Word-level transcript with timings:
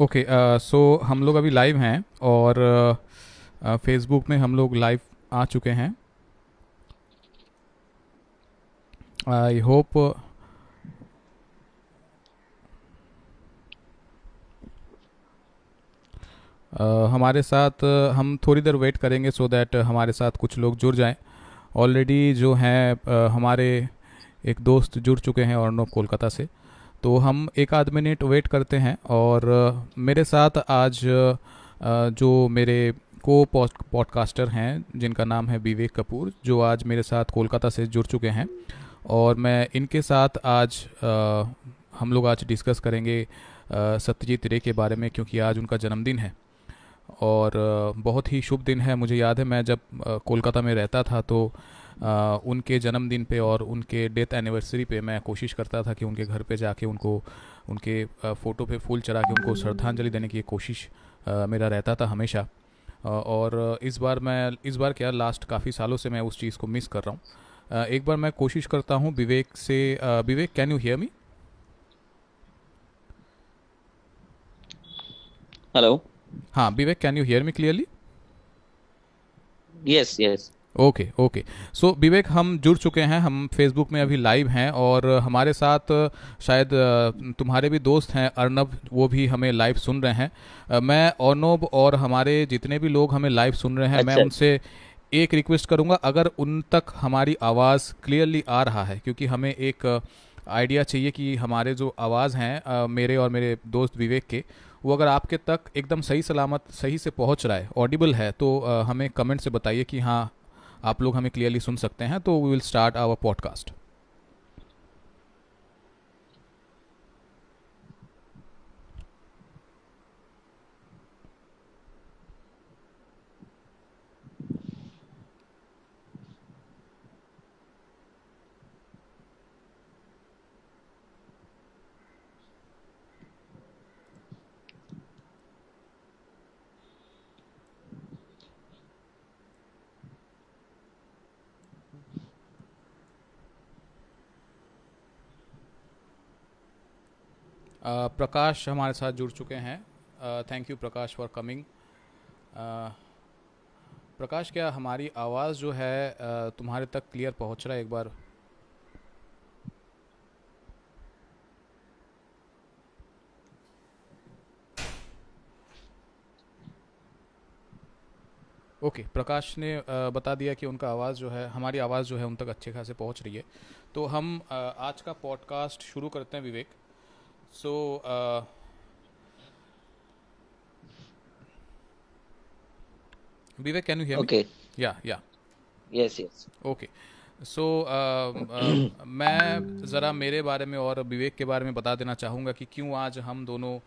Okay 0.00 0.26
so 0.58 1.00
हम 1.04 1.22
लोग 1.22 1.36
अभी 1.36 1.50
लाइव 1.50 1.76
हैं 1.76 2.04
और 2.22 2.54
फेसबुक 3.64 4.24
uh, 4.24 4.30
में 4.30 4.38
हम 4.38 4.56
लोग 4.56 4.76
लाइव 4.76 5.00
आ 5.32 5.44
चुके 5.44 5.70
हैं। 5.70 5.94
आई 9.28 9.60
होप 9.60 9.86
uh, 9.96 10.14
हमारे 17.10 17.42
साथ 17.42 17.70
uh, 17.70 18.14
हम 18.14 18.38
थोड़ी 18.46 18.60
देर 18.60 18.76
वेट 18.76 18.96
करेंगे 18.96 19.30
सो 19.30 19.44
so 19.44 19.50
दैट 19.50 19.76
हमारे 19.76 20.12
साथ 20.12 20.30
कुछ 20.30 20.58
लोग 20.58 20.76
जुड़ 20.76 20.96
जाएँ। 20.96 21.16
ऑलरेडी 21.76 22.34
जो 22.34 22.54
हैं 22.54 22.94
uh, 22.94 23.32
हमारे 23.32 23.88
एक 24.46 24.60
दोस्त 24.60 24.98
जुड़ 24.98 25.18
चुके 25.18 25.42
हैं 25.42 25.56
और 25.56 25.70
नो 25.70 25.84
कोलकाता 25.84 26.28
से। 26.28 26.59
तो 27.02 27.16
हम 27.16 27.48
एक 27.58 27.72
आध 27.74 27.88
मिनट 27.90 28.22
वेट 28.22 28.46
करते 28.46 28.76
हैं 28.76 28.96
और 29.10 29.44
मेरे 29.98 30.24
साथ 30.24 30.58
आज 30.70 31.00
जो 32.14 32.48
मेरे 32.48 32.92
को 33.24 33.44
पॉडकास्टर 33.46 34.48
हैं, 34.48 34.84
जिनका 34.96 35.24
नाम 35.24 35.48
है 35.48 35.58
विवेक 35.58 35.92
कपूर, 35.96 36.32
जो 36.44 36.60
आज 36.60 36.84
मेरे 36.84 37.02
साथ 37.02 37.24
कोलकाता 37.24 37.70
से 37.70 37.86
जुड़ 37.86 38.06
चुके 38.06 38.28
हैं 38.28 38.48
और 39.08 39.34
मैं 39.36 39.68
इनके 39.74 40.02
साथ 40.02 40.38
आज 40.44 40.84
हम 42.00 42.12
लोग 42.12 42.26
आज 42.26 42.44
डिस्कस 42.48 42.80
करेंगे 42.80 43.26
सत्यजीत 43.72 44.46
रे 44.46 44.58
के 44.58 44.72
बारे 44.72 44.96
में 44.96 45.10
क्योंकि 45.10 45.38
आज 45.38 45.58
उनका 45.58 45.76
जन्मदिन 45.76 46.18
है। 46.18 46.32
और 47.20 47.52
बहुत 47.96 48.32
ही 48.32 48.42
शुभ 48.42 48.62
दिन 48.62 48.80
है, 48.80 48.94
मुझे 48.94 49.16
याद 49.16 49.38
है 49.38 49.44
मैं 49.44 49.64
जब 49.64 49.78
कोलकाता 50.26 50.62
में 50.62 50.74
रहता 50.74 51.02
था 51.02 51.20
तो 51.20 51.52
उनके 52.00 52.78
जन्मदिन 52.78 53.24
पे 53.24 53.38
और 53.38 53.62
उनके 53.62 54.08
डेथ 54.08 54.34
एनिवर्सरी 54.34 54.84
पे 54.84 55.00
मैं 55.00 55.20
कोशिश 55.20 55.52
करता 55.52 55.82
था 55.82 55.94
कि 55.94 56.04
उनके 56.04 56.24
घर 56.24 56.42
पे 56.42 56.56
जाके 56.56 56.86
उनको 56.86 57.22
उनके 57.70 58.04
फ़ोटो 58.24 58.64
पे 58.66 58.78
फूल 58.78 59.00
चढ़ा 59.00 59.22
के 59.22 59.32
उनको 59.32 59.54
श्रद्धांजलि 59.54 60.10
देने 60.10 60.28
की 60.28 60.42
कोशिश 60.42 60.88
मेरा 61.28 61.68
रहता 61.68 61.94
था 61.94 62.06
हमेशा। 62.06 62.46
और 63.04 63.78
इस 63.82 63.98
बार 63.98 64.18
मैं 64.18 64.50
इस 64.64 64.76
बार 64.76 64.92
क्या 64.92 65.10
लास्ट 65.10 65.44
काफ़ी 65.44 65.72
सालों 65.72 65.96
से 65.96 66.10
मैं 66.10 66.20
उस 66.20 66.38
चीज़ 66.40 66.58
को 66.58 66.66
मिस 66.66 66.86
कर 66.88 67.02
रहा 67.02 67.10
हूँ। 67.10 67.84
एक 67.86 68.04
बार 68.04 68.16
मैं 68.16 68.30
कोशिश 68.32 68.66
करता 68.66 68.94
हूँ 68.94 69.12
विवेक 69.14 69.56
से 69.56 69.78
Vivek 70.26 70.52
can 70.52 70.70
you 70.70 70.76
hear 70.78 70.96
me 70.96 71.08
hello 75.76 76.00
हाँ 76.52 76.70
Vivek 76.70 76.98
can 76.98 77.16
you 77.18 77.24
hear 77.24 77.42
me 77.42 77.52
clearly 77.52 77.86
yes 79.74 80.16
yes 80.20 80.50
okay 80.74 81.06
okay 81.20 81.42
so 81.74 81.90
Vivek 82.00 82.26
हम 82.28 82.58
जुड़ 82.58 82.76
चुके 82.78 83.00
हैं 83.02 83.18
हम 83.20 83.46
फेसबुक 83.54 83.92
में 83.92 84.00
अभी 84.02 84.16
लाइव 84.16 84.48
हैं 84.48 84.70
और 84.72 85.06
हमारे 85.22 85.52
साथ 85.52 85.92
शायद 86.40 86.70
तुम्हारे 87.38 87.70
भी 87.70 87.78
दोस्त 87.78 88.10
हैं 88.10 88.30
अर्नब 88.38 88.76
वो 88.92 89.08
भी 89.08 89.26
हमें 89.26 89.50
लाइव 89.52 89.76
सुन 89.76 90.02
रहे 90.02 90.12
हैं 90.14 90.80
मैं 90.82 91.06
अर्नब 91.08 91.68
और 91.72 91.94
हमारे 91.94 92.44
जितने 92.50 92.78
भी 92.78 92.88
लोग 92.88 93.14
हमें 93.14 93.28
लाइव 93.30 93.52
सुन 93.54 93.78
रहे 93.78 93.88
हैं 93.88 93.98
अच्छा। 93.98 94.06
मैं 94.06 94.22
उनसे 94.24 94.60
एक 95.12 95.34
रिक्वेस्ट 95.34 95.68
करूँगा 95.68 95.94
अगर 96.04 96.30
उन 96.38 96.62
तक 96.72 96.92
हमारी 96.96 97.36
आवाज़ 97.42 97.92
क्लियरली 98.04 98.44
आ 98.48 98.62
रहा 98.62 98.84
है 98.84 99.00
क्योंकि 99.04 99.26
हमें 99.26 99.54
एक 99.54 99.86
आइडिया 100.48 100.82
चाहिए 100.82 101.10
कि 101.10 101.34
हमारे 101.36 101.74
जो 101.74 101.94
आवाज़ 102.00 102.36
हैं 102.36 102.86
मेरे 102.88 103.16
और 103.16 103.30
मेरे 103.30 103.56
दोस्त 103.68 103.96
विवेक 103.96 104.26
के 104.26 104.44
वो 104.84 104.94
अगर 104.94 105.06
आपके 105.06 105.36
तक 105.36 105.60
एकदम 105.76 106.00
सही 106.00 106.22
सलामत 106.22 106.70
सही 106.72 106.98
से 106.98 107.10
पहुँच 107.12 107.46
रहा 107.46 107.56
है 107.56 107.68
ऑडिबल 107.76 108.14
है 108.14 108.30
तो 108.32 108.58
हमें 108.86 109.08
कमेंट 109.10 109.40
से 109.40 109.50
बताइए 109.50 109.84
कि 109.84 109.98
हाँ 110.00 110.30
आप 110.84 111.02
लोग 111.02 111.16
हमें 111.16 111.30
क्लियरली 111.30 111.60
सुन 111.60 111.76
सकते 111.76 112.04
हैं 112.04 112.20
तो 112.20 112.40
we 112.44 112.50
will 112.50 112.60
start 112.60 112.96
our 112.96 113.16
podcast 113.22 113.70
Prakash 147.90 148.68
हमारे 148.68 148.94
साथ 148.94 149.12
जुड़ 149.12 149.30
चुके 149.30 149.54
हैं। 149.54 149.78
Thank 150.50 150.70
you 150.70 150.76
Prakash 150.76 151.14
for 151.14 151.28
coming 151.34 151.64
Prakash 154.18 154.50
क्या 154.50 154.70
हमारी 154.70 155.10
आवाज़ 155.16 155.56
जो 155.56 155.70
है 155.72 156.14
uh, 156.14 156.58
तुम्हारे 156.58 156.86
तक 156.86 157.02
क्लियर 157.12 157.32
पहुँच 157.32 157.66
रहा 157.66 157.76
है 157.76 157.82
एक 157.82 157.90
बार? 157.90 158.10
ओके 168.82 169.02
okay, 169.02 169.12
प्रकाश 169.12 169.56
ने 169.58 169.82
बता 169.88 170.34
दिया 170.34 170.54
कि 170.54 170.66
उनका 170.66 170.90
आवाज़ 170.90 171.16
जो 171.16 171.30
है 171.30 171.46
हमारी 171.48 171.78
आवाज़ 171.78 172.06
जो 172.06 172.18
है 172.18 172.26
उन 172.26 172.36
तक 172.36 172.48
अच्छे 172.48 172.72
खासे 172.72 172.94
पहुँच 172.94 173.22
रही 173.22 173.34
है। 173.36 173.44
तो 173.94 174.06
हम 174.06 174.40
आज 174.50 175.02
का 175.02 175.12
पॉडकास्ट 175.12 175.82
शुरू 175.82 176.08
करते 176.08 176.36
हैं 176.36 176.44
विवेक। 176.44 176.68
So, 177.52 177.96
uh, 177.98 178.42
Vivek, 183.60 183.84
can 183.84 184.00
you 184.00 184.06
hear 184.06 184.18
okay. 184.18 184.36
me? 184.36 184.42
Okay. 184.42 184.48
Yeah, 184.76 184.94
yeah. 185.02 185.18
Yes, 185.90 186.18
yes. 186.18 186.46
Okay. 186.64 186.88
So 187.44 187.44
so, 187.44 187.88
uh, 187.88 188.44
uh, 188.54 189.04
मैं 189.20 189.84
ज़रा 189.86 190.12
मेरे 190.12 190.40
बारे 190.42 190.66
में 190.66 190.78
और 190.78 191.02
विवेक 191.02 191.34
के 191.34 191.44
बारे 191.44 191.64
में 191.64 191.74
बता 191.74 191.94
देना 191.94 192.14
चाहूँगा 192.14 192.52
कि 192.52 192.66
क्यों 192.72 192.94
आज 192.96 193.18
हम 193.18 193.44
दोनों 193.46 193.78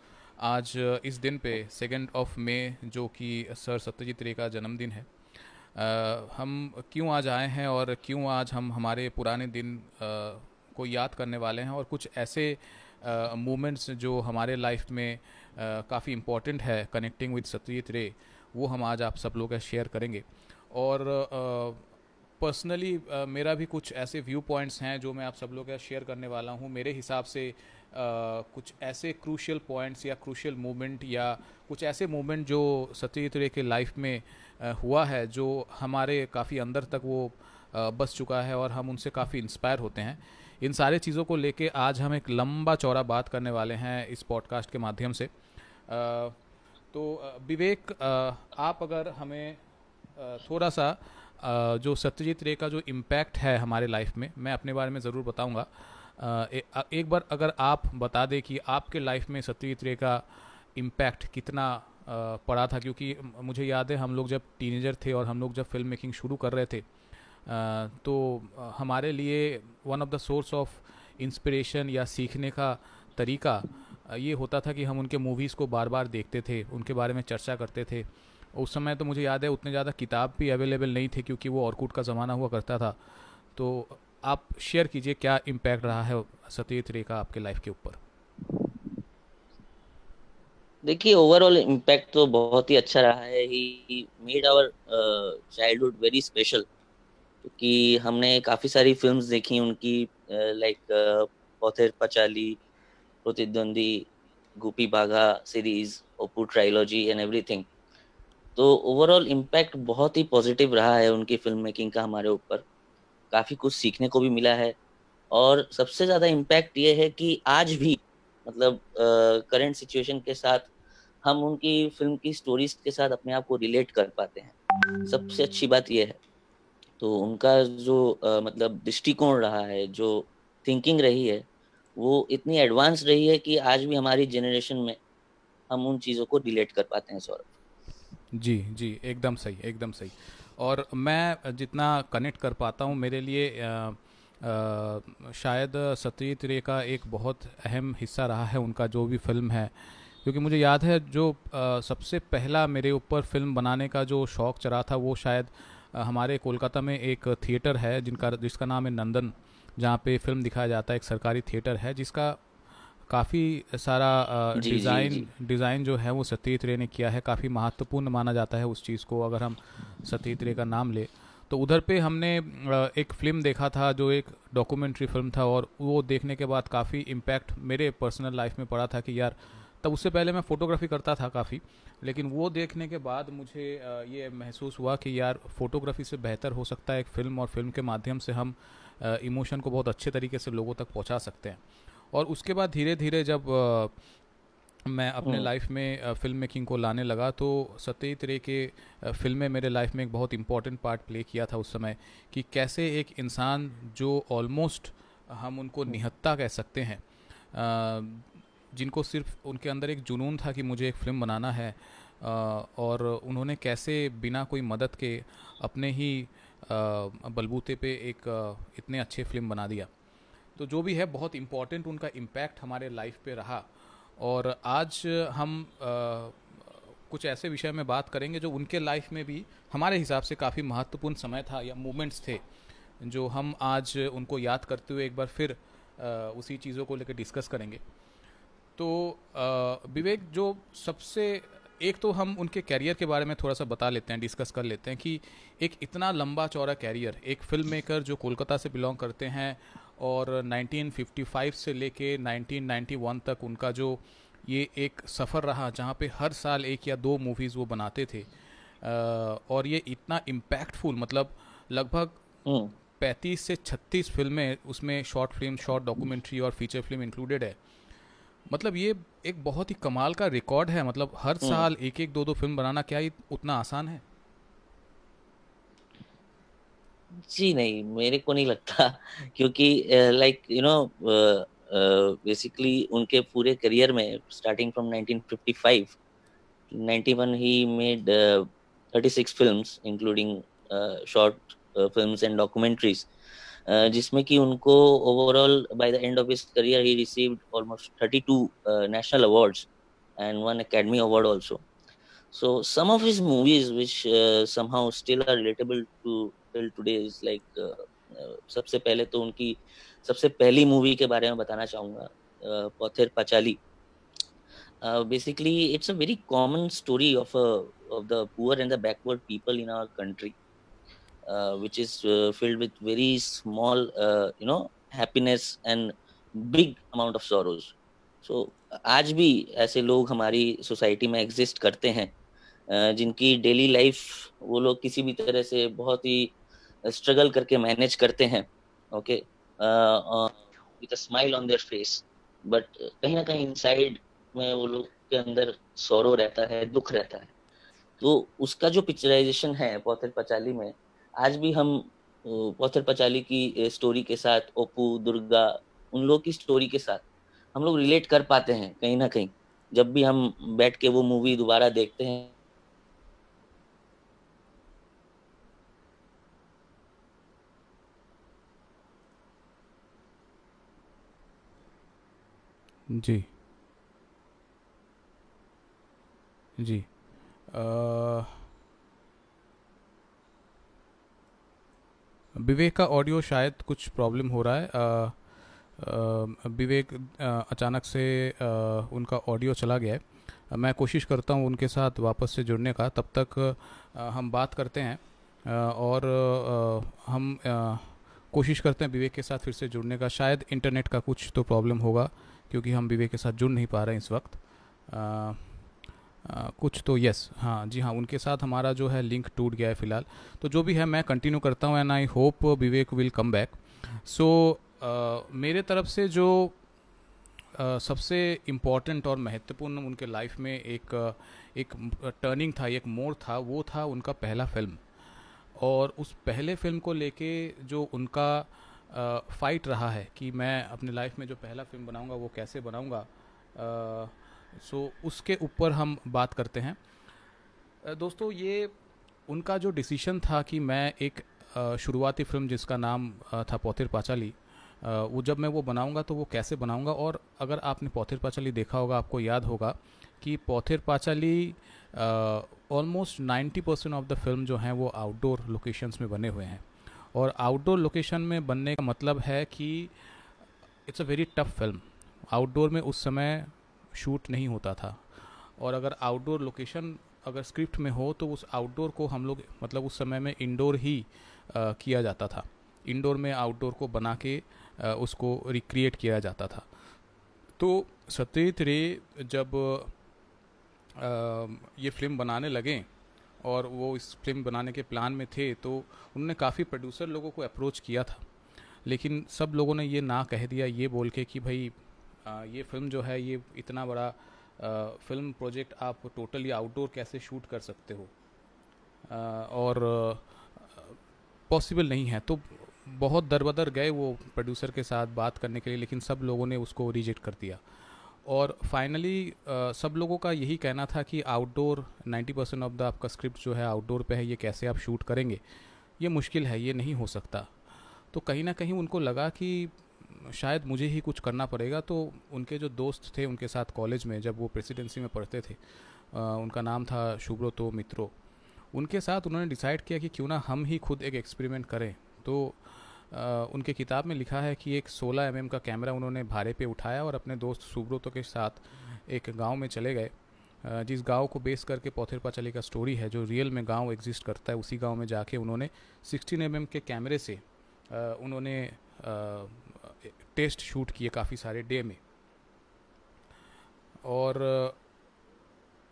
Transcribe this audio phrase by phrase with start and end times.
[0.42, 0.72] आज
[1.04, 6.34] इस दिन पे सेकेंड ऑफ़ मे जो कि सर सत्यजीत रे का जन्मदिन है uh,
[6.36, 11.14] हम क्यों आज आए हैं और क्यों आज हम हमारे पुराने दिन uh, को याद
[11.14, 12.83] करने वाले हैं और कुछ ऐसे uh,
[13.36, 15.18] मोमेंट्स जो हमारे लाइफ में
[15.58, 18.12] काफ़ी इंपॉर्टेंट है कनेक्टिंग विद सत्यजीत रे
[18.56, 20.22] वो हम आज आप सब लोग शेयर करेंगे।
[20.72, 21.04] और
[22.40, 26.04] पर्सनली uh, मेरा भी कुछ ऐसे व्यू पॉइंट्स हैं जो मैं आप सब लोग शेयर
[26.04, 31.32] करने वाला हूँ। मेरे हिसाब से uh, कुछ ऐसे क्रूशियल पॉइंट्स या क्रूशियल मोमेंट या
[31.68, 36.58] कुछ ऐसे मोमेंट जो सत्यजीत रे के लाइफ में uh, हुआ है जो हमारे काफ़ी
[36.58, 37.30] अंदर तक वो
[37.74, 40.18] बस चुका है और हम उनसे काफ़ी इंस्पायर होते हैं।
[40.64, 44.22] इन सारे चीज़ों को लेके आज हम एक लंबा चौड़ा बात करने वाले हैं इस
[44.22, 45.26] पॉडकास्ट के माध्यम से।
[46.94, 47.02] तो
[47.46, 47.92] विवेक
[48.58, 49.56] आप अगर हमें
[50.40, 50.86] थोड़ा सा
[51.78, 55.24] जो सत्यजीत रे का जो इम्पैक्ट है हमारे लाइफ में, मैं अपने बारे में ज़रूर
[55.24, 55.66] बताऊँगा।
[56.92, 60.20] एक बार अगर आप बता दें कि आपके लाइफ में सत्यजीत रे का
[60.76, 61.66] इम्पैक्ट कितना
[62.08, 65.64] पड़ा था, क्योंकि मुझे याद है हम लोग जब टीनेजर थे और हम लोग जब
[65.66, 66.82] फ़िल्म मेकिंग शुरू कर रहे थे
[67.46, 68.42] तो
[68.78, 70.70] हमारे लिए one of the source of
[71.20, 72.72] inspiration या सीखने का
[73.18, 73.62] तरीका
[74.16, 77.22] ये होता था कि हम उनके मूवीज़ को बार बार देखते थे, उनके बारे में
[77.22, 78.04] चर्चा करते थे।
[78.54, 81.64] उस समय तो मुझे याद है, उतने ज़्यादा किताब भी अवेलेबल नहीं थे क्योंकि वो
[81.66, 82.94] औरकूट का ज़माना हुआ करता था।
[83.56, 87.96] तो आप शेयर कीजिए क्या इम्पैक्ट रहा है सतीत रे का आपके लाइफ के ऊपर।
[90.84, 94.70] देखिए ओवरऑल इम्पैक्ट तो बहुत ही अच्छा रहा है। He made our
[95.52, 96.64] childhood very special
[97.44, 100.78] क्योंकि हमने काफ़ी सारी फिल्म्स देखी, उनकी like
[101.62, 102.46] Pather Panchali
[103.26, 104.06] Pratidwandi
[104.56, 107.64] Goopy Bagha series Apu trilogy and everything
[108.58, 112.64] तो ओवरऑल इम्पैक्ट बहुत ही पॉजिटिव रहा है उनकी फ़िल्म मेकिंग का हमारे ऊपर।
[113.32, 114.74] काफ़ी कुछ सीखने को भी मिला है।
[115.30, 117.96] और सबसे ज़्यादा इम्पैक्ट ये है कि आज भी
[118.46, 118.80] मतलब
[119.50, 120.60] करंट सिचुएशन के साथ
[121.24, 125.42] हम उनकी फ़िल्म की स्टोरीज के साथ अपने आप को रिलेट कर पाते हैं। सबसे
[125.42, 126.18] अच्छी बात यह है।
[127.04, 130.06] तो उनका जो आ, मतलब दृष्टिकोण रहा है जो
[130.66, 131.44] थिंकिंग रही है
[131.96, 134.96] वो इतनी एडवांस रही है कि आज भी हमारी जनरेशन में
[135.72, 140.10] हम उन चीज़ों को रिलेट कर पाते हैं सौरभ। जी जी एकदम सही एकदम सही।
[140.58, 146.82] और मैं जितना कनेक्ट कर पाता हूँ मेरे लिए आ, आ, शायद सत्यजीत रे का
[146.82, 149.70] एक बहुत अहम हिस्सा रहा है उनका जो भी फ़िल्म है।
[150.24, 154.58] क्योंकि मुझे याद है जो आ, सबसे पहला मेरे ऊपर फ़िल्म बनाने का जो शौक़
[154.58, 155.46] चढ़ा था वो शायद
[155.96, 159.32] हमारे कोलकाता में एक थिएटर है जिनका जिसका नाम है नंदन
[159.78, 162.30] जहाँ पे फ़िल्म दिखाया जाता है एक सरकारी थिएटर है जिसका
[163.10, 168.32] काफ़ी सारा डिज़ाइन डिज़ाइन जो है वो सतीत रे ने किया है काफ़ी महत्वपूर्ण माना
[168.32, 169.56] जाता है उस चीज़ को अगर हम
[170.04, 171.08] सतीत रे का नाम ले।
[171.50, 172.36] तो उधर पे हमने
[172.98, 177.00] एक फ़िल्म देखा था जो एक डॉक्यूमेंट्री फ़िल्म था और वो देखने के बाद काफ़ी
[177.08, 179.34] इम्पैक्ट मेरे पर्सनल लाइफ में पड़ा था कि यार
[179.84, 181.60] तब उससे पहले मैं फ़ोटोग्राफी करता था काफ़ी
[182.04, 183.64] लेकिन वो देखने के बाद मुझे
[184.08, 187.70] ये महसूस हुआ कि यार फ़ोटोग्राफी से बेहतर हो सकता है एक फ़िल्म और फ़िल्म
[187.70, 188.54] के माध्यम से हम
[189.02, 191.58] इमोशन को बहुत अच्छे तरीके से लोगों तक पहुँचा सकते हैं
[192.12, 193.50] और उसके बाद धीरे धीरे जब
[194.88, 197.48] मैं अपने लाइफ हम्म। में फ़िल्म मेकिंग को लाने लगा तो
[197.80, 198.66] सत्यजीत रे के
[199.12, 201.96] फ़िल्में मेरे लाइफ में एक बहुत इंपॉर्टेंट पार्ट प्ले किया था उस समय
[202.32, 204.92] कि कैसे एक इंसान जो ऑलमोस्ट
[205.32, 207.02] हम उनको हम्म। निहत्ता कह सकते हैं
[208.74, 211.74] जिनको सिर्फ़ उनके अंदर एक जुनून था कि मुझे एक फ़िल्म बनाना है
[212.78, 215.12] और उन्होंने कैसे बिना कोई मदद के
[215.62, 216.26] अपने ही
[216.70, 218.28] बलबूते पे एक
[218.78, 219.86] इतने अच्छे फ़िल्म बना दिया।
[220.58, 223.64] तो जो भी है, बहुत इंपॉर्टेंट उनका इम्पैक्ट हमारे लाइफ पे रहा।
[224.20, 225.66] और आज हम
[227.10, 230.62] कुछ ऐसे विषय में बात करेंगे जो उनके लाइफ में भी हमारे हिसाब से काफ़ी
[230.64, 232.38] महत्वपूर्ण समय था या मोमेंट्स थे,
[233.04, 235.56] जो हम आज उनको याद करते हुए एक बार फिर
[236.36, 237.80] उसी चीज़ों को लेकर डिस्कस करेंगे।
[238.78, 238.88] तो
[239.94, 241.26] विवेक जो सबसे
[241.82, 244.62] एक तो हम उनके कैरियर के बारे में थोड़ा सा बता लेते हैं डिस्कस कर
[244.62, 245.20] लेते हैं कि
[245.62, 249.56] एक इतना लंबा चौड़ा कैरियर एक फ़िल्म मेकर जो कोलकाता से बिलोंग करते हैं
[250.02, 253.98] और 1955 से लेके 1991 तक उनका जो
[254.48, 258.24] ये एक सफ़र रहा जहाँ पे हर साल एक या दो मूवीज़ वो बनाते थे
[259.50, 261.34] और ये इतना इम्पैक्टफुल मतलब
[261.70, 262.10] लगभग
[262.44, 262.66] हम्म।
[263.00, 267.56] पैंतीस से छत्तीस फ़िल्में उसमें शॉर्ट फ़िल्म शॉर्ट डॉक्यूमेंट्री और फीचर फ़िल्म इंक्लूडेड है
[268.46, 268.94] मतलब ये
[269.26, 272.32] एक बहुत ही कमाल का रिकॉर्ड है मतलब हर हम्म। साल एक एक दो दो
[272.34, 274.00] फ़िल्म बनाना क्या ही उतना आसान है
[277.30, 278.88] जी नहीं मेरे को नहीं लगता
[279.36, 279.68] क्योंकि
[280.12, 280.90] लाइक यू नो
[282.24, 285.96] बेसिकली उनके पूरे करियर में starting from 1955
[286.72, 288.10] 91 he made
[288.92, 290.36] 36 films including
[291.08, 291.56] short
[291.94, 293.06] films and documentaries
[293.66, 294.74] जिसमें कि उनको
[295.12, 299.66] overall by the end of his career he received almost 32 national awards
[300.18, 301.60] and one academy award also
[302.34, 304.02] so some of his movies which
[304.50, 307.42] somehow still are relatable to till today is like
[308.48, 309.56] सबसे पहले तो उनकी,
[310.06, 312.08] सबसे पहली movie के बारे में बताना चाहूँगा
[312.78, 313.56] Pather Panchali.
[314.84, 319.70] Basically it's a very common story of of the poor and the backward people in
[319.70, 320.32] our country
[321.60, 325.92] which is uh, filled with very small uh, you know happiness and
[326.50, 327.74] big amount of sorrows.
[328.24, 328.52] So
[328.86, 332.12] आज भी ऐसे लोग हमारी society में exist करते हैं
[332.96, 333.98] जिनकी daily life
[334.42, 336.30] वो लोग किसी भी तरह से बहुत ही
[336.84, 338.46] स्ट्रगल करके मैनेज करते हैं
[338.92, 339.22] okay
[340.80, 342.04] with smile on their face
[342.46, 343.98] but कहीं ना कहीं इनसाइड
[344.36, 347.28] में वो लोग के अंदर सौरव रहता है दुख रहता है।
[348.00, 350.72] तो उसका जो पिक्चराइजेशन है पौथर पचाली में
[351.14, 351.68] आज भी हम
[352.24, 355.46] पौथर पचाली की स्टोरी के साथ ओपू दुर्गा,
[355.92, 356.98] उन लोग की स्टोरी के साथ
[357.54, 359.28] हम लोग रिलेट कर पाते हैं, कहीं ना कहीं।
[359.72, 362.34] जब भी हम बैठ के वो मूवी दोबारा देखते हैं।
[372.88, 373.24] जी।
[376.58, 376.84] जी।
[382.34, 384.68] विवेक का ऑडियो शायद कुछ प्रॉब्लम हो रहा है।
[386.50, 388.30] विवेक अचानक से
[388.92, 390.00] उनका ऑडियो चला गया है।
[390.56, 393.56] मैं कोशिश करता हूँ उनके साथ वापस से जुड़ने का। तब तक
[393.96, 394.98] हम बात करते हैं।
[395.44, 396.04] और
[397.06, 397.38] हम
[398.32, 401.42] कोशिश करते हैं विवेक के साथ फिर से जुड़ने का। शायद इंटरनेट का कुछ तो
[401.42, 402.08] प्रॉब्लम होगा,
[402.50, 404.38] क्योंकि हम विवेक के साथ जुड़ नहीं पा रहे हैं इस वक्त।
[406.30, 409.68] आ, कुछ तो यस हाँ जी हाँ उनके साथ हमारा जो है लिंक टूट गया
[409.68, 410.04] है फ़िलहाल।
[410.42, 413.50] तो जो भी है मैं कंटिन्यू करता हूँ and I hope Vivek will come back
[414.04, 414.60] so
[415.32, 416.50] मेरे तरफ़ से जो
[417.54, 421.14] uh, सबसे इंपॉर्टेंट और महत्वपूर्ण उनके लाइफ में एक
[421.56, 421.74] एक
[422.22, 424.76] टर्निंग था एक मोड़ था वो था उनका पहला फ़िल्म
[425.60, 428.46] और उस पहले फ़िल्म को लेके जो उनका
[429.30, 433.06] फाइट रहा है कि मैं अपने लाइफ में जो पहला फ़िल्म बनाऊँगा वो कैसे बनाऊँगा
[434.62, 436.76] सो उसके ऊपर हम बात करते हैं।
[437.98, 438.68] दोस्तों, ये
[439.28, 441.22] उनका जो डिसीशन था कि मैं एक
[441.80, 443.12] शुरुआती फ़िल्म जिसका नाम
[443.50, 444.32] था पौथिर पाचाली
[444.84, 446.92] वो जब मैं वो बनाऊँगा तो वो कैसे बनाऊँगा?
[446.92, 449.76] और अगर आपने पौथिर पाचाली देखा होगा, आपको याद होगा
[450.22, 451.54] कि Pather Panchali
[452.72, 456.60] almost ninety percent of the film जो हैं वो आउटडोर लोकेशंस में बने हुए हैं।
[457.14, 459.68] और आउटडोर लोकेशन में बनने का मतलब है कि
[460.88, 461.80] it's a very tough film
[462.32, 463.44] outdoor में उस समय
[463.94, 464.96] शूट नहीं होता था।
[465.60, 466.96] और अगर आउटडोर लोकेशन
[467.26, 470.76] अगर स्क्रिप्ट में हो तो उस आउटडोर को हम लोग मतलब उस समय में इंडोर
[470.76, 471.04] ही
[471.56, 472.44] आ, किया जाता था।
[472.84, 474.42] इंडोर में आउटडोर को बना के
[474.80, 476.66] आ, उसको रिक्रिएट किया जाता था।
[477.60, 479.54] तो सत्यजीत रे जब
[480.96, 481.46] आ,
[481.78, 482.84] ये फ़िल्म बनाने लगे
[483.44, 487.42] और वो इस फ़िल्म बनाने के प्लान में थे तो उन्होंने काफ़ी प्रोड्यूसर लोगों को
[487.42, 488.18] अप्रोच किया था।
[488.86, 491.70] लेकिन सब लोगों ने ये ना कह दिया ये बोल के कि भाई
[492.26, 494.08] ये फ़िल्म जो है, ये इतना बड़ा
[495.08, 498.06] फ़िल्म प्रोजेक्ट आप टोटली आउटडोर कैसे शूट कर सकते हो?
[499.52, 499.78] और
[501.50, 502.38] पॉसिबल नहीं है। तो
[502.88, 506.46] बहुत दर बदर गए वो प्रोड्यूसर के साथ बात करने के लिए, लेकिन सब लोगों
[506.46, 507.58] ने उसको रिजेक्ट कर दिया।
[508.26, 513.08] और फाइनली सब लोगों का यही कहना था कि आउटडोर 90 परसेंट ऑफ़ द आपका
[513.08, 515.40] स्क्रिप्ट जो है आउटडोर पे है, ये कैसे आप शूट करेंगे?
[516.00, 517.46] ये मुश्किल है, ये नहीं हो सकता।
[518.14, 519.68] तो कहीं ना कहीं उनको लगा कि
[520.32, 524.20] शायद मुझे ही कुछ करना पड़ेगा। तो उनके जो दोस्त थे, उनके साथ कॉलेज में
[524.20, 525.54] जब वो प्रेसिडेंसी में पढ़ते थे
[526.14, 528.10] उनका नाम था शुभ्रोतो मित्रो।
[528.74, 531.94] उनके साथ उन्होंने डिसाइड किया कि क्यों ना हम ही खुद एक एक्सपेरिमेंट करें।
[532.26, 532.54] तो
[533.54, 537.04] उनके किताब में लिखा है कि एक 16 एम का कैमरा उन्होंने भाड़े पे उठाया
[537.04, 538.60] और अपने दोस्त सुब्रोतो के साथ
[539.10, 540.10] एक गाँव में चले गए।
[540.64, 544.24] जिस गाँव को बेस करके पौथिर पाचली का स्टोरी है, जो रियल में गाँव एग्जिस्ट
[544.24, 545.68] करता है, उसी गाँव में जाके उन्होंने
[546.04, 547.34] 16 एम के कैमरे से
[547.92, 548.56] उन्होंने
[550.36, 551.96] टेस्ट शूट किए काफ़ी सारे डे में।
[554.04, 554.36] और,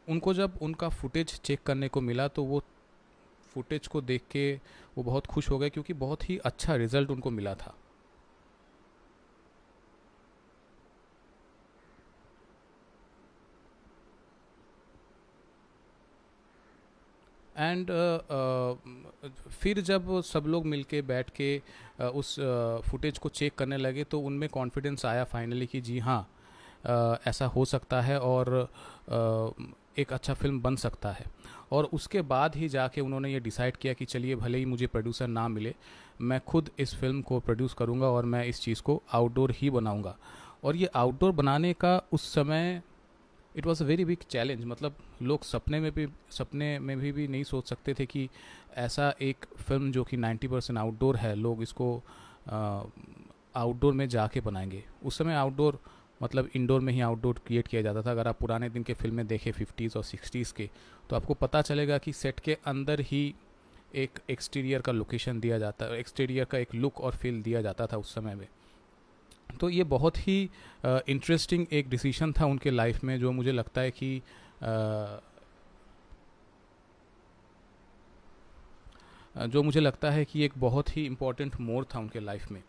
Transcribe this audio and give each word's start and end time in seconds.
उनको 0.09 0.35
जब 0.35 0.59
उनका 0.63 0.89
फुटेज 0.89 1.41
चेक 1.41 1.63
करने 1.63 1.89
को 1.89 2.01
मिला 2.01 2.29
तो 2.29 2.45
वो 2.45 2.63
फुटेज 3.55 3.87
को 3.87 4.01
देख 4.01 4.23
के 4.31 4.61
वो 4.97 5.03
बहुत 5.05 5.27
खुश 5.27 5.51
हो 5.51 5.59
गए 5.59 5.71
क्योंकि 5.71 5.93
बहुत 5.93 6.31
ही 6.31 6.39
अच्छा 6.39 6.77
रिज़ल्ट 6.77 7.11
उनको 7.11 7.31
मिला 7.31 7.55
था। 7.55 7.75
एंड 17.59 17.91
uh, 17.91 18.19
uh, 19.29 19.51
फिर 19.51 19.81
जब 19.81 20.21
सब 20.21 20.45
लोग 20.47 20.67
मिलके 20.67 21.03
बैठ 21.03 21.31
के 21.31 21.59
uh, 21.59 22.05
उस 22.05 22.35
फुटेज 22.91 23.19
को 23.19 23.29
चेक 23.29 23.55
करने 23.55 23.77
लगे 23.77 24.05
तो 24.05 24.21
उनमें 24.21 24.49
कॉन्फिडेंस 24.49 25.07
आया 25.07 25.25
फाइनली 25.25 25.67
कि 25.67 25.81
जी 25.81 25.99
हाँ 25.99 26.29
ऐसा 27.27 27.47
हो 27.47 27.65
सकता 27.65 28.01
है 28.01 28.19
और 28.21 28.69
एक 29.99 30.13
अच्छा 30.13 30.35
फ़िल्म 30.35 30.61
बन 30.61 30.77
सकता 30.77 31.11
है। 31.13 31.25
और 31.73 31.85
उसके 31.85 32.23
बाद 32.23 32.57
ही 32.57 32.69
जाके 32.69 33.01
उन्होंने 33.01 33.33
ये 33.33 33.41
डिसाइड 33.41 33.77
किया 33.77 33.93
कि 33.93 34.05
चलिए 34.05 34.37
भले 34.37 34.59
ही 34.59 34.65
मुझे 34.65 34.87
प्रोड्यूसर 34.87 35.27
ना 35.27 35.47
मिले 35.49 35.75
मैं 36.21 36.41
खुद 36.41 36.71
इस 36.79 36.95
फ़िल्म 36.95 37.23
को 37.23 37.41
प्रोड्यूस 37.41 37.75
करूँगा 37.75 38.07
और 38.07 38.25
मैं 38.25 38.45
इस 38.47 38.61
चीज़ 38.61 38.83
को 38.83 39.03
आउटडोर 39.13 39.55
ही 39.57 39.71
बनाऊँगा। 39.71 40.17
और 40.65 40.77
ये 40.77 40.87
आउटडोर 40.87 41.33
बनाने 41.33 41.73
का 41.73 41.97
उस 42.13 42.35
समय 42.35 42.83
it 43.57 43.67
was 43.67 43.83
a 43.85 43.87
very 43.87 44.05
big 44.05 44.19
challenge 44.31 44.65
मतलब 44.65 44.97
लोग 45.23 45.45
सपने 45.45 45.81
में 45.81 45.91
भी 45.93 46.07
सपने 46.31 46.79
में 46.79 46.99
भी, 46.99 47.13
भी 47.13 47.27
नहीं 47.29 47.45
सोच 47.45 47.69
सकते 47.69 47.95
थे 47.95 48.07
कि 48.07 48.29
ऐसा 48.77 49.13
एक 49.23 49.47
फ़िल्म 49.59 49.91
जो 49.93 50.05
कि 50.05 50.17
90 50.17 50.49
परसेंट 50.49 50.79
आउटडोर 50.79 51.17
है 51.17 51.35
लोग 51.35 51.63
इसको 51.63 51.95
आउटडोर 53.57 53.93
में 53.93 54.09
जाके 54.09 54.41
बनाएँगे। 54.41 54.83
उस 55.05 55.19
समय 55.19 55.35
आउटडोर 55.35 55.79
मतलब 56.23 56.49
इंडोर 56.57 56.81
में 56.81 56.93
ही 56.93 57.01
आउटडोर 57.01 57.41
क्रिएट 57.47 57.69
किया 57.69 57.83
जाता 57.83 58.03
था। 58.03 58.11
अगर 58.11 58.29
आप 58.29 58.39
पुराने 58.41 58.69
दिन 58.71 58.83
के 58.83 58.95
फ़िल्में 58.95 59.27
देखें 59.27 59.51
फिफ्टीज़ 59.53 59.97
और 59.99 60.05
सिक्सटीज़ 60.05 60.53
के 60.55 60.69
तो 61.11 61.17
आपको 61.17 61.35
पता 61.35 61.63
चलेगा 61.63 61.99
कि 61.99 62.13
सेट 62.13 62.41
के 62.41 62.57
अंदर 62.67 63.01
ही 63.01 63.35
एक 63.95 64.19
एक्सटीरियर 64.31 64.81
का 64.81 64.93
लोकेशन 64.93 65.41
दिया 65.41 65.59
जाता 65.59 65.87
है 65.87 65.99
एक्सटीरियर 65.99 66.45
का 66.45 66.59
एक 66.59 66.75
लुक 66.75 67.01
और 67.01 67.13
फील 67.13 67.43
दिया 67.43 67.63
जाता 67.63 67.87
था 67.87 67.97
उस 67.97 68.15
समय 68.15 68.35
में। 68.35 68.47
तो 69.61 69.69
ये 69.71 69.85
बहुत 69.87 70.19
ही 70.19 70.43
इंटरेस्टिंग 70.85 71.67
एक 71.73 71.89
डिसीज़न 71.91 72.33
था 72.33 72.47
उनके 72.47 72.71
लाइफ 72.71 73.03
में, 73.05 73.19
जो 73.19 73.33
मुझे 73.33 73.53
लगता 73.53 73.81
है 73.81 73.91
कि 73.93 74.21
जो 79.35 79.63
मुझे 79.63 79.81
लगता 79.81 80.11
है 80.11 80.25
कि 80.25 80.45
एक 80.45 80.53
बहुत 80.59 80.97
ही 80.97 81.05
इम्पोर्टेंट 81.07 81.61
मोड़ 81.61 81.85
था 81.85 81.99
उनके 81.99 82.21
लाइफ 82.21 82.51
में। 82.51 82.63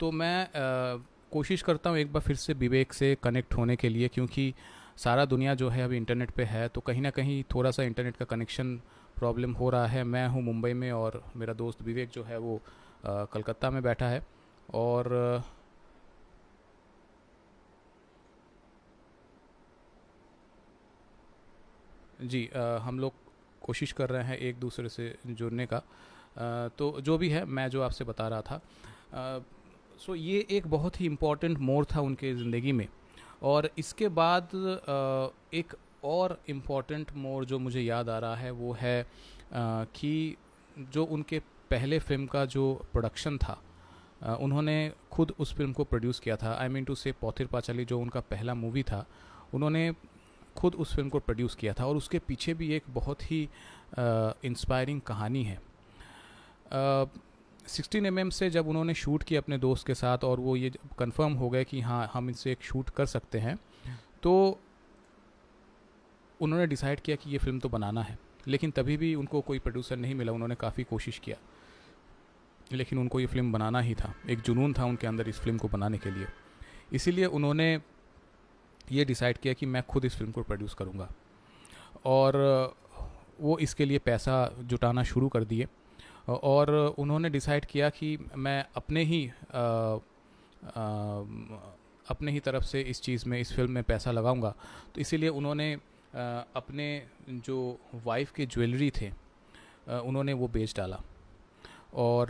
तो 0.00 0.10
मैं 0.12 0.48
कोशिश 1.32 1.62
करता 1.62 1.90
हूँ 1.90 1.98
एक 1.98 2.12
बार 2.12 2.22
फिर 2.22 2.36
से 2.36 2.52
विवेक 2.54 2.92
से 2.92 3.16
कनेक्ट 3.22 3.54
होने 3.54 3.76
के 3.76 3.88
लिए, 3.88 4.08
क्योंकि 4.08 4.52
सारा 4.96 5.24
दुनिया 5.24 5.54
जो 5.54 5.68
है 5.68 5.82
अभी 5.82 5.96
इंटरनेट 5.96 6.30
पे 6.30 6.44
है 6.44 6.66
तो 6.68 6.80
कहीं 6.80 7.02
ना 7.02 7.10
कहीं 7.10 7.42
थोड़ा 7.54 7.70
सा 7.70 7.82
इंटरनेट 7.82 8.16
का 8.16 8.24
कनेक्शन 8.26 8.74
प्रॉब्लम 9.16 9.52
हो 9.52 9.70
रहा 9.70 9.86
है। 9.86 10.04
मैं 10.04 10.26
हूँ 10.28 10.42
मुंबई 10.42 10.72
में 10.72 10.90
और 10.92 11.22
मेरा 11.36 11.52
दोस्त 11.54 11.82
विवेक 11.82 12.10
जो 12.10 12.22
है 12.24 12.38
वो 12.38 12.60
कलकत्ता 13.06 13.70
में 13.70 13.82
बैठा 13.82 14.08
है। 14.08 14.22
और 14.74 15.42
जी 22.22 22.48
आ, 22.48 22.76
हम 22.78 22.98
लोग 22.98 23.12
कोशिश 23.62 23.92
कर 23.92 24.10
रहे 24.10 24.24
हैं 24.24 24.36
एक 24.38 24.58
दूसरे 24.60 24.88
से 24.88 25.14
जुड़ने 25.26 25.66
का। 25.66 25.76
आ, 25.76 26.68
तो 26.68 27.00
जो 27.00 27.18
भी 27.18 27.28
है 27.28 27.44
मैं 27.46 27.68
जो 27.70 27.82
आपसे 27.82 28.04
बता 28.04 28.28
रहा 28.28 28.40
था 28.40 28.54
आ, 28.54 29.38
सो 29.98 30.14
ये 30.14 30.46
एक 30.50 30.66
बहुत 30.66 31.00
ही 31.00 31.06
इंपॉर्टेंट 31.06 31.58
मोड़ 31.58 31.84
था 31.86 32.00
उनके 32.00 32.34
ज़िंदगी 32.34 32.72
में। 32.72 32.88
और 33.42 33.70
इसके 33.78 34.08
बाद 34.10 34.44
आ, 34.44 35.28
एक 35.54 35.74
और 36.04 36.40
इंपॉर्टेंट 36.48 37.10
मोड़ 37.16 37.44
जो 37.44 37.58
मुझे 37.58 37.80
याद 37.80 38.08
आ 38.08 38.18
रहा 38.18 38.36
है 38.36 38.50
वो 38.50 38.72
है 38.80 39.00
आ, 39.02 39.84
कि 39.84 40.36
जो 40.78 41.04
उनके 41.04 41.38
पहले 41.70 41.98
फ़िल्म 41.98 42.26
का 42.26 42.44
जो 42.44 42.72
प्रोडक्शन 42.92 43.38
था 43.38 43.60
आ, 44.22 44.34
उन्होंने 44.34 44.92
खुद 45.12 45.34
उस 45.38 45.54
फ़िल्म 45.54 45.72
को 45.72 45.84
प्रोड्यूस 45.84 46.20
किया 46.20 46.36
था। 46.36 46.54
आई 46.54 46.68
मीन 46.68 46.84
टू 46.84 46.94
से 46.94 47.12
पौथिर 47.12 47.46
पाचाली 47.46 47.84
जो 47.84 47.98
उनका 48.00 48.20
पहला 48.20 48.54
मूवी 48.54 48.82
था 48.82 49.06
उन्होंने 49.54 49.90
खुद 50.60 50.74
उस 50.74 50.94
फ़िल्म 50.94 51.08
को 51.08 51.18
प्रोड्यूस 51.18 51.54
किया 51.54 51.72
था 51.72 51.86
और 51.86 51.96
उसके 51.96 52.18
पीछे 52.18 52.54
भी 52.54 52.72
एक 52.74 52.84
बहुत 52.90 53.30
ही 53.30 53.42
इंस्पायरिंग 54.44 55.00
कहानी 55.00 55.42
है। 55.44 55.58
सिक्सटीन 57.66 58.06
एम 58.06 58.18
mm 58.20 58.32
से 58.32 58.50
जब 58.50 58.68
उन्होंने 58.68 58.94
शूट 58.94 59.22
किया 59.22 59.40
अपने 59.40 59.58
दोस्त 59.58 59.86
के 59.86 59.94
साथ 59.94 60.24
और 60.24 60.40
वो 60.40 60.56
ये 60.56 60.70
कंफर्म 60.98 61.32
हो 61.32 61.48
गए 61.50 61.64
कि 61.64 61.80
हाँ 61.80 62.10
हम 62.12 62.28
इनसे 62.28 62.52
एक 62.52 62.62
शूट 62.62 62.90
कर 62.90 63.06
सकते 63.06 63.38
हैं 63.38 63.56
तो 64.22 64.32
उन्होंने 66.40 66.66
डिसाइड 66.66 67.00
किया 67.00 67.16
कि 67.16 67.30
ये 67.30 67.38
फ़िल्म 67.38 67.58
तो 67.58 67.68
बनाना 67.68 68.02
है। 68.02 68.18
लेकिन 68.48 68.70
तभी 68.70 68.96
भी 68.96 69.14
उनको 69.14 69.40
कोई 69.40 69.58
प्रोड्यूसर 69.58 69.96
नहीं 69.96 70.14
मिला, 70.14 70.32
उन्होंने 70.32 70.54
काफ़ी 70.54 70.84
कोशिश 70.84 71.18
किया। 71.18 71.36
लेकिन 72.72 72.98
उनको 72.98 73.20
ये 73.20 73.26
फ़िल्म 73.26 73.52
बनाना 73.52 73.80
ही 73.80 73.94
था, 73.94 74.14
एक 74.30 74.40
जुनून 74.40 74.72
था 74.72 74.84
उनके 74.84 75.06
अंदर 75.06 75.28
इस 75.28 75.40
फ़िल्म 75.40 75.58
को 75.58 75.68
बनाने 75.68 75.98
के 75.98 76.10
लिए। 76.10 76.26
इसीलिए 76.92 77.26
उन्होंने 77.28 77.80
ये 78.92 79.04
डिसाइड 79.04 79.38
किया 79.38 79.54
कि 79.54 79.66
मैं 79.66 79.82
खुद 79.82 80.04
इस 80.04 80.16
फ़िल्म 80.16 80.32
को 80.32 80.42
प्रोड्यूस 80.42 80.74
करूँगा। 80.74 81.08
और 82.04 82.36
वो 83.40 83.58
इसके 83.58 83.84
लिए 83.84 83.98
पैसा 83.98 84.54
जुटाना 84.60 85.02
शुरू 85.02 85.28
कर 85.28 85.44
दिए। 85.44 85.66
और 86.28 86.70
उन्होंने 86.98 87.30
डिसाइड 87.30 87.64
किया 87.64 87.90
कि 87.90 88.16
मैं 88.36 88.64
अपने 88.76 89.02
ही 89.04 89.26
आ, 89.26 89.60
आ, 89.60 90.00
अपने 92.08 92.32
ही 92.32 92.40
तरफ़ 92.40 92.64
से 92.64 92.80
इस 92.80 93.00
चीज़ 93.02 93.28
में 93.28 93.40
इस 93.40 93.52
फ़िल्म 93.52 93.70
में 93.70 93.82
पैसा 93.82 94.10
लगाऊँगा। 94.10 94.54
तो 94.94 95.00
इसीलिए 95.00 95.28
उन्होंने 95.28 95.72
अपने 96.56 97.06
जो 97.30 97.78
वाइफ 98.04 98.32
के 98.32 98.46
ज्वेलरी 98.46 98.90
थे 98.90 99.10
उन्होंने 99.88 100.32
वो 100.32 100.48
बेच 100.48 100.74
डाला। 100.76 101.00
और 101.94 102.26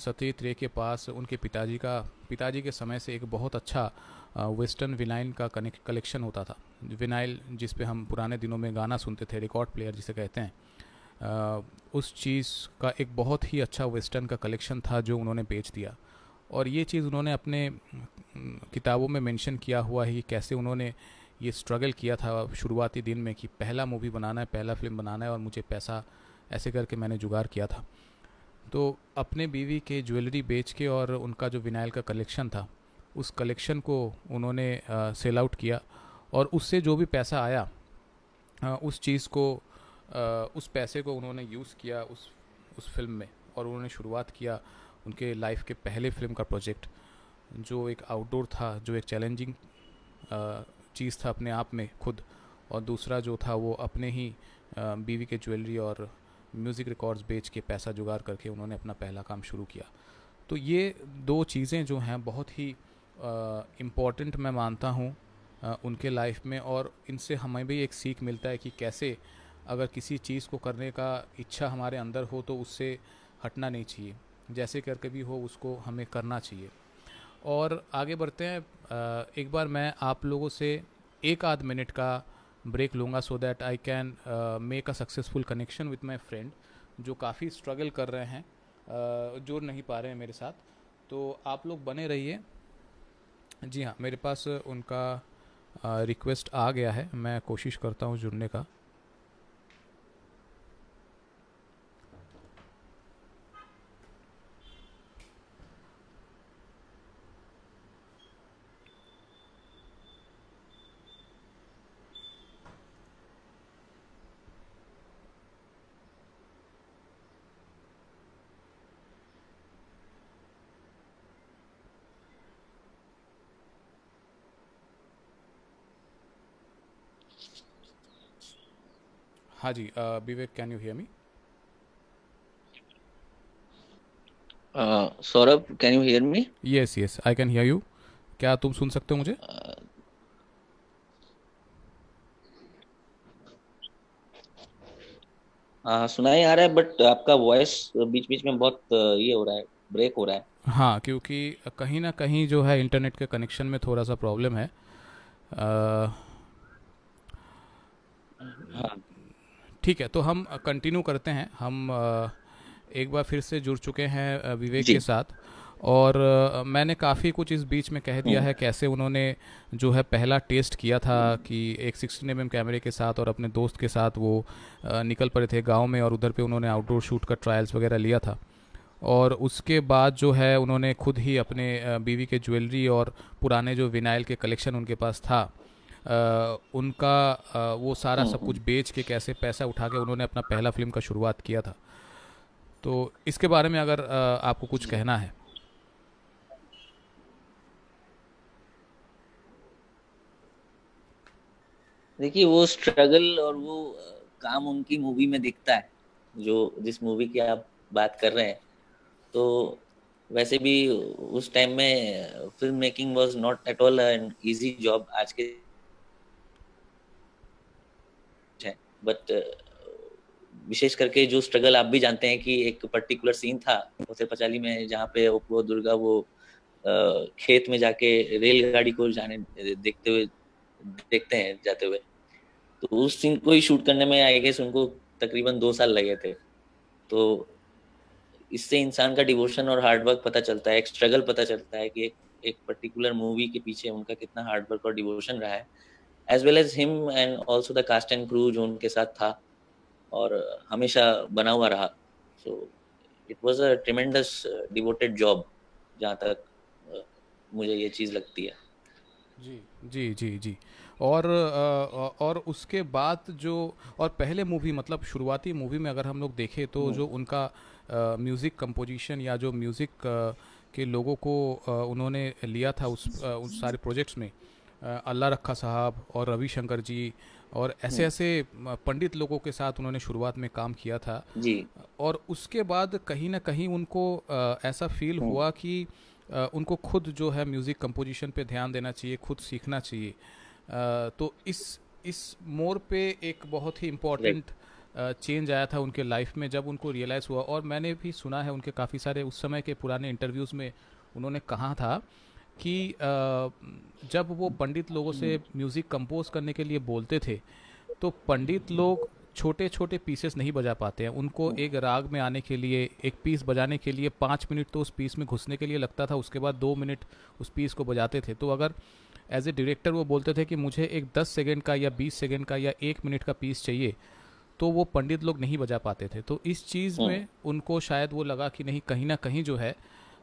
सत्यजीत 0.00 0.42
रे 0.42 0.54
के 0.54 0.68
पास 0.68 1.08
उनके 1.08 1.36
पिताजी 1.36 1.78
का 1.78 2.00
पिताजी 2.28 2.62
के 2.62 2.72
समय 2.72 2.98
से 2.98 3.14
एक 3.14 3.24
बहुत 3.24 3.56
अच्छा 3.56 3.90
वेस्टर्न 4.36 4.94
विनाइल 4.94 5.32
का 5.32 5.46
कलेक्शन 5.48 6.22
होता 6.22 6.44
था। 6.44 6.56
विनाइल 6.82 7.38
जिस 7.52 7.72
पे 7.72 7.84
हम 7.84 8.04
पुराने 8.04 8.38
दिनों 8.38 8.58
में 8.58 8.74
गाना 8.76 8.96
सुनते 8.96 9.24
थे 9.24 9.38
रिकॉर्ड 9.38 9.70
प्लेयर 9.70 9.94
जिसे 9.94 10.12
कहते 10.12 10.40
हैं 10.40 10.52
उस 11.94 12.14
चीज़ 12.14 12.48
का 12.80 12.92
एक 13.00 13.14
बहुत 13.16 13.52
ही 13.52 13.60
अच्छा 13.60 13.84
वेस्टर्न 13.86 14.26
का 14.26 14.36
कलेक्शन 14.36 14.80
था 14.80 15.00
जो 15.00 15.18
उन्होंने 15.18 15.42
बेच 15.42 15.70
दिया। 15.70 15.94
और 16.50 16.68
ये 16.68 16.84
चीज़ 16.84 17.04
उन्होंने 17.06 17.32
अपने 17.32 17.70
किताबों 18.72 19.08
में 19.08 19.20
मेंशन 19.20 19.56
किया 19.56 19.80
हुआ 19.80 20.04
है 20.06 20.14
कि 20.14 20.22
कैसे 20.28 20.54
उन्होंने 20.54 20.92
ये 21.42 21.52
स्ट्रगल 21.52 21.92
किया 21.92 22.16
था 22.16 22.52
शुरुआती 22.54 23.02
दिन 23.02 23.18
में 23.18 23.34
कि 23.34 23.46
पहला 23.60 23.86
मूवी 23.86 24.10
बनाना 24.10 24.40
है, 24.40 24.46
पहला 24.46 24.74
फ़िल्म 24.74 24.96
बनाना 24.96 25.24
है 25.24 25.30
और 25.30 25.38
मुझे 25.38 25.62
पैसा 25.62 26.02
ऐसे 26.52 26.70
करके 26.72 26.96
मैंने 26.96 27.18
जुगाड़ 27.18 27.46
किया 27.46 27.66
था। 27.66 27.84
तो 28.72 28.96
अपने 29.16 29.46
बीवी 29.46 29.78
के 29.80 30.02
ज्वेलरी 30.02 30.42
बेच 30.42 30.72
के 30.72 30.86
और 30.88 31.12
उनका 31.12 31.48
जो 31.48 31.60
विनाइल 31.60 31.90
का 31.90 32.00
कलेक्शन 32.00 32.48
था 32.48 32.68
उस 33.16 33.30
कलेक्शन 33.30 33.80
को 33.80 33.96
उन्होंने 34.30 34.82
सेल 34.90 35.38
आउट 35.38 35.54
किया 35.54 35.80
और 36.32 36.46
उससे 36.52 36.80
जो 36.80 36.96
भी 36.96 37.04
पैसा 37.04 37.42
आया 37.42 37.68
उस 38.82 39.00
चीज़ 39.00 39.28
को 39.28 39.44
उस 40.56 40.66
पैसे 40.74 41.02
को 41.02 41.14
उन्होंने 41.14 41.42
यूज़ 41.42 41.74
किया 41.80 42.02
उस 42.02 42.30
उस 42.78 42.88
फ़िल्म 42.88 43.10
में 43.10 43.28
और 43.56 43.66
उन्होंने 43.66 43.88
शुरुआत 43.88 44.30
किया 44.30 44.60
उनके 45.06 45.32
लाइफ 45.34 45.62
के 45.62 45.74
पहले 45.74 46.10
फ़िल्म 46.10 46.32
का 46.34 46.44
प्रोजेक्ट 46.44 46.86
जो 47.60 47.88
एक 47.88 48.02
आउटडोर 48.10 48.46
था, 48.46 48.78
जो 48.78 48.94
एक 48.94 49.04
चैलेंजिंग 49.04 49.54
चीज़ 50.96 51.18
था 51.24 51.28
अपने 51.28 51.50
आप 51.50 51.74
में 51.74 51.88
खुद 52.00 52.22
और 52.70 52.80
दूसरा 52.80 53.20
जो 53.20 53.36
था 53.36 53.54
वो 53.54 53.72
अपने 53.72 54.10
ही 54.10 54.34
बीवी 54.78 55.26
के 55.26 55.38
ज्वेलरी 55.38 55.76
और 55.78 56.08
म्यूज़िक 56.56 56.88
रिकॉर्ड्स 56.88 57.22
बेच 57.28 57.48
के 57.48 57.60
पैसा 57.60 57.92
जुगाड़ 57.92 58.20
करके 58.22 58.48
उन्होंने 58.48 58.74
अपना 58.74 58.92
पहला 58.92 59.22
काम 59.22 59.42
शुरू 59.42 59.64
किया। 59.64 59.90
तो 60.48 60.56
ये 60.56 60.94
दो 61.26 61.42
चीज़ें 61.44 61.84
जो 61.86 61.98
हैं 61.98 62.22
बहुत 62.24 62.58
ही 62.58 62.74
इंपॉर्टेंट 63.80 64.36
मैं 64.36 64.50
मानता 64.50 64.88
हूँ 64.88 65.14
उनके 65.84 66.10
लाइफ 66.10 66.46
में 66.46 66.58
और 66.58 66.92
इनसे 67.10 67.34
हमें 67.34 67.66
भी 67.66 67.78
एक 67.82 67.92
सीख 67.92 68.22
मिलता 68.22 68.48
है 68.48 68.58
कि 68.58 68.70
कैसे 68.78 69.16
अगर 69.66 69.86
किसी 69.86 70.18
चीज़ 70.18 70.48
को 70.48 70.58
करने 70.58 70.90
का 70.90 71.10
इच्छा 71.40 71.68
हमारे 71.68 71.96
अंदर 71.96 72.24
हो 72.24 72.42
तो 72.42 72.56
उससे 72.58 72.98
हटना 73.44 73.68
नहीं 73.68 73.84
चाहिए। 73.84 74.14
जैसे 74.50 74.80
करके 74.80 75.08
भी 75.08 75.20
हो 75.20 75.38
उसको 75.44 75.74
हमें 75.76 76.04
करना 76.06 76.38
चाहिए। 76.38 76.68
और 77.44 77.84
आगे 77.94 78.14
बढ़ते 78.14 78.44
हैं। 78.44 78.60
एक 79.38 79.52
बार 79.52 79.68
मैं 79.68 79.92
आप 80.02 80.24
लोगों 80.24 80.48
से 80.48 80.82
एक 81.22 81.44
आध 81.44 81.62
मिनट 81.62 81.90
का 81.90 82.10
ब्रेक 82.66 82.94
लूँगा 82.96 83.20
so 83.20 83.38
that 83.38 83.62
I 83.62 83.76
can 83.84 84.16
make 84.62 84.90
a 84.90 84.92
successful 84.92 85.42
connection 85.42 85.88
with 85.88 86.04
my 86.04 86.16
friend 86.16 86.50
जो 87.00 87.14
काफ़ी 87.14 87.50
स्ट्रगल 87.50 87.90
कर 87.90 88.08
रहे 88.08 88.24
हैं 88.24 88.44
uh, 88.44 89.46
जुड़ 89.46 89.62
नहीं 89.62 89.82
पा 89.82 90.00
रहे 90.00 90.12
हैं 90.12 90.18
मेरे 90.18 90.32
साथ। 90.32 90.52
तो 91.10 91.40
आप 91.46 91.66
लोग 91.66 91.84
बने 91.84 92.06
रहिए। 92.06 92.38
जी 93.62 93.82
हाँ 93.82 93.94
मेरे 94.00 94.16
पास 94.16 94.46
उनका 94.48 95.22
रिक्वेस्ट 95.84 96.48
आ 96.54 96.70
गया 96.70 96.92
है। 96.92 97.08
मैं 97.14 97.40
कोशिश 97.40 97.76
करता 97.76 98.06
हूँ 98.06 98.18
जुड़ने 98.18 98.48
का। 98.48 98.64
हाँ 129.72 129.78
जी 129.78 129.90
Vivek 130.26 130.50
can 130.56 130.72
you 130.72 130.78
hear 130.78 130.94
me 130.94 131.04
Saurabh 135.24 135.76
can 135.80 135.94
you 135.94 136.02
hear 136.02 136.22
me 136.22 136.46
yes 136.64 136.96
yes 136.98 137.18
I 137.26 137.34
can 137.34 137.50
hear 137.50 137.64
you 137.66 137.80
क्या 138.40 138.54
तुम 138.56 138.72
सुन 138.72 138.90
सकते 138.90 139.14
हो 139.14 139.18
मुझे? 139.18 139.32
Uh, 139.32 139.80
हाँ 145.84 146.06
सुनाई 146.08 146.42
आ 146.42 146.52
रहा 146.54 146.64
है 146.64 146.72
बट 146.74 147.00
आपका 147.02 147.34
वॉइस 147.34 147.72
बीच 147.96 148.26
बीच 148.28 148.44
में 148.44 148.58
बहुत 148.58 148.82
ये 148.92 149.32
हो 149.32 149.44
रहा 149.44 149.54
है 149.56 149.64
ब्रेक 149.92 150.14
हो 150.18 150.24
रहा 150.24 150.36
है। 150.36 150.44
हाँ 150.66 150.98
क्योंकि 151.00 151.38
कहीं 151.78 152.00
ना 152.00 152.10
कहीं 152.20 152.46
जो 152.48 152.62
है 152.62 152.78
इंटरनेट 152.80 153.16
के 153.16 153.26
कनेक्शन 153.26 153.66
में 153.66 153.78
थोड़ा 153.86 154.02
सा 154.02 154.14
प्रॉब्लम 154.14 154.56
है। 154.56 154.68
आ, 155.54 156.06
हाँ। 158.74 158.94
ठीक 159.84 160.00
है 160.00 160.08
तो 160.08 160.20
हम 160.20 160.44
कंटिन्यू 160.66 161.02
करते 161.02 161.30
हैं। 161.30 161.48
हम 161.58 161.88
एक 162.96 163.10
बार 163.12 163.22
फिर 163.22 163.40
से 163.40 163.60
जुड़ 163.60 163.78
चुके 163.78 164.02
हैं 164.08 164.54
विवेक 164.54 164.86
के 164.86 165.00
साथ। 165.00 165.34
और 165.84 166.16
मैंने 166.66 166.94
काफ़ी 166.94 167.30
कुछ 167.30 167.52
इस 167.52 167.62
बीच 167.64 167.90
में 167.92 168.00
कह 168.02 168.20
दिया 168.20 168.38
हम्म। 168.38 168.48
है 168.48 168.54
कैसे 168.54 168.86
उन्होंने 168.86 169.24
जो 169.74 169.90
है 169.90 170.02
पहला 170.02 170.38
टेस्ट 170.48 170.74
किया 170.74 170.98
था 170.98 171.34
कि 171.46 171.58
एक 171.80 171.96
सिक्सटीन 171.96 172.30
एम 172.30 172.48
कैमरे 172.48 172.80
के 172.80 172.90
साथ 172.90 173.20
और 173.20 173.28
अपने 173.28 173.48
दोस्त 173.48 173.76
के 173.76 173.88
साथ 173.88 174.18
वो 174.18 174.44
निकल 174.84 175.28
पड़े 175.28 175.46
थे 175.46 175.62
गाँव 175.62 175.86
में 175.86 176.00
और 176.00 176.12
उधर 176.12 176.30
पे 176.30 176.42
उन्होंने 176.42 176.68
आउटडोर 176.68 177.00
शूट 177.00 177.24
का 177.24 177.34
ट्रायल्स 177.34 177.74
वगैरह 177.74 177.96
लिया 177.96 178.18
था। 178.18 178.38
और 179.04 179.32
उसके 179.42 179.80
बाद 179.82 180.14
जो 180.14 180.30
है 180.32 180.58
उन्होंने 180.58 180.92
खुद 180.94 181.18
ही 181.18 181.36
अपने 181.36 181.98
बीवी 182.00 182.26
के 182.26 182.38
ज्वेलरी 182.38 182.86
और 182.88 183.12
पुराने 183.40 183.74
जो 183.74 183.88
विनाइल 183.88 184.24
के 184.24 184.34
कलेक्शन 184.34 184.74
उनके 184.74 184.94
पास 184.94 185.20
था। 185.20 185.42
उनका 186.04 187.76
वो 187.80 187.94
सारा 187.94 188.24
सब 188.24 188.44
कुछ 188.46 188.58
बेच 188.60 188.90
के 188.90 189.02
कैसे 189.02 189.32
पैसा 189.40 189.66
उठा 189.66 189.88
के 189.88 189.98
उन्होंने 189.98 190.24
अपना 190.24 190.40
पहला 190.40 190.70
फ़िल्म 190.70 190.90
का 190.90 191.00
शुरुआत 191.00 191.40
किया 191.40 191.60
था। 191.60 191.74
तो 192.84 193.12
इसके 193.26 193.48
बारे 193.48 193.68
में 193.68 193.78
अगर 193.80 194.00
आपको 194.44 194.66
कुछ 194.66 194.86
कहना 194.86 195.16
है। 195.16 195.32
देखिए 202.18 202.44
वो 202.44 202.64
स्ट्रगल 202.66 203.38
और 203.40 203.56
वो 203.56 203.76
काम 204.40 204.66
उनकी 204.68 204.98
मूवी 204.98 205.26
में 205.26 205.40
दिखता 205.42 205.74
है 205.74 205.88
जो 206.34 206.74
जिस 206.78 207.02
मूवी 207.02 207.26
की 207.28 207.38
आप 207.38 207.66
बात 207.92 208.18
कर 208.20 208.32
रहे 208.32 208.46
हैं। 208.46 208.60
तो 209.34 209.78
वैसे 210.30 210.58
भी 210.58 210.88
उस 210.88 211.52
टाइम 211.54 211.76
में 211.76 212.48
film 212.60 212.74
making 212.76 213.16
was 213.16 213.36
not 213.36 213.68
at 213.68 213.82
all 213.82 214.00
an 214.00 214.32
easy 214.44 214.76
job 214.80 215.06
आज 215.20 215.32
के 215.32 215.42
बट 219.02 219.32
विशेष 220.68 220.94
करके 220.94 221.24
जो 221.26 221.40
स्ट्रगल 221.40 221.76
आप 221.76 221.86
भी 221.86 221.98
जानते 221.98 222.26
हैं 222.26 222.38
कि 222.40 222.60
एक 222.68 222.84
पर्टिकुलर 222.86 223.32
सीन 223.32 223.58
था, 223.58 223.76
उसे 224.10 224.24
पचाली 224.24 224.58
में 224.58 224.86
जहाँ 224.88 225.06
पे 225.14 225.28
वो 225.28 225.62
दुर्गा 225.62 225.94
वो 225.94 226.20
खेत 227.38 227.68
में 227.68 227.78
जाके 227.78 228.38
रेलगाड़ी 228.38 228.90
को 228.90 229.10
जाने, 229.10 229.38
देखते 229.38 230.10
हुए, 230.10 230.26
देखते 231.10 231.36
हैं 231.36 231.58
जाते 231.64 231.86
हुए। 231.86 232.00
तो 232.82 232.86
उस 232.96 233.20
सीन 233.20 233.36
को 233.36 233.52
ही 233.52 233.60
शूट 233.60 233.84
करने 233.86 234.06
में 234.06 234.20
आई 234.22 234.40
गेस 234.40 234.60
उनको 234.60 234.86
तकरीबन 235.20 235.58
दो 235.58 235.72
साल 235.72 235.90
लगे 235.90 236.16
थे। 236.16 236.32
तो 237.10 237.48
इससे 238.50 238.80
इंसान 238.80 239.14
का 239.14 239.22
डिवोशन 239.22 239.68
और 239.68 239.80
हार्डवर्क 239.80 240.22
पता 240.24 240.40
चलता 240.40 240.70
है, 240.70 240.78
एक 240.78 240.88
स्ट्रगल 240.88 241.20
पता 241.20 241.44
चलता 241.44 241.78
है 241.78 241.88
कि 241.88 242.10
एक 242.44 242.56
पर्टिकुलर 242.68 243.12
मूवी 243.12 243.46
के 243.48 243.58
पीछे 243.58 243.90
उनका 243.90 244.14
कितना 244.14 244.42
हार्डवर्क 244.42 244.86
और 244.86 244.94
डिवोशन 244.94 245.34
रहा 245.34 245.52
है। 245.52 245.66
As 246.28 246.44
well 246.44 246.58
as 246.58 246.74
him 246.76 247.10
and 247.10 247.38
also 247.38 247.74
the 247.74 247.84
cast 247.88 248.12
and 248.12 248.28
crew 248.28 248.50
जो 248.52 248.64
उनके 248.64 248.88
साथ 248.88 249.06
था 249.20 249.30
और 250.12 250.34
हमेशा 250.70 251.04
बना 251.30 251.50
हुआ 251.50 251.68
रहा। 251.68 251.86
So 252.44 252.68
it 253.30 253.36
was 253.44 253.62
a 253.62 253.74
tremendous 253.84 254.42
devoted 254.72 255.16
job 255.16 255.44
जहाँ 256.00 256.16
तक 256.22 256.44
uh, 256.86 257.02
मुझे 257.52 257.74
ये 257.74 257.88
चीज़ 257.90 258.12
लगती 258.12 258.44
है। 258.46 258.54
जी 259.38 259.60
जी 259.84 260.12
जी 260.14 260.38
जी। 260.38 260.56
और 261.00 261.26
और 262.20 262.38
उसके 262.46 262.82
बाद 262.92 263.30
जो 263.40 263.54
और 263.98 264.08
पहले 264.18 264.44
मूवी 264.44 264.72
मतलब 264.72 265.04
शुरुआती 265.04 265.52
मूवी 265.52 265.78
में 265.78 265.90
अगर 265.90 266.06
हम 266.06 266.20
लोग 266.20 266.34
देखें 266.36 266.66
तो 266.66 266.82
हम्म। 266.82 266.94
जो 266.94 267.06
उनका 267.08 267.42
म्यूज़िक 268.20 268.56
कंपोजिशन 268.58 269.20
या 269.20 269.36
जो 269.36 269.52
म्यूज़िक 269.52 269.90
के 270.74 270.84
लोगों 270.86 271.14
को 271.26 271.34
उन्होंने 271.66 272.22
लिया 272.44 272.72
था 272.72 272.86
उस 272.88 273.06
उस 273.24 273.60
सारे 273.60 273.78
प्रोजेक्ट्स 273.78 274.18
में 274.18 274.30
अल्लाह 274.82 275.30
रखा 275.30 275.54
साहब 275.54 276.06
और 276.14 276.30
रविशंकर 276.30 276.80
जी 276.80 277.12
और 277.54 277.74
ऐसे 277.84 277.96
हम्म। 277.96 278.06
ऐसे 278.06 278.76
पंडित 278.86 279.16
लोगों 279.16 279.38
के 279.38 279.52
साथ 279.52 279.78
उन्होंने 279.78 280.00
शुरुआत 280.00 280.38
में 280.38 280.48
काम 280.54 280.72
किया 280.74 280.98
था। 280.98 281.24
जी। 281.38 281.66
और 282.00 282.22
उसके 282.28 282.62
बाद 282.64 282.98
कहीं 283.06 283.28
ना 283.30 283.38
कहीं 283.40 283.68
उनको 283.68 284.04
ऐसा 284.64 284.86
फील 284.88 285.18
हम्म। 285.18 285.30
हुआ 285.30 285.50
कि 285.52 285.86
उनको 286.54 286.76
खुद 286.84 287.12
जो 287.16 287.30
है 287.30 287.44
म्यूज़िक 287.44 287.78
कंपोजिशन 287.78 288.30
पे 288.30 288.44
ध्यान 288.44 288.72
देना 288.72 288.90
चाहिए 288.92 289.16
खुद 289.22 289.38
सीखना 289.40 289.80
चाहिए। 289.80 290.14
तो 291.18 291.32
इस 291.46 291.78
इस 292.06 292.36
मोर 292.42 292.78
पे 292.90 293.00
एक 293.22 293.44
बहुत 293.50 293.82
ही 293.82 293.88
इम्पोर्टेंट 293.88 294.44
चेंज 294.96 295.50
आया 295.50 295.66
था 295.66 295.78
उनके 295.78 296.02
लाइफ 296.02 296.36
में 296.36 296.48
जब 296.50 296.68
उनको 296.68 296.90
रियलाइज़ 296.90 297.26
हुआ। 297.30 297.42
और 297.42 297.62
मैंने 297.64 297.92
भी 297.94 298.12
सुना 298.12 298.42
है 298.42 298.52
उनके 298.52 298.70
काफ़ी 298.72 298.98
सारे 298.98 299.22
उस 299.22 299.40
समय 299.42 299.62
के 299.62 299.74
पुराने 299.74 300.10
इंटरव्यूज़ 300.10 300.56
में 300.56 300.72
उन्होंने 301.16 301.40
कहा 301.48 301.72
था 301.74 302.00
कि 302.62 302.94
जब 304.12 304.36
वो 304.38 304.48
पंडित 304.50 304.90
लोगों 304.90 305.12
से 305.12 305.38
म्यूज़िक 305.56 305.88
कंपोज 305.88 306.28
करने 306.28 306.52
के 306.52 306.64
लिए 306.64 306.78
बोलते 306.84 307.18
थे 307.18 307.40
तो 308.02 308.10
पंडित 308.28 308.70
लोग 308.72 309.08
छोटे 309.36 309.68
छोटे 309.68 309.98
पीसेस 309.98 310.36
नहीं 310.36 310.52
बजा 310.52 310.72
पाते 310.74 311.04
हैं। 311.04 311.10
उनको 311.10 311.50
एक 311.58 311.74
राग 311.74 312.10
में 312.12 312.18
आने 312.20 312.40
के 312.40 312.56
लिए 312.56 312.88
एक 313.04 313.14
पीस 313.24 313.44
बजाने 313.46 313.78
के 313.78 313.92
लिए 313.92 314.08
पाँच 314.20 314.46
मिनट 314.50 314.66
तो 314.72 314.80
उस 314.80 314.90
पीस 314.90 315.18
में 315.18 315.26
घुसने 315.26 315.56
के 315.56 315.66
लिए 315.66 315.78
लगता 315.78 316.06
था 316.06 316.16
उसके 316.16 316.38
बाद 316.38 316.54
दो 316.56 316.74
मिनट 316.76 317.04
उस 317.40 317.48
पीस 317.48 317.74
को 317.74 317.84
बजाते 317.84 318.20
थे। 318.20 318.34
तो 318.34 318.48
अगर 318.48 318.72
एज 319.30 319.48
ए 319.48 319.52
डायरेक्टर 319.52 319.90
वो 319.90 320.04
बोलते 320.04 320.34
थे 320.34 320.44
कि 320.44 320.56
मुझे 320.56 320.84
एक 320.84 321.06
दस 321.14 321.28
सेकेंड 321.30 321.62
का 321.62 321.74
या 321.74 321.90
बीस 321.90 322.14
सेकेंड 322.14 322.44
का 322.46 322.56
या 322.56 322.72
एक 322.82 323.04
मिनट 323.04 323.22
का 323.22 323.32
पीस 323.32 323.64
चाहिए 323.64 323.94
तो 324.60 324.70
वो 324.70 324.84
पंडित 324.84 325.24
लोग 325.24 325.40
नहीं 325.40 325.58
बजा 325.58 325.78
पाते 325.78 326.08
थे। 326.08 326.20
तो 326.20 326.40
इस 326.46 326.66
चीज़ 326.66 327.00
में 327.00 327.16
हम्म। 327.16 327.48
उनको 327.50 327.80
शायद 327.80 328.12
वो 328.12 328.24
लगा 328.24 328.48
कि 328.48 328.64
नहीं 328.64 328.80
कहीं 328.88 329.06
ना 329.06 329.16
कहीं 329.18 329.44
जो 329.44 329.56
है 329.56 329.74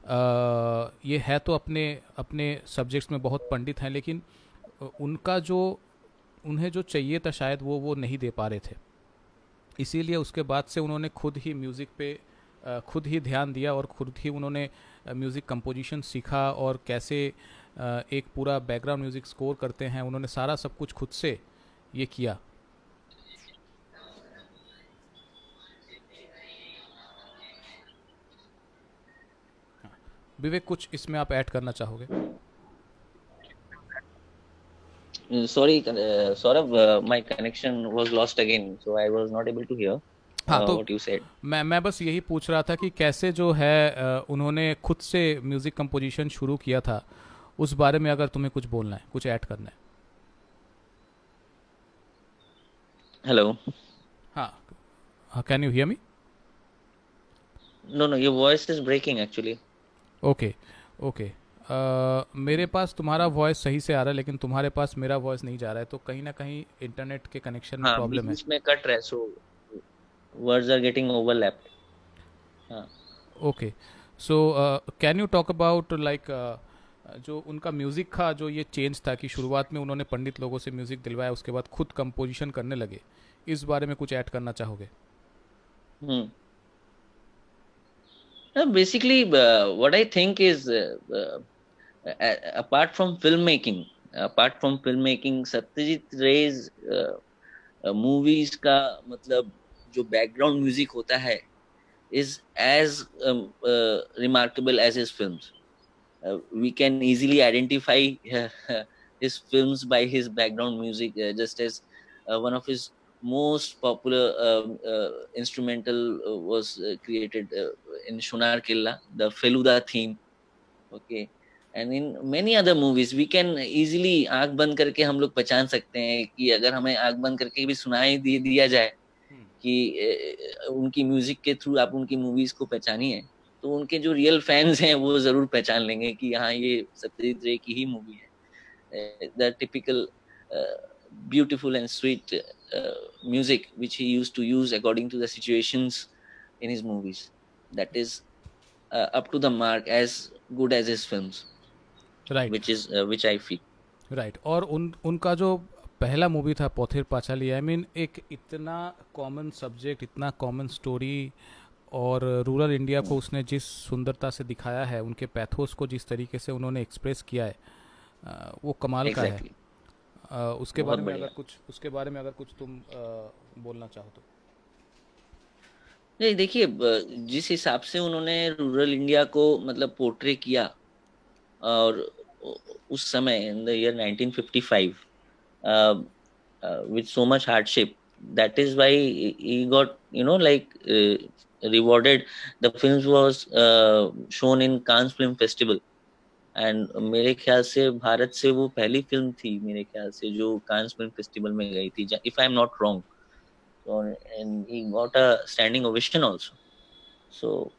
ये 0.10 1.18
है 1.18 1.38
तो 1.40 1.54
अपने 1.54 1.84
अपने 2.18 2.46
सब्जेक्ट्स 2.68 3.12
में 3.12 3.22
बहुत 3.22 3.48
पंडित 3.52 3.82
हैं, 3.82 3.90
लेकिन 3.90 4.22
उनका 5.02 5.38
जो, 5.40 5.80
उन्हें 6.44 6.72
जो 6.72 6.82
चाहिए 6.82 7.20
था 7.20 7.32
शायद 7.32 7.62
वो 7.62 7.78
वो 7.80 7.96
नहीं 7.96 8.18
दे 8.18 8.30
पा 8.30 8.48
रहे 8.48 8.60
थे। 8.60 8.76
इसीलिए 9.80 10.16
उसके 10.16 10.42
बाद 10.44 10.64
से 10.64 10.80
उन्होंने 10.80 11.10
खुद 11.12 11.38
ही 11.38 11.54
म्यूज़िक 11.54 11.90
पे 11.98 12.18
खुद 12.88 13.08
ही 13.08 13.20
ध्यान 13.20 13.54
दिया 13.54 13.74
और 13.74 13.86
खुद 13.88 14.14
ही 14.20 14.30
उन्होंने 14.30 14.70
म्यूज़िक 15.10 15.46
कंपोजिशन 15.46 16.02
सीखा 16.02 16.50
और 16.52 16.80
कैसे 16.88 17.26
एक 18.14 18.26
पूरा 18.36 18.58
बैकग्राउंड 18.60 19.02
म्यूज़िक 19.02 19.26
स्कोर 19.26 19.56
करते 19.56 19.86
हैं। 19.86 20.02
उन्होंने 20.02 20.28
सारा 20.28 20.56
सब 20.56 20.76
कुछ 20.78 20.92
खुद 20.92 21.10
से 21.10 21.40
ये 21.94 22.06
किया। 22.06 22.38
विवेक 30.42 30.66
कुछ 30.66 30.90
इसमें 30.94 31.20
आप 31.20 31.32
ऐड 31.32 31.50
करना 31.50 31.72
चाहोगे? 31.72 32.08
Sorry 35.54 35.74
uh, 35.88 36.34
saurabh 36.36 36.72
uh, 36.74 37.02
my 37.10 37.18
connection 37.22 37.76
was 37.96 38.12
lost 38.20 38.40
again 38.44 38.64
so 38.84 38.96
i 38.98 39.10
was 39.16 39.34
not 39.34 39.50
able 39.52 39.66
to 39.72 39.76
hear 39.82 39.98
हाँ 40.50 40.60
तो 40.68 40.76
what 40.78 40.90
you 40.94 40.98
said. 41.04 41.22
मैं 41.46 41.62
मैं 41.64 41.82
बस 41.84 42.02
यही 42.02 42.20
पूछ 42.30 42.50
रहा 42.50 42.62
था 42.70 42.76
कि 42.76 42.90
कैसे 42.98 43.32
जो 43.40 43.52
है 43.52 44.22
उन्होंने 44.36 44.66
खुद 44.84 44.98
से 45.08 45.22
म्यूज़िक 45.44 45.76
कंपोजिशन 45.78 46.30
शुरू 46.30 46.58
किया 46.58 46.82
था 46.88 47.04
उस 47.60 47.74
बारे 47.82 48.00
में 48.00 48.10
अगर 48.12 48.28
तुम्हें 48.28 48.52
कुछ 48.54 48.66
बोलना 48.66 48.96
है 48.96 49.04
कुछ 49.14 49.26
ऐड 49.26 49.46
करना 49.46 49.70
है। 49.70 49.78
हेलो 53.26 53.52
हाँ 54.36 55.44
can 55.48 55.64
you 55.64 55.72
hear 55.72 55.86
me 55.86 55.98
no 57.90 58.08
no 58.08 58.18
your 58.18 58.34
voice 58.36 58.70
is 58.70 58.82
breaking 58.82 59.20
actually 59.20 59.58
okay 60.24 60.54
okay. 61.02 61.32
मेरे 62.40 62.66
पास 62.66 62.94
तुम्हारा 62.98 63.26
वॉइस 63.28 63.58
सही 63.64 63.80
से 63.80 63.94
आ 63.94 64.02
रहा 64.02 64.10
है 64.10 64.16
लेकिन 64.16 64.38
तुम्हारे 64.38 64.70
पास 64.70 64.98
मेरा 64.98 65.18
वॉइस 65.18 65.44
नहीं 65.44 65.58
जा 65.58 65.72
रहा 65.72 65.80
है 65.80 65.86
तो 65.86 65.98
कहीं 65.98 66.22
ना 66.24 66.32
कहीं 66.32 66.64
इंटरनेट 66.82 67.28
के 67.28 67.40
कनेक्शन 67.40 67.82
में 67.82 67.94
प्रॉब्लम 67.96 68.22
हाँ, 68.22 68.28
है 68.28 68.34
इसमें 68.34 68.60
कट 68.60 68.88
रहा 68.88 68.96
है 68.96 69.02
so 69.02 69.30
words 70.36 70.70
are 70.70 70.80
getting 70.80 71.12
overlapped 71.12 72.72
हाँ। 72.72 72.88
Okay 73.50 73.74
so 74.20 74.38
can 75.02 75.20
you 75.20 75.26
talk 75.28 75.52
about 75.52 75.94
like 75.94 76.26
जो 77.26 77.38
उनका 77.48 77.72
म्यूज़िक 77.72 78.12
का 78.14 78.32
जो 78.34 78.50
ये 78.50 78.66
चेंज 78.74 79.02
था 79.08 79.16
कि 79.16 79.28
शुरुआत 79.28 79.74
में 79.74 79.80
उन्होंने 79.82 80.04
पंडित 80.04 80.40
लोगों 80.40 80.58
से 80.58 80.72
म्यूज़िक 80.72 81.02
दिलवाया 81.04 81.32
उसके 81.32 81.52
बाद 81.52 81.68
खुद 81.68 81.92
कंपोजिशन 81.92 82.50
करने 82.50 82.76
लगे 82.76 83.00
इस 83.48 83.64
बारे 83.64 83.88
में 83.88 83.96
कुछ 83.96 84.14
ऐड 84.14 84.30
करना 84.30 84.52
चाहोगे? 84.52 84.90
basically 88.57 89.23
what 89.25 89.95
I 89.95 90.05
think 90.17 90.41
is 90.41 90.69
apart 92.57 92.95
from 92.95 93.15
film 93.23 93.41
making 93.45 93.85
apart 94.23 94.55
from 94.61 94.77
film 94.85 95.03
making 95.03 95.45
Satyajit 95.47 96.15
Ray's 96.21 96.71
movies 97.87 98.55
का 98.67 98.79
मतलब 99.09 99.51
जो 99.95 100.03
बैकग्राउंड 100.05 100.61
म्यूजिक 100.63 100.91
होता 100.91 101.17
है 101.17 101.41
is 102.13 102.41
as 102.61 103.05
remarkable 104.21 104.79
as 104.79 104.99
his 104.99 105.13
films 105.13 105.53
uh, 106.25 106.39
we 106.53 106.71
can 106.73 107.03
easily 107.03 107.43
identify 107.43 108.13
uh, 108.33 108.49
his 109.21 109.39
films 109.39 109.85
by 109.85 110.05
his 110.07 110.29
background 110.29 110.81
music 110.81 111.13
uh, 111.19 111.33
just 111.33 111.61
as 111.61 111.83
uh, 112.27 112.41
one 112.41 112.55
of 112.55 112.67
his 112.67 112.91
most 113.22 113.82
popular 113.82 114.34
um, 114.40 114.80
uh, 114.88 115.10
instrumental 115.36 116.20
uh, 116.22 116.38
was 116.38 116.82
created 117.04 117.50
in 118.08 118.20
Shunar 118.20 118.64
Killa, 118.64 119.00
the 119.16 119.30
Feluda 119.32 119.82
theme. 119.82 120.18
Okay. 120.92 121.30
And 121.74 121.92
in 121.94 122.16
many 122.26 122.54
other 122.56 122.74
movies 122.74 123.16
we 123.16 123.26
can 123.26 123.58
easily 123.58 124.24
आँख 124.26 124.50
बंद 124.60 124.78
करके 124.78 125.04
हम 125.04 125.20
लोग 125.20 125.34
पहचान 125.34 125.68
सकते 125.68 126.00
हैं 126.00 126.26
कि 126.28 126.50
अगर 126.52 126.74
हमें 126.74 126.96
आँख 126.96 127.16
बंद 127.16 127.40
करके 127.40 127.66
भी 127.66 127.76
सुनाई 127.76 128.18
दे 128.18 128.38
दिया 128.40 128.68
जाए 128.68 128.92
कि 129.64 129.76
उनकी 130.70 131.04
म्यूज़िक 131.04 131.42
के 131.44 131.54
थ्रू 131.54 131.78
आप 131.80 131.94
उनकी 131.96 132.16
मूवीज़ 132.16 132.54
को 132.56 132.66
पहचानिए 132.66 133.22
तो 133.64 133.76
उनके 133.76 134.00
जो 134.00 134.14
रियल 134.14 134.40
फैंस 134.42 134.82
हैं 134.82 134.94
वो 134.96 135.18
ज़रूर 135.20 135.46
पहचान 135.54 135.82
लेंगे 135.82 136.12
कि 136.14 136.34
हाँ 136.34 136.52
ये 136.54 136.86
सत्यजीत 136.96 137.44
रे 137.46 137.58
की 137.58 137.74
ही 137.74 137.86
मूवी 137.86 138.20
है 138.94 139.30
the 139.40 139.54
typical 139.60 140.08
beautiful 141.30 141.76
and 141.76 141.90
sweet 141.90 142.34
uh, 142.34 142.92
music 143.24 143.70
which 143.76 143.96
he 143.96 144.06
used 144.06 144.36
to 144.36 144.44
use 144.44 144.74
according 144.74 145.10
to 145.10 145.18
the 145.18 145.28
situations 145.28 146.08
in 146.62 146.70
his 146.70 146.84
movies 146.84 147.30
that 147.72 147.90
is 147.94 148.22
uh, 148.92 149.08
up 149.14 149.32
to 149.32 149.40
the 149.40 149.50
mark 149.50 149.88
as 149.88 150.32
good 150.56 150.74
as 150.74 150.88
his 150.88 151.06
films 151.06 151.46
right 152.30 152.52
which 152.52 152.70
is 152.70 152.90
uh, 152.92 153.06
which 153.06 153.26
i 153.26 153.38
feel 153.38 153.60
right 154.12 154.38
और 154.46 154.64
उन 154.64 154.94
उनका 155.06 155.34
जो 155.36 155.56
पहला 156.02 156.28
movie 156.30 156.54
था 156.54 156.68
पोथिर 156.76 157.04
पाचाली 157.04 157.50
आई 157.52 157.62
mean 157.62 157.86
एक 157.98 158.22
इतना 158.32 158.78
common 159.14 159.50
subject 159.56 160.04
इतना 160.04 160.30
common 160.40 160.68
story 160.68 161.32
और 162.00 162.24
रूरल 162.48 162.72
इंडिया 162.72 163.02
को 163.02 163.18
उसने 163.18 163.44
जिस 163.44 163.64
सुंदरता 163.64 164.30
से 164.30 164.44
दिखाया 164.44 164.84
है 164.86 165.02
उनके 165.04 165.26
पैथोस 165.26 165.74
को 165.74 165.88
जिस 165.88 166.08
तरीके 166.08 166.40
से 166.40 166.52
उन्होंने 166.52 166.82
एक्सप्रेस 166.82 167.22
किया 167.30 167.46
है 167.46 167.56
वो 168.64 168.74
कमाल 168.82 169.08
exactly. 169.08 169.40
का 169.40 169.46
है 169.46 169.58
उसके 170.32 170.84
बारे 170.84 171.02
में 171.02 171.14
अगर 171.14 171.28
कुछ 171.28 171.56
उसके 171.70 171.90
बारे 171.90 172.12
में 172.12 172.20
अगर 172.22 172.32
कुछ 172.32 172.48
तुम 172.60 172.82
बोलना 173.64 173.88
चाहो 173.88 174.12
तो। 174.16 174.22
नहीं 176.22 176.36
देखिए 176.36 176.68
जिस 177.26 177.50
हिसाब 177.50 177.82
से 177.82 178.00
उन्होंने 178.00 178.50
रूरल 178.50 178.94
इंडिया 178.94 179.24
को 179.36 179.58
मतलब 179.60 179.96
पोर्ट्रे 179.98 180.36
किया 180.36 180.76
और 181.62 182.12
उस 182.92 183.12
समय 183.12 183.48
in 183.48 183.66
the 183.66 183.70
year 183.70 183.96
1955 183.96 184.94
with 186.92 187.06
so 187.06 187.26
much 187.26 187.50
hardship 187.50 187.96
why 188.76 188.92
he 188.92 189.68
got 189.70 189.98
you 190.12 190.24
know 190.24 190.36
like 190.36 190.68
uh, 190.88 191.18
rewarded. 191.64 192.26
The 192.62 192.72
films 192.72 193.06
was 193.06 193.48
uh, 193.54 194.12
shown 194.30 194.62
in 194.62 194.82
Cannes 194.82 195.14
Film 195.14 195.36
Festival. 195.36 195.80
एंड 196.58 196.88
मेरे 197.12 197.34
ख्याल 197.34 197.62
से 197.64 197.90
भारत 197.90 198.34
से 198.34 198.52
वो 198.52 198.68
पहली 198.68 199.02
फ़िल्म 199.02 199.32
थी 199.32 199.58
मेरे 199.60 199.84
ख्याल 199.84 200.12
से 200.12 200.32
जो 200.32 200.58
कांस 200.68 200.94
फ़िल्म 200.98 201.12
फेस्टिवल 201.18 201.52
में 201.52 201.72
गई 201.74 201.90
थी 201.90 202.08
if 202.26 202.40
I 202.42 202.46
am 202.46 202.52
not 202.52 202.82
wrong 202.82 203.04
and 204.32 204.66
he 204.70 204.84
got 204.92 205.18
a 205.18 205.46
standing 205.48 205.86
ovation 205.86 206.24
also 206.24 206.56
so 207.32 207.72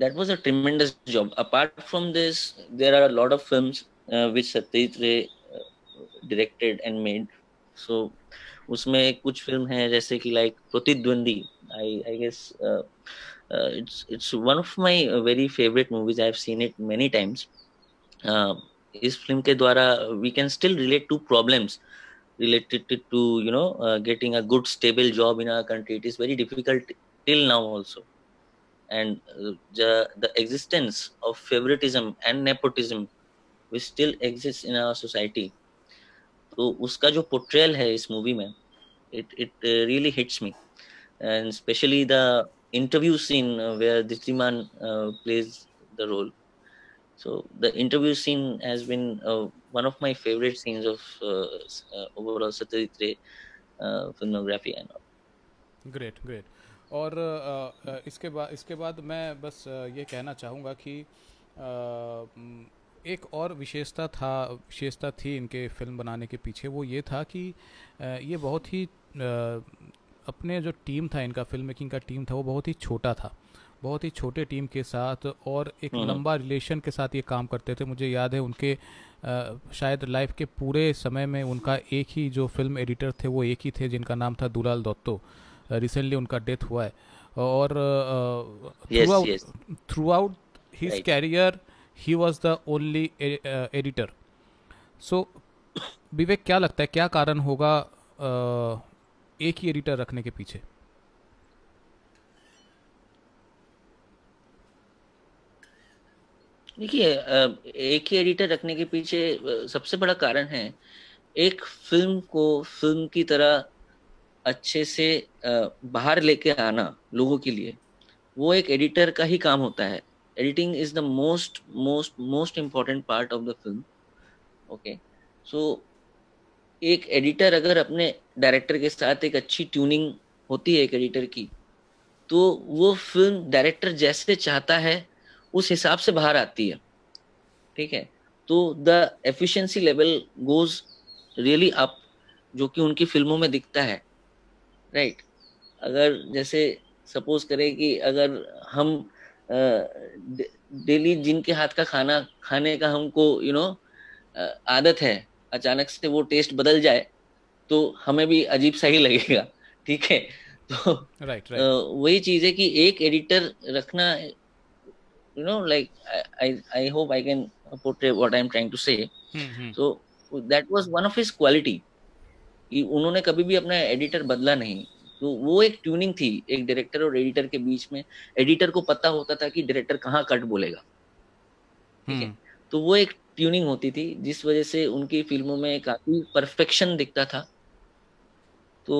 that 0.00 0.14
was 0.14 0.28
a 0.28 0.36
tremendous 0.36 0.90
job. 1.06 1.30
Apart 1.36 1.82
from 1.82 2.12
this 2.12 2.54
there 2.70 2.94
are 2.94 3.06
a 3.06 3.12
lot 3.12 3.32
of 3.32 3.42
films 3.42 3.84
uh, 4.12 4.30
which 4.30 4.52
satyajit 4.52 5.00
ray 5.00 5.28
uh, 5.54 5.64
directed 6.28 6.80
and 6.84 7.02
उसमें 8.70 9.20
कुछ 9.20 9.42
film 9.44 9.66
है 9.66 9.88
जैसे 9.88 10.18
कि 10.18 10.30
like 10.30 10.56
Pratidwandi 10.72 11.42
I 11.74 12.00
I 12.08 12.16
guess 12.18 12.52
uh, 13.51 13.69
it's 13.71 14.05
it's 14.09 14.33
one 14.33 14.57
of 14.57 14.77
my 14.77 15.07
uh, 15.07 15.21
very 15.21 15.47
favorite 15.47 15.91
movies. 15.91 16.19
I've 16.19 16.37
seen 16.37 16.61
it 16.61 16.77
many 16.77 17.09
times. 17.09 17.47
Uh, 18.23 18.55
इस 18.95 19.17
film 19.25 19.41
के 19.41 19.53
द्वारा 19.55 19.85
we 20.21 20.31
can 20.31 20.49
still 20.49 20.75
relate 20.77 21.07
to 21.09 21.19
problems 21.19 21.79
related 22.39 22.85
to 23.11 23.21
you 23.45 23.51
know 23.51 23.73
uh, 23.73 23.97
getting 23.99 24.35
a 24.35 24.41
good 24.41 24.67
stable 24.67 25.09
job 25.09 25.39
in 25.39 25.49
our 25.49 25.63
country. 25.63 25.97
It 25.97 26.05
is 26.05 26.17
very 26.17 26.35
difficult 26.35 26.93
till 27.25 27.47
now 27.47 27.61
also, 27.61 28.05
and 28.89 29.19
uh, 29.31 29.53
the 29.73 30.09
the 30.17 30.31
existence 30.35 31.11
of 31.23 31.37
favoritism 31.37 32.15
and 32.25 32.43
nepotism 32.43 33.07
which 33.69 33.83
still 33.83 34.13
exists 34.21 34.63
in 34.63 34.75
our 34.75 34.95
society. 34.95 35.51
तो 36.57 36.69
उसका 36.85 37.09
जो 37.09 37.21
portrayal 37.29 37.75
है 37.75 37.93
इस 37.93 38.09
movie 38.11 38.33
में 38.33 38.53
it 39.11 39.33
it 39.37 39.51
uh, 39.63 39.85
really 39.89 40.11
hits 40.11 40.41
me 40.41 40.53
and 41.21 41.47
especially 41.47 42.03
the 42.03 42.47
interview 42.72 43.16
scene 43.18 43.58
uh, 43.60 43.76
where 43.76 44.02
Dishtiman 44.04 44.68
uh, 44.80 45.12
plays 45.24 45.66
the 45.96 46.08
role. 46.08 46.30
So 47.16 47.44
the 47.58 47.74
interview 47.74 48.14
scene 48.14 48.60
has 48.60 48.84
been 48.84 49.20
uh, 49.24 49.48
one 49.72 49.86
of 49.86 50.00
my 50.00 50.14
favorite 50.14 50.56
scenes 50.58 50.86
of 50.86 51.00
uh, 51.22 51.26
uh, 51.26 52.06
overall 52.16 52.50
Satyajit 52.50 52.90
Ray 53.00 53.18
uh, 53.80 54.12
filmography 54.20 54.78
and 54.78 54.88
all. 54.90 55.00
Great, 55.90 56.22
great. 56.24 56.44
और 56.92 57.12
uh, 57.12 57.88
uh, 57.90 58.00
इसके 58.06 58.28
बाद 58.28 58.52
इसके 58.52 58.74
बाद 58.74 59.00
मैं 59.04 59.40
बस 59.40 59.64
uh, 59.68 59.96
ये 59.96 60.04
कहना 60.10 60.32
चाहूँगा 60.34 60.72
कि 60.84 60.94
एक 63.12 63.26
और 63.34 63.52
विशेषता 63.52 64.06
था 64.08 64.32
विशेषता 64.52 65.10
थी 65.10 65.36
इनके 65.36 65.66
फ़िल्म 65.68 65.98
बनाने 65.98 66.26
के 66.26 66.36
पीछे 66.36 66.68
वो 66.68 66.84
ये 66.84 67.02
था 67.10 67.22
कि 67.34 67.42
ये 68.00 68.36
बहुत 68.36 68.72
ही 68.72 68.86
अपने 70.28 70.60
जो 70.62 70.72
टीम 70.86 71.08
था 71.08 71.22
इनका 71.22 71.42
फ़िल्म 71.44 71.66
मेकिंग 71.66 71.90
का 71.90 71.98
टीम 71.98 72.24
था 72.24 72.34
वो 72.34 72.42
बहुत 72.42 72.68
ही 72.68 72.72
छोटा 72.72 73.14
था। 73.14 73.34
बहुत 73.82 74.04
ही 74.04 74.10
छोटे 74.10 74.44
टीम 74.44 74.66
के 74.66 74.82
साथ 74.82 75.26
और 75.46 75.72
एक 75.84 75.94
हम्म। 75.94 76.08
लंबा 76.08 76.34
रिलेशन 76.34 76.80
के 76.80 76.90
साथ 76.90 77.14
ये 77.14 77.22
काम 77.28 77.46
करते 77.46 77.74
थे। 77.74 77.84
मुझे 77.84 78.08
याद 78.08 78.34
है 78.34 78.40
उनके 78.40 78.76
आ, 79.24 79.52
शायद 79.74 80.04
लाइफ 80.04 80.32
के 80.38 80.44
पूरे 80.44 80.92
समय 80.94 81.26
में 81.26 81.42
उनका 81.42 81.76
एक 81.92 82.06
ही 82.10 82.28
जो 82.30 82.46
फ़िल्म 82.46 82.78
एडिटर 82.78 83.12
थे 83.22 83.28
वो 83.28 83.42
एक 83.44 83.58
ही 83.64 83.70
थे 83.70 83.88
जिनका 83.88 84.14
नाम 84.14 84.34
था 84.42 84.48
दुलाल 84.48 84.82
दत्तो। 84.82 85.20
रिसेंटली 85.70 86.16
उनका 86.16 86.38
डेथ 86.38 86.64
हुआ 86.70 86.84
है। 86.84 86.92
और 87.38 87.72
throughout 90.10 90.34
his 90.74 91.00
career 91.06 91.58
he 91.98 92.14
was 92.14 92.38
the 92.46 92.56
only 92.68 93.10
editor 93.20 94.10
so 95.00 95.26
Vivek 96.14 96.42
क्या 96.46 96.58
लगता 96.58 96.82
है 96.82 96.86
क्या 96.92 97.06
कारण 97.08 97.38
होगा 97.40 97.74
एक 99.40 99.58
ही 99.58 99.68
एडिटर 99.70 99.96
रखने 99.98 100.22
के 100.22 100.30
पीछे। 100.30 100.60
देखिए 106.78 107.06
एक 107.88 108.08
ही 108.10 108.16
एडिटर 108.18 108.48
रखने 108.48 108.74
के 108.76 108.84
पीछे 108.86 109.18
सबसे 109.68 109.96
बड़ा 109.96 110.12
कारण 110.14 110.46
है, 110.48 110.74
एक 111.36 111.64
फ़िल्म 111.64 112.20
को 112.32 112.62
फ़िल्म 112.62 113.06
की 113.14 113.24
तरह 113.24 113.64
अच्छे 114.44 114.84
से 114.84 115.06
बाहर 115.44 116.20
लेके 116.22 116.50
आना 116.52 116.94
लोगों 117.14 117.38
के 117.38 117.50
लिए, 117.50 117.76
वो 118.36 118.52
एक 118.54 118.70
एडिटर 118.70 119.10
का 119.10 119.24
ही 119.24 119.38
काम 119.38 119.60
होता 119.60 119.84
है। 119.84 120.00
Editing 120.36 120.76
is 120.76 120.94
the 120.94 120.98
most 121.00 121.60
most 121.76 122.20
most 122.20 122.58
important 122.58 123.04
part 123.06 123.32
of 123.32 123.42
the 123.44 123.54
film, 123.54 123.82
okay? 124.68 124.96
So 125.46 125.84
एक 126.82 127.08
एडिटर 127.08 127.54
अगर 127.54 127.76
अपने 127.76 128.14
डायरेक्टर 128.38 128.78
के 128.78 128.88
साथ 128.88 129.24
एक 129.24 129.36
अच्छी 129.36 129.64
ट्यूनिंग 129.64 130.14
होती 130.50 130.74
है 130.76 130.82
एक 130.82 130.94
एडिटर 130.94 131.24
की 131.24 131.48
तो 132.28 132.64
वो 132.66 132.94
फ़िल्म 132.94 133.50
डायरेक्टर 133.50 133.92
जैसे 133.92 134.34
चाहता 134.34 134.78
है 134.78 135.08
उस 135.54 135.70
हिसाब 135.70 135.98
से 135.98 136.12
बाहर 136.12 136.36
आती 136.36 136.68
है। 136.68 136.80
ठीक 137.76 137.92
है? 137.92 138.08
तो 138.48 138.74
the 138.74 139.18
efficiency 139.26 139.80
level 139.80 140.22
goes 140.38 140.82
really 141.38 141.70
up 141.70 141.98
जो 142.56 142.68
कि 142.68 142.80
उनकी 142.80 143.04
फ़िल्मों 143.04 143.38
में 143.38 143.50
दिखता 143.50 143.82
है। 143.82 144.02
Right 144.94 145.16
right? 145.16 145.26
अगर 145.82 146.32
जैसे 146.32 146.80
सपोज़ 147.06 147.46
करें 147.46 147.76
कि 147.76 147.98
अगर 147.98 148.60
हम 148.70 149.10
डेली 150.86 151.14
जिनके 151.16 151.52
हाथ 151.52 151.68
का 151.68 151.84
खाना 151.84 152.26
खाने 152.42 152.76
का 152.76 152.88
हमको 152.88 153.42
यू 153.42 153.52
you 153.52 153.54
नो 153.54 153.60
know, 153.60 153.76
आदत 154.68 154.96
है 155.02 155.28
अचानक 155.52 155.90
से 155.90 156.08
वो 156.08 156.22
टेस्ट 156.32 156.54
बदल 156.54 156.80
जाए 156.80 157.06
तो 157.70 157.78
हमें 158.04 158.26
भी 158.28 158.42
अजीब 158.56 158.74
सा 158.74 158.86
ही 158.86 158.98
लगेगा 158.98 159.46
ठीक 159.86 160.04
है? 160.04 160.18
तो 160.70 160.92
right, 161.22 161.44
right. 161.44 161.60
वही 161.94 162.20
चीज़ 162.20 162.44
है 162.44 162.52
कि 162.52 162.66
एक 162.86 163.02
एडिटर 163.02 163.50
रखना 163.68 164.12
you 164.14 165.44
know 165.44 165.64
like 165.66 165.90
I 166.42 166.58
I 166.76 166.88
hope 166.88 167.12
I 167.12 167.22
can 167.22 167.42
portray 167.74 168.10
what 168.10 168.34
I 168.34 168.40
am 168.40 168.48
trying 168.48 168.70
to 168.70 168.76
say 168.76 169.08
so 169.36 169.90
that 170.32 170.66
was 170.70 170.88
one 170.90 171.06
of 171.06 171.18
his 171.20 171.30
quality 171.30 171.80
उन्होंने 172.72 173.20
कभी 173.20 173.42
भी 173.42 173.54
अपना 173.54 173.74
एडिटर 173.74 174.22
बदला 174.22 174.54
नहीं। 174.54 174.84
तो 175.20 175.30
वो 175.34 175.62
एक 175.62 175.78
ट्यूनिंग 175.82 176.12
थी 176.14 176.30
एक 176.50 176.66
डायरेक्टर 176.66 177.02
और 177.02 177.16
एडिटर 177.18 177.46
के 177.46 177.58
बीच 177.58 177.86
में। 177.92 178.02
एडिटर 178.38 178.70
को 178.70 178.80
पता 178.80 179.08
होता 179.08 179.34
था 179.34 179.48
कि 179.48 179.62
डायरेक्टर 179.62 179.96
कहाँ 179.96 180.24
कट 180.28 180.42
बोलेगा। 180.42 180.82
ठीक 182.08 182.16
है? 182.16 182.24
हम्म। 182.24 182.36
तो 182.72 182.80
वो 182.80 182.96
एक 182.96 183.12
ट्यूनिंग 183.38 183.66
होती 183.66 183.90
थी 183.90 184.04
जिस 184.22 184.44
वजह 184.44 184.62
से 184.62 184.84
उनकी 184.88 185.22
फ़िल्मों 185.22 185.56
में 185.56 185.80
काफ़ी 185.80 186.20
परफेक्शन 186.34 186.96
दिखता 186.96 187.24
था। 187.24 187.40
तो 188.86 188.98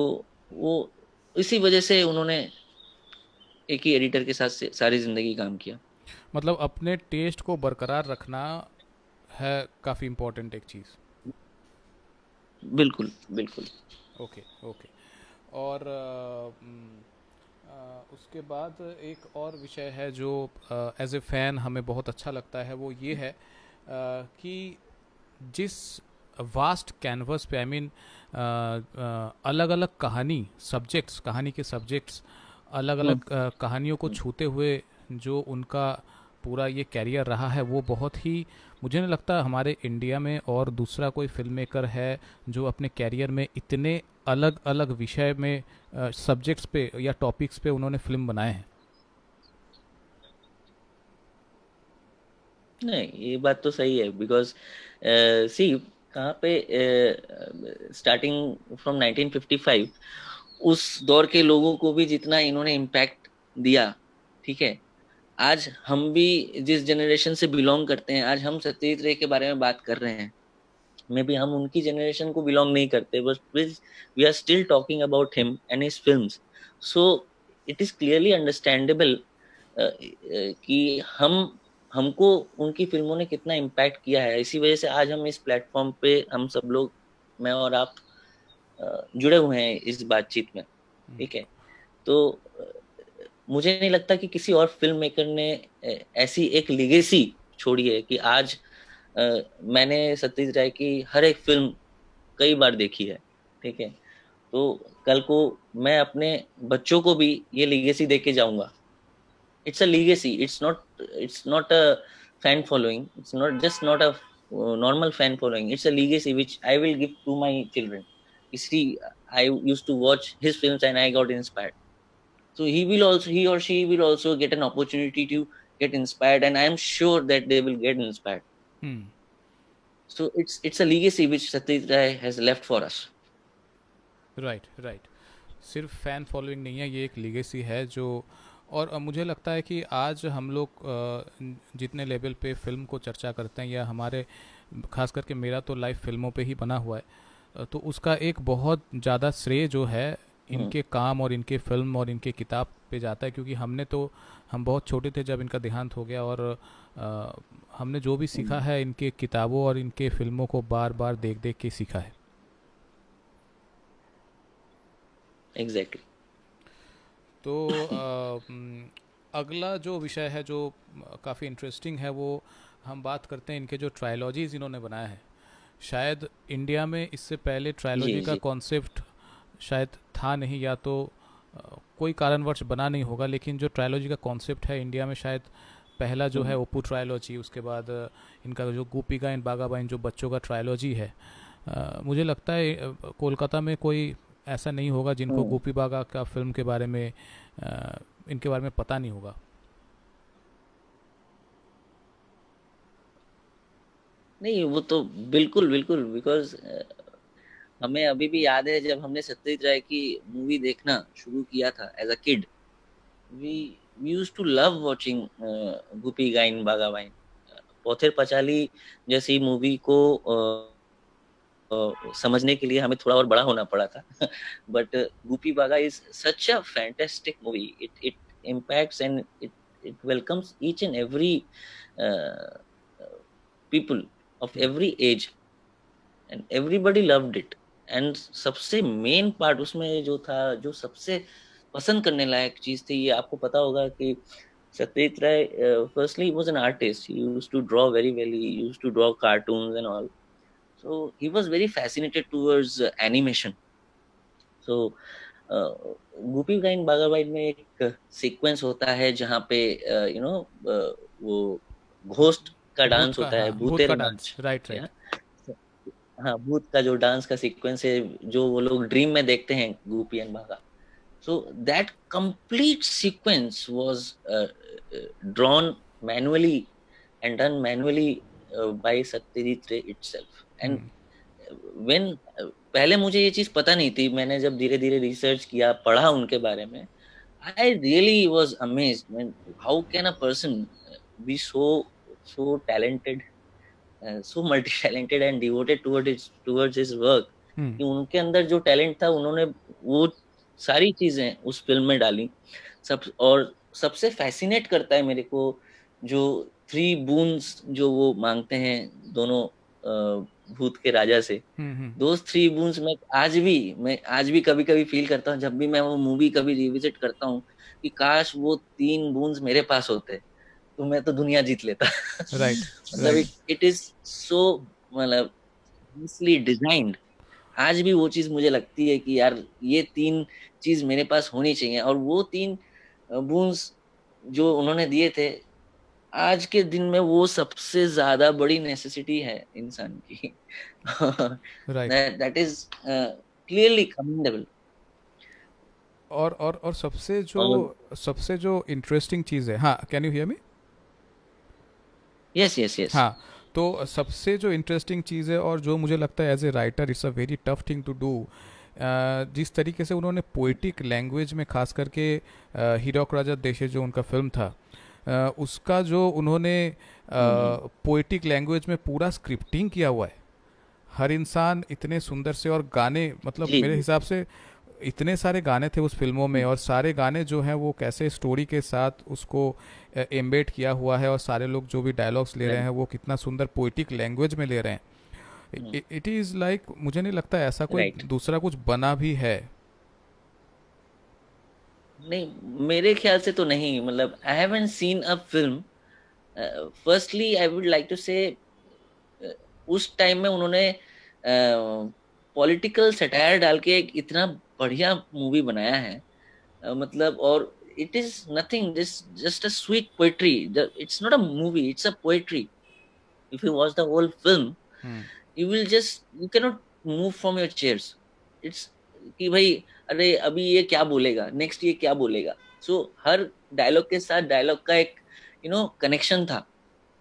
वो 0.53 0.73
इसी 1.35 1.59
वजह 1.59 1.81
से 1.81 2.01
उन्होंने 2.03 2.37
एक 3.69 3.81
ही 3.85 3.93
एडिटर 3.93 4.23
के 4.23 4.33
साथ 4.33 4.49
से 4.49 4.69
सारी 4.73 4.99
ज़िंदगी 4.99 5.33
काम 5.35 5.57
किया। 5.57 5.79
मतलब 6.35 6.57
अपने 6.61 6.95
टेस्ट 7.11 7.41
को 7.41 7.57
बरकरार 7.57 8.05
रखना 8.05 8.43
है 9.29 9.67
काफ़ी 9.83 10.07
इम्पोर्टेंट 10.07 10.55
एक 10.55 10.63
चीज़। 10.63 10.97
बिल्कुल 12.63 13.11
बिल्कुल। 13.31 13.65
ओके 14.21 14.41
ओके 14.69 14.87
और 15.59 15.87
आ, 15.87 15.93
आ, 17.71 18.01
उसके 18.13 18.41
बाद 18.49 18.81
एक 19.03 19.35
और 19.35 19.55
विषय 19.55 19.89
है 19.89 20.11
जो 20.11 20.31
एज 21.01 21.15
ए 21.15 21.19
फ़ैन 21.29 21.59
हमें 21.59 21.85
बहुत 21.85 22.09
अच्छा 22.09 22.31
लगता 22.31 22.63
है 22.63 22.73
वो 22.73 22.91
ये 22.91 23.13
है 23.15 23.35
कि 23.91 24.77
जिस 25.55 26.01
वास्ट 26.53 26.91
कैनवस 27.01 27.45
पे 27.45 27.57
आई 27.57 27.63
I 27.63 27.67
मीन 27.67 27.87
mean, 27.87 27.95
अलग 29.45 29.69
अलग 29.69 29.89
कहानी 29.99 30.47
सब्जेक्ट्स 30.59 31.19
कहानी 31.19 31.51
के 31.51 31.63
सब्जेक्ट्स 31.63 32.23
अलग 32.71 32.97
अलग 32.97 33.21
कहानियों 33.61 33.97
को 33.97 34.09
छूते 34.09 34.45
हुए 34.45 34.83
जो 35.11 35.39
उनका 35.39 36.03
पूरा 36.43 36.67
ये 36.67 36.85
कैरियर 36.91 37.25
रहा 37.25 37.49
है 37.49 37.61
वो 37.61 37.81
बहुत 37.81 38.25
ही 38.25 38.45
मुझे 38.83 38.99
नहीं 38.99 39.09
लगता 39.11 39.41
हमारे 39.41 39.77
इंडिया 39.85 40.19
में 40.19 40.39
और 40.47 40.69
दूसरा 40.69 41.09
कोई 41.09 41.27
फ़िल्म 41.27 41.53
मेकर 41.53 41.85
है 41.85 42.19
जो 42.49 42.65
अपने 42.65 42.89
कैरियर 42.97 43.31
में 43.31 43.47
इतने 43.57 44.01
अलग 44.27 44.59
अलग 44.65 44.91
विषय 44.91 45.33
में 45.33 45.63
सब्जेक्ट्स 45.95 46.65
पे 46.65 46.91
या 46.99 47.11
टॉपिक्स 47.11 47.59
पे 47.59 47.69
उन्होंने 47.69 47.97
फ़िल्म 47.97 48.27
बनाए 48.27 48.51
हैं। 48.51 48.65
नहीं, 52.81 53.09
ये 53.13 53.37
बात 53.37 53.61
तो 53.63 53.71
सही 53.71 53.97
है 53.99 54.09
बिकॉज़ 54.17 54.53
सी 55.53 55.69
कहाँ 56.13 56.37
पे 56.41 56.51
स्टार्टिंग 57.93 58.75
फ्रॉम 58.75 59.03
1955 59.03 59.87
उस 60.61 61.03
दौर 61.05 61.25
के 61.31 61.41
लोगों 61.43 61.75
को 61.77 61.91
भी 61.93 62.05
जितना 62.05 62.39
इन्होंने 62.39 62.73
इम्पैक्ट 62.75 63.27
दिया, 63.55 63.93
ठीक 64.43 64.61
है? 64.61 64.77
आज 65.37 65.69
हम 65.87 66.11
भी 66.13 66.61
जिस 66.61 66.83
जनरेशन 66.85 67.33
से 67.33 67.47
बिलोंग 67.47 67.87
करते 67.87 68.13
हैं, 68.13 68.23
आज 68.23 68.41
हम 68.43 68.59
सत्यजीत 68.59 69.01
रे 69.01 69.13
के 69.15 69.25
बारे 69.25 69.47
में 69.47 69.59
बात 69.59 69.81
कर 69.81 69.97
रहे 69.97 70.13
हैं, 70.13 70.31
मे 71.11 71.23
बी 71.23 71.35
हम 71.35 71.53
उनकी 71.55 71.81
जनरेशन 71.81 72.31
को 72.31 72.41
बिलोंग 72.41 72.73
नहीं 72.73 72.87
करते 72.87 73.21
but 73.21 73.37
please 73.51 73.79
we 74.17 74.25
are 74.25 74.31
still 74.31 74.63
talking 74.69 75.01
about 75.01 75.37
him 75.37 75.57
and 75.71 75.83
his 75.83 75.99
film 76.01 76.27
so 76.83 77.03
it 77.67 77.81
is 77.81 77.93
clearly 77.99 78.31
understandable 78.31 79.17
कि 79.77 80.99
हम 81.17 81.59
हमको 81.93 82.35
उनकी 82.59 82.85
फ़िल्मों 82.85 83.15
ने 83.17 83.25
कितना 83.25 83.53
इम्पैक्ट 83.53 84.03
किया 84.03 84.23
है। 84.23 84.39
इसी 84.41 84.59
वजह 84.59 84.75
से 84.75 84.87
आज 84.87 85.11
हम 85.11 85.25
इस 85.27 85.37
प्लेटफॉर्म 85.37 85.93
पे 86.01 86.13
हम 86.33 86.47
सब 86.47 86.69
लोग 86.71 86.91
मैं 87.39 87.51
और 87.51 87.73
आप 87.73 87.95
जुड़े 89.15 89.37
हुए 89.37 89.61
हैं 89.61 89.79
इस 89.81 90.01
बातचीत 90.03 90.47
में। 90.55 90.61
हम्म। 90.61 91.17
ठीक 91.17 91.35
है? 91.35 91.43
तो 92.05 92.39
मुझे 93.49 93.77
नहीं 93.79 93.89
लगता 93.89 94.15
कि 94.15 94.27
किसी 94.27 94.53
और 94.53 94.67
फ़िल्म 94.79 94.97
मेकर 94.97 95.25
ने 95.25 95.49
ऐसी 96.17 96.45
एक 96.45 96.69
लिगेसी 96.71 97.33
छोड़ी 97.59 97.87
है 97.89 98.01
कि 98.01 98.17
आज 98.17 98.57
आ, 99.19 99.21
मैंने 99.63 100.15
सत्यजीत 100.15 100.57
राय 100.57 100.69
की 100.69 101.01
हर 101.09 101.23
एक 101.23 101.37
फ़िल्म 101.37 101.73
कई 102.37 102.55
बार 102.55 102.75
देखी 102.75 103.05
है। 103.05 103.17
ठीक 103.63 103.79
है? 103.79 103.89
तो 104.53 104.79
कल 105.05 105.21
को 105.21 105.37
मैं 105.75 105.99
अपने 105.99 106.43
बच्चों 106.63 107.01
को 107.01 107.15
भी 107.15 107.41
ये 107.53 107.65
लिगेसी 107.65 108.05
दे 108.05 108.17
के 108.17 108.33
जाऊँगा। 108.33 108.71
It's 109.68 109.82
a 109.82 109.86
legacy 109.86 110.32
it's 110.44 110.62
not 110.62 110.84
it's 111.00 111.46
not 111.46 111.72
a 111.72 111.94
fan 112.42 112.62
following 112.68 113.06
it's 113.18 113.34
not 113.34 113.60
just 113.60 113.84
not 113.84 114.02
a 114.02 114.12
normal 114.54 115.10
fan 115.10 115.36
following 115.36 115.70
it's 115.70 115.86
a 115.86 115.90
legacy 115.90 116.34
which 116.34 116.58
i 116.64 116.76
will 116.78 116.94
give 116.94 117.12
to 117.24 117.36
my 117.36 117.68
children 117.74 118.04
you 118.52 118.58
see 118.58 118.98
i 119.32 119.42
used 119.42 119.86
to 119.86 119.94
watch 119.94 120.36
his 120.40 120.56
films 120.56 120.82
and 120.82 120.98
i 120.98 121.10
got 121.10 121.30
inspired 121.30 121.72
so 122.54 122.64
he 122.64 122.84
will 122.84 123.02
also 123.04 123.30
he 123.30 123.46
or 123.46 123.58
she 123.58 123.84
will 123.84 124.02
also 124.02 124.36
get 124.36 124.52
an 124.52 124.62
opportunity 124.62 125.26
to 125.26 125.46
get 125.80 125.94
inspired 125.94 126.44
and 126.44 126.56
i 126.56 126.62
am 126.62 126.76
sure 126.76 127.20
that 127.20 127.48
they 127.48 127.60
will 127.60 127.76
get 127.76 127.96
inspired 127.96 128.42
hmm. 128.80 129.00
so 130.08 130.30
it's 130.34 130.60
it's 130.62 130.80
a 130.80 130.84
legacy 130.84 131.26
which 131.26 131.50
satyajit 131.50 131.90
ray 131.90 132.12
has 132.14 132.38
left 132.50 132.64
for 132.72 132.84
us 132.90 133.02
right 134.38 134.62
right 134.80 135.00
सिर्फ 135.64 135.92
fan 136.04 136.24
following 136.30 136.62
नहीं 136.62 136.78
है 136.78 136.88
ये 136.90 137.04
एक 137.04 137.18
legacy 137.18 137.60
है 137.62 137.86
जो 137.86 138.06
और 138.69 138.97
मुझे 138.99 139.23
लगता 139.23 139.51
है 139.51 139.61
कि 139.61 139.81
आज 139.93 140.25
हम 140.27 140.49
लोग 140.51 140.69
जितने 141.77 142.05
लेवल 142.05 142.35
पे 142.41 142.53
फ़िल्म 142.55 142.85
को 142.85 142.99
चर्चा 142.99 143.31
करते 143.31 143.61
हैं 143.61 143.69
या 143.69 143.85
हमारे 143.85 144.25
खास 144.91 145.11
करके 145.11 145.33
मेरा 145.35 145.59
तो 145.59 145.75
लाइव 145.75 145.95
फ़िल्मों 145.95 146.31
पे 146.31 146.43
ही 146.43 146.55
बना 146.55 146.77
हुआ 146.77 146.97
है 146.97 147.65
तो 147.65 147.79
उसका 147.83 148.13
एक 148.23 148.41
बहुत 148.45 148.83
ज़्यादा 148.95 149.31
श्रेय 149.33 149.67
जो 149.67 149.83
है 149.85 150.09
हम्म। 150.11 150.61
इनके 150.61 150.81
काम 150.91 151.21
और 151.21 151.33
इनके 151.33 151.57
फ़िल्म 151.59 151.95
और 151.97 152.09
इनके 152.09 152.31
किताब 152.31 152.67
पे 152.91 152.99
जाता 152.99 153.25
है 153.25 153.31
क्योंकि 153.31 153.53
हमने 153.53 153.85
तो 153.85 154.09
हम 154.51 154.65
बहुत 154.65 154.87
छोटे 154.87 155.11
थे 155.11 155.23
जब 155.23 155.41
इनका 155.41 155.59
देहांत 155.59 155.95
हो 155.95 156.05
गया 156.05 156.23
और 156.23 156.41
आ, 156.97 157.31
हमने 157.77 157.99
जो 157.99 158.15
भी 158.17 158.27
सीखा 158.27 158.55
हम्म। 158.55 158.65
है 158.65 158.81
इनके 158.81 159.09
किताबों 159.11 159.63
और 159.63 159.77
इनके 159.77 160.09
फ़िल्मों 160.09 160.45
को 160.45 160.61
बार 160.69 160.93
बार 160.93 161.15
देख 161.17 161.37
देख 161.37 161.57
के 161.57 161.69
सीखा 161.69 161.99
है 161.99 162.13
एग्जैक्टली 165.55 166.08
तो 167.49 167.55
आ, 167.67 169.39
अगला 169.39 169.75
जो 169.77 169.99
विषय 169.99 170.27
है 170.27 170.43
जो 170.43 170.57
काफ़ी 171.23 171.47
इंटरेस्टिंग 171.47 171.97
है 171.99 172.09
वो 172.09 172.29
हम 172.85 173.01
बात 173.03 173.25
करते 173.25 173.53
हैं 173.53 173.59
इनके 173.59 173.77
जो 173.77 173.89
ट्रायलॉजीज 173.89 174.55
इन्होंने 174.55 174.79
बनाया 174.79 175.07
है। 175.07 175.21
शायद 175.81 176.27
इंडिया 176.49 176.85
में 176.85 177.09
इससे 177.13 177.35
पहले 177.35 177.71
ट्रायलॉजी 177.71 178.21
का 178.21 178.35
कॉन्सेप्ट 178.35 179.01
शायद 179.61 179.89
था 180.17 180.35
नहीं 180.35 180.61
या 180.61 180.75
तो 180.75 180.93
आ, 181.55 181.59
कोई 181.99 182.13
कारणवश 182.13 182.63
बना 182.63 182.89
नहीं 182.89 183.03
होगा 183.03 183.25
लेकिन 183.25 183.57
जो 183.57 183.67
ट्रायलॉजी 183.67 184.09
का 184.09 184.15
कॉन्सेप्ट 184.15 184.65
है 184.65 184.81
इंडिया 184.81 185.05
में 185.05 185.13
शायद 185.15 185.41
पहला 185.99 186.27
जो 186.27 186.43
है 186.43 186.57
ओपू 186.57 186.81
ट्रायलॉजी 186.81 187.37
उसके 187.37 187.61
बाद 187.61 187.89
इनका 188.45 188.71
जो 188.71 188.83
गोपीगा 188.85 189.31
इन 189.31 189.41
बागाबाइन 189.41 189.87
जो 189.87 189.97
बच्चों 189.97 190.29
का 190.29 190.37
ट्रायलॉजी 190.37 190.93
है। 190.93 191.13
आ, 191.67 192.01
मुझे 192.03 192.23
लगता 192.23 192.53
है 192.53 192.95
कोलकाता 193.19 193.61
में 193.61 193.75
कोई 193.77 194.15
ऐसा 194.49 194.71
नहीं 194.71 194.89
होगा 194.89 195.13
जिनको 195.13 195.35
हम्म। 195.35 195.49
गोपी 195.49 195.71
बागा 195.73 196.01
का 196.05 196.23
फ़िल्म 196.25 196.51
के 196.51 196.63
बारे 196.63 196.85
में 196.85 197.11
आ, 197.63 197.97
इनके 198.29 198.49
बारे 198.49 198.61
में 198.61 198.71
पता 198.71 198.97
नहीं 198.97 199.11
होगा 199.11 199.35
नहीं 204.41 204.63
वो 204.65 204.81
तो 204.81 205.03
बिल्कुल 205.29 205.69
बिल्कुल 205.69 206.03
बिकॉज़ 206.05 206.55
हमें 207.83 208.05
अभी 208.07 208.27
भी 208.27 208.45
याद 208.45 208.67
है 208.67 208.79
जब 208.81 209.03
हमने 209.03 209.21
सत्यजीत 209.21 209.63
राय 209.65 209.79
की 209.81 210.01
मूवी 210.27 210.57
देखना 210.59 211.03
शुरू 211.17 211.43
किया 211.43 211.69
था 211.71 211.91
as 211.99 212.09
a 212.09 212.15
kid 212.23 212.45
we 213.33 213.55
use 214.03 214.31
to 214.35 214.43
love 214.43 214.79
watching 214.81 215.27
Goopy 216.01 216.29
Gyne 216.31 216.63
Bagha 216.63 216.89
Byne 216.89 217.11
Pather 217.83 218.13
Panchali 218.17 218.69
जैसी 219.09 219.39
मूवी 219.39 219.75
को 219.83 219.99
uh, 220.25 220.78
समझने 221.71 222.55
के 222.55 222.67
लिए 222.67 222.79
हमें 222.79 222.97
थोड़ा 222.97 223.15
और 223.15 223.25
बड़ा 223.25 223.41
होना 223.41 223.63
पड़ा 223.63 223.85
था। 223.87 224.03
But 224.71 224.95
Goopy 225.27 225.51
Bagha 225.51 225.77
is 225.77 226.01
such 226.13 226.49
a 226.51 226.59
fantastic 226.59 227.37
movie 227.43 227.63
it 227.81 228.05
it 228.05 228.15
impacts 228.45 229.01
and 229.01 229.23
it 229.43 229.51
it 229.83 230.05
welcomes 230.05 230.55
each 230.63 230.83
and 230.83 230.95
every 230.95 231.41
people 233.71 234.03
of 234.41 234.57
every 234.59 234.95
age 235.01 235.29
and 236.29 236.43
everybody 236.51 237.01
loved 237.01 237.37
it 237.37 237.55
and 237.87 238.15
सबसे 238.15 238.81
मेन 238.81 239.31
पार्ट 239.39 239.59
उसमें 239.59 240.03
जो 240.03 240.17
था, 240.17 240.55
जो 240.55 240.71
सबसे 240.71 241.23
पसंद 241.73 242.03
करने 242.03 242.25
लायक 242.25 242.57
चीज़ 242.59 242.83
थी, 242.89 242.95
ये 242.95 243.09
आपको 243.11 243.37
पता 243.37 243.59
होगा 243.59 243.87
कि 243.89 244.15
Satyajit 244.75 245.19
Ray 245.23 245.43
firstly 245.95 246.29
was 246.31 246.49
an 246.49 246.57
artist 246.57 247.09
used 247.09 247.51
to 247.51 247.59
draw 247.61 247.89
very 247.91 248.11
well 248.11 248.33
used 248.33 248.81
to 248.81 248.89
draw 248.89 249.11
cartoons 249.21 249.77
and 249.77 249.87
all 249.87 250.09
so 250.81 251.13
he 251.19 251.29
was 251.29 251.47
very 251.47 251.67
fascinated 251.67 252.25
towards 252.31 252.81
uh, 252.81 252.91
animation 252.99 253.55
so 254.67 254.93
uh, 255.49 255.71
गुपी 256.33 256.59
गाइन 256.61 256.83
बागाबाइट 256.85 257.27
में 257.27 257.41
एक 257.41 257.97
सीक्वेंस 258.11 258.63
होता 258.63 258.91
है 258.91 259.11
जहाँ 259.13 259.45
पे 259.49 259.59
यू 260.15 260.21
नो 260.21 260.31
वो 261.21 261.37
घोस्ट 262.05 262.51
का 262.77 262.85
डांस 262.85 263.19
होता 263.19 263.37
है 263.37 263.51
भूत 263.57 263.81
का 263.87 263.95
डांस 263.95 264.35
राइट 264.39 264.69
राइट 264.71 265.53
हाँ 266.21 266.37
भूत 266.39 266.65
का 266.73 266.81
जो 266.81 266.95
डांस 266.95 267.25
का 267.25 267.35
सीक्वेंस 267.35 267.85
है 267.85 267.99
जो 268.29 268.47
वो 268.47 268.59
लोग 268.59 268.85
ड्रीम 268.87 269.13
में 269.13 269.25
देखते 269.25 269.53
हैं 269.53 269.71
Goopy 269.87 270.17
and 270.17 270.33
Bagha 270.33 270.59
so 271.21 271.53
that 271.53 271.91
complete 272.07 272.83
sequence 272.83 273.67
was 273.67 274.15
uh, 274.29 274.47
drawn 275.33 275.75
manually 276.01 276.67
and 277.23 277.37
done 277.37 277.61
manually 277.61 278.23
uh, 278.57 278.71
by 278.71 279.01
Satyajit 279.01 279.69
Ray 279.69 279.79
itself 279.79 280.45
and 280.61 280.79
when 281.75 282.17
पहले 282.73 282.97
मुझे 282.97 283.23
ये 283.23 283.29
चीज़ 283.31 283.49
पता 283.55 283.75
नहीं 283.75 283.91
थी 283.91 284.09
मैंने 284.09 284.39
जब 284.39 284.57
धीरे 284.57 284.77
धीरे 284.77 284.99
रिसर्च 284.99 285.45
किया 285.45 285.71
पढ़ा 285.73 286.09
उनके 286.09 286.37
बारे 286.37 286.65
में 286.65 286.87
I 287.43 287.73
really 287.73 288.27
was 288.27 288.55
amaze 288.55 289.05
how 289.59 289.81
can 289.81 290.05
a 290.05 290.11
person 290.11 290.67
be 291.21 291.37
so 291.37 291.91
so 292.25 292.55
talented 292.57 293.23
so 294.03 294.43
multi 294.43 294.71
talented 294.81 295.21
and 295.21 295.39
devoted 295.39 295.83
towards 295.83 296.31
towards 296.45 296.77
his 296.77 296.93
work 296.93 297.31
कि 297.59 297.83
उनके 297.83 298.17
अंदर 298.17 298.45
जो 298.45 298.59
टैलेंट 298.59 299.03
था 299.03 299.09
उन्होंने 299.09 299.43
वो 299.83 300.07
सारी 300.57 300.91
चीज़ें 300.91 301.37
उस 301.43 301.65
फ़िल्म 301.65 301.83
में 301.83 301.99
डाली। 301.99 302.29
सब 302.83 303.01
और 303.19 303.55
सबसे 303.73 304.09
फैसिनेट 304.09 304.67
करता 304.67 304.95
है 304.95 305.01
मेरे 305.01 305.23
को 305.23 305.61
जो 306.03 306.51
थ्री 306.69 306.95
बूंस 306.95 307.61
जो 307.65 307.91
वो 307.91 308.13
मांगते 308.13 308.55
हैं 308.55 308.91
दोनों 309.13 309.47
भूत 310.51 310.77
के 310.77 310.91
राजा 310.91 311.21
से। 311.21 311.41
दोस्त 311.97 312.27
थ्री 312.27 312.49
बूंस 312.49 312.79
में 312.79 312.95
आज 313.15 313.37
भी 313.37 313.75
मैं 313.77 314.01
आज 314.03 314.29
भी 314.29 314.41
कभी 314.41 314.63
कभी 314.63 314.83
फील 314.83 315.07
करता 315.07 315.31
हूँ 315.31 315.39
जब 315.39 315.57
भी 315.57 315.67
मैं 315.67 315.81
वो 315.81 315.97
मूवी 315.97 316.29
कभी 316.29 316.53
रिविजिट 316.53 316.97
करता 316.97 317.25
हूँ 317.25 317.43
कि 317.83 317.89
काश 317.89 318.33
वो 318.35 318.55
तीन 318.55 319.13
बूंस 319.13 319.39
मेरे 319.41 319.61
पास 319.61 319.89
होते 319.89 320.19
तो 320.77 320.85
मैं 320.85 321.01
तो 321.03 321.11
दुनिया 321.11 321.41
जीत 321.41 321.65
लेता। 321.65 321.85
राइट 322.33 322.57
मतलब 322.93 323.23
इट 323.49 323.63
इज़ 323.63 323.91
सो 324.05 324.67
मतलब 324.93 325.29
डिजाइंड 326.25 326.97
आज 327.59 327.81
भी 327.81 327.93
वो 327.93 328.09
चीज़ 328.09 328.29
मुझे 328.29 328.49
लगती 328.49 328.89
है 328.89 328.97
कि 328.97 329.19
यार 329.19 329.43
ये 329.63 329.81
तीन 329.95 330.25
चीज़ 330.61 330.85
मेरे 330.85 331.03
पास 331.03 331.31
होनी 331.33 331.53
चाहिए 331.53 331.79
और 331.79 331.97
वो 331.97 332.23
तीन 332.23 332.57
बूंस 333.13 333.73
जो 334.25 334.59
उन्होंने 334.59 334.85
दिए 334.85 335.09
थे 335.09 335.48
आज 336.13 336.45
के 336.45 336.63
दिन 336.63 336.83
में 336.83 336.99
वो 336.99 337.25
सबसे 337.27 337.85
ज़्यादा 337.87 338.31
बड़ी 338.31 338.59
नेसेसिटी 338.59 339.19
है 339.19 339.45
इंसान 339.55 340.01
की। 340.11 340.35
दैट 341.69 342.37
इज़ 342.37 342.65
क्लियरली 342.75 343.83
कमेंडेबल 343.85 344.45
और 346.11 346.31
और 346.31 346.55
और 346.63 346.73
सबसे 346.73 347.21
जो 347.23 347.41
और, 347.41 347.95
सबसे 347.95 348.37
जो 348.37 348.63
इंटरेस्टिंग 348.69 349.23
चीज़ 349.23 349.51
है 349.51 349.57
हाँ 349.57 349.79
can 349.91 350.05
you 350.05 350.11
hear 350.11 350.25
me 350.25 350.35
yes 352.35 352.59
yes 352.59 352.79
yes 352.79 352.95
हाँ 352.95 353.17
तो 353.55 353.85
सबसे 353.85 354.37
जो 354.37 354.51
इंटरेस्टिंग 354.51 355.03
चीज़ 355.03 355.31
है 355.31 355.39
और 355.39 355.59
जो 355.59 355.77
मुझे 355.77 355.97
लगता 355.97 356.23
है 356.23 356.33
as 356.33 356.45
a 356.45 356.51
writer 356.51 356.89
it's 356.89 357.05
a 357.05 357.09
very 357.09 357.35
tough 357.45 357.63
thing 357.69 357.83
to 357.83 357.93
do 357.93 358.27
जिस 359.35 359.53
तरीके 359.53 359.85
से 359.85 359.93
उन्होंने 359.93 360.21
पोइटिक 360.33 360.81
लैंग्वेज 360.81 361.33
में 361.33 361.45
खास 361.45 361.71
करके 361.73 362.09
हीरोक 362.55 363.13
राजा 363.13 363.35
देशे 363.35 363.67
जो 363.67 363.83
उनका 363.83 364.01
फ़िल्म 364.01 364.29
था 364.29 364.53
उसका 365.39 365.81
जो 365.81 366.07
उन्होंने 366.09 366.75
पोइटिक 367.13 368.25
लैंग्वेज 368.25 368.65
में 368.69 368.77
पूरा 368.77 369.09
स्क्रिप्टिंग 369.09 369.69
किया 369.69 369.87
हुआ 369.87 370.07
है। 370.07 370.17
हर 370.87 371.11
इंसान 371.11 371.63
इतने 371.71 371.99
सुंदर 371.99 372.33
से 372.33 372.49
और 372.49 372.69
गाने 372.75 373.13
मतलब 373.25 373.49
मेरे 373.51 373.75
हिसाब 373.75 374.01
से 374.01 374.25
इतने 374.81 375.15
सारे 375.17 375.41
गाने 375.41 375.69
थे 375.69 375.81
उस 375.81 375.95
फ़िल्मों 375.95 376.27
में 376.27 376.43
और 376.43 376.57
सारे 376.57 376.93
गाने 376.93 377.23
जो 377.23 377.41
हैं 377.41 377.53
वो 377.53 377.75
कैसे 377.79 378.09
स्टोरी 378.09 378.45
के 378.45 378.61
साथ 378.61 378.91
उसको 379.07 379.43
एम्बेड 379.97 380.49
किया 380.49 380.71
हुआ 380.71 380.97
है 380.97 381.11
और 381.11 381.17
सारे 381.19 381.47
लोग 381.47 381.67
जो 381.67 381.81
भी 381.81 381.91
डायलॉग्स 381.91 382.37
ले 382.37 382.47
रहे 382.47 382.57
हैं 382.57 382.69
वो 382.69 382.85
कितना 382.85 383.15
सुंदर 383.15 383.45
पोइटिक 383.45 383.91
लैंग्वेज 383.91 384.35
में 384.35 384.45
ले 384.45 384.61
रहे 384.61 384.73
हैं। 384.73 385.81
इट 385.91 386.07
इज़ 386.07 386.35
लाइक 386.37 386.61
मुझे 386.77 387.01
नहीं 387.01 387.13
लगता 387.13 387.39
ऐसा 387.39 387.65
कोई 387.65 387.91
दूसरा 388.05 388.37
कुछ 388.37 388.55
बना 388.67 388.95
भी 388.95 389.13
है। 389.13 389.49
नहीं 391.99 392.27
मेरे 392.67 392.93
ख्याल 392.93 393.19
से 393.19 393.31
तो 393.31 393.45
नहीं 393.45 393.79
मतलब 393.81 394.17
I 394.25 394.35
have 394.35 394.55
an 394.55 394.67
seen 394.67 395.01
a 395.01 395.15
film 395.31 395.63
firstly 396.85 397.33
I 397.35 397.47
would 397.47 397.65
like 397.65 397.87
to 397.89 397.95
say 397.95 398.35
उस 399.67 399.95
टाइम 399.97 400.17
में 400.17 400.29
उन्होंने 400.29 400.63
पॉलिटिकल 402.35 402.91
uh, 402.91 402.97
सटायर 402.97 403.39
डाल 403.39 403.59
के 403.59 403.77
एक 403.77 403.91
इतना 403.95 404.25
बढ़िया 404.59 404.93
मूवी 405.15 405.41
बनाया 405.41 405.75
है. 405.75 406.01
Uh, 406.63 406.75
मतलब 406.77 407.19
और 407.19 407.55
it 407.79 407.95
is 407.95 408.13
nothing 408.29 408.73
this 408.75 408.91
just 409.15 409.45
a 409.45 409.49
sweet 409.49 409.89
poetry 409.97 410.33
it's 410.79 411.01
not 411.03 411.13
a 411.13 411.17
movie 411.17 411.69
it's 411.69 411.87
a 411.87 411.91
poetry 412.03 412.47
if 413.31 413.45
you 413.45 413.53
was 413.53 413.73
the 413.75 413.85
whole 413.89 414.07
film 414.23 414.95
you 415.37 415.47
will 415.47 415.65
just 415.67 416.03
you 416.21 416.27
cannot 416.27 416.61
move 416.87 417.11
from 417.11 417.39
your 417.39 417.47
chair 417.47 417.81
it's 418.43 418.69
कि 419.19 419.29
भाई 419.29 419.63
अरे 419.89 420.13
अभी 420.17 420.43
ये 420.43 420.63
क्या 420.63 420.83
बोलेगा? 420.83 421.29
Next 421.33 421.63
ये 421.63 421.73
क्या 421.73 421.93
बोलेगा? 421.93 422.35
सो 422.61 422.73
so, 422.73 423.07
हर 423.07 423.29
डायलॉग 423.53 423.89
के 423.89 423.99
साथ 423.99 424.21
डायलॉग 424.29 424.65
का 424.65 424.75
एक 424.75 424.95
यू 425.45 425.51
नो 425.51 425.65
कनेक्शन 425.81 426.25
था। 426.25 426.45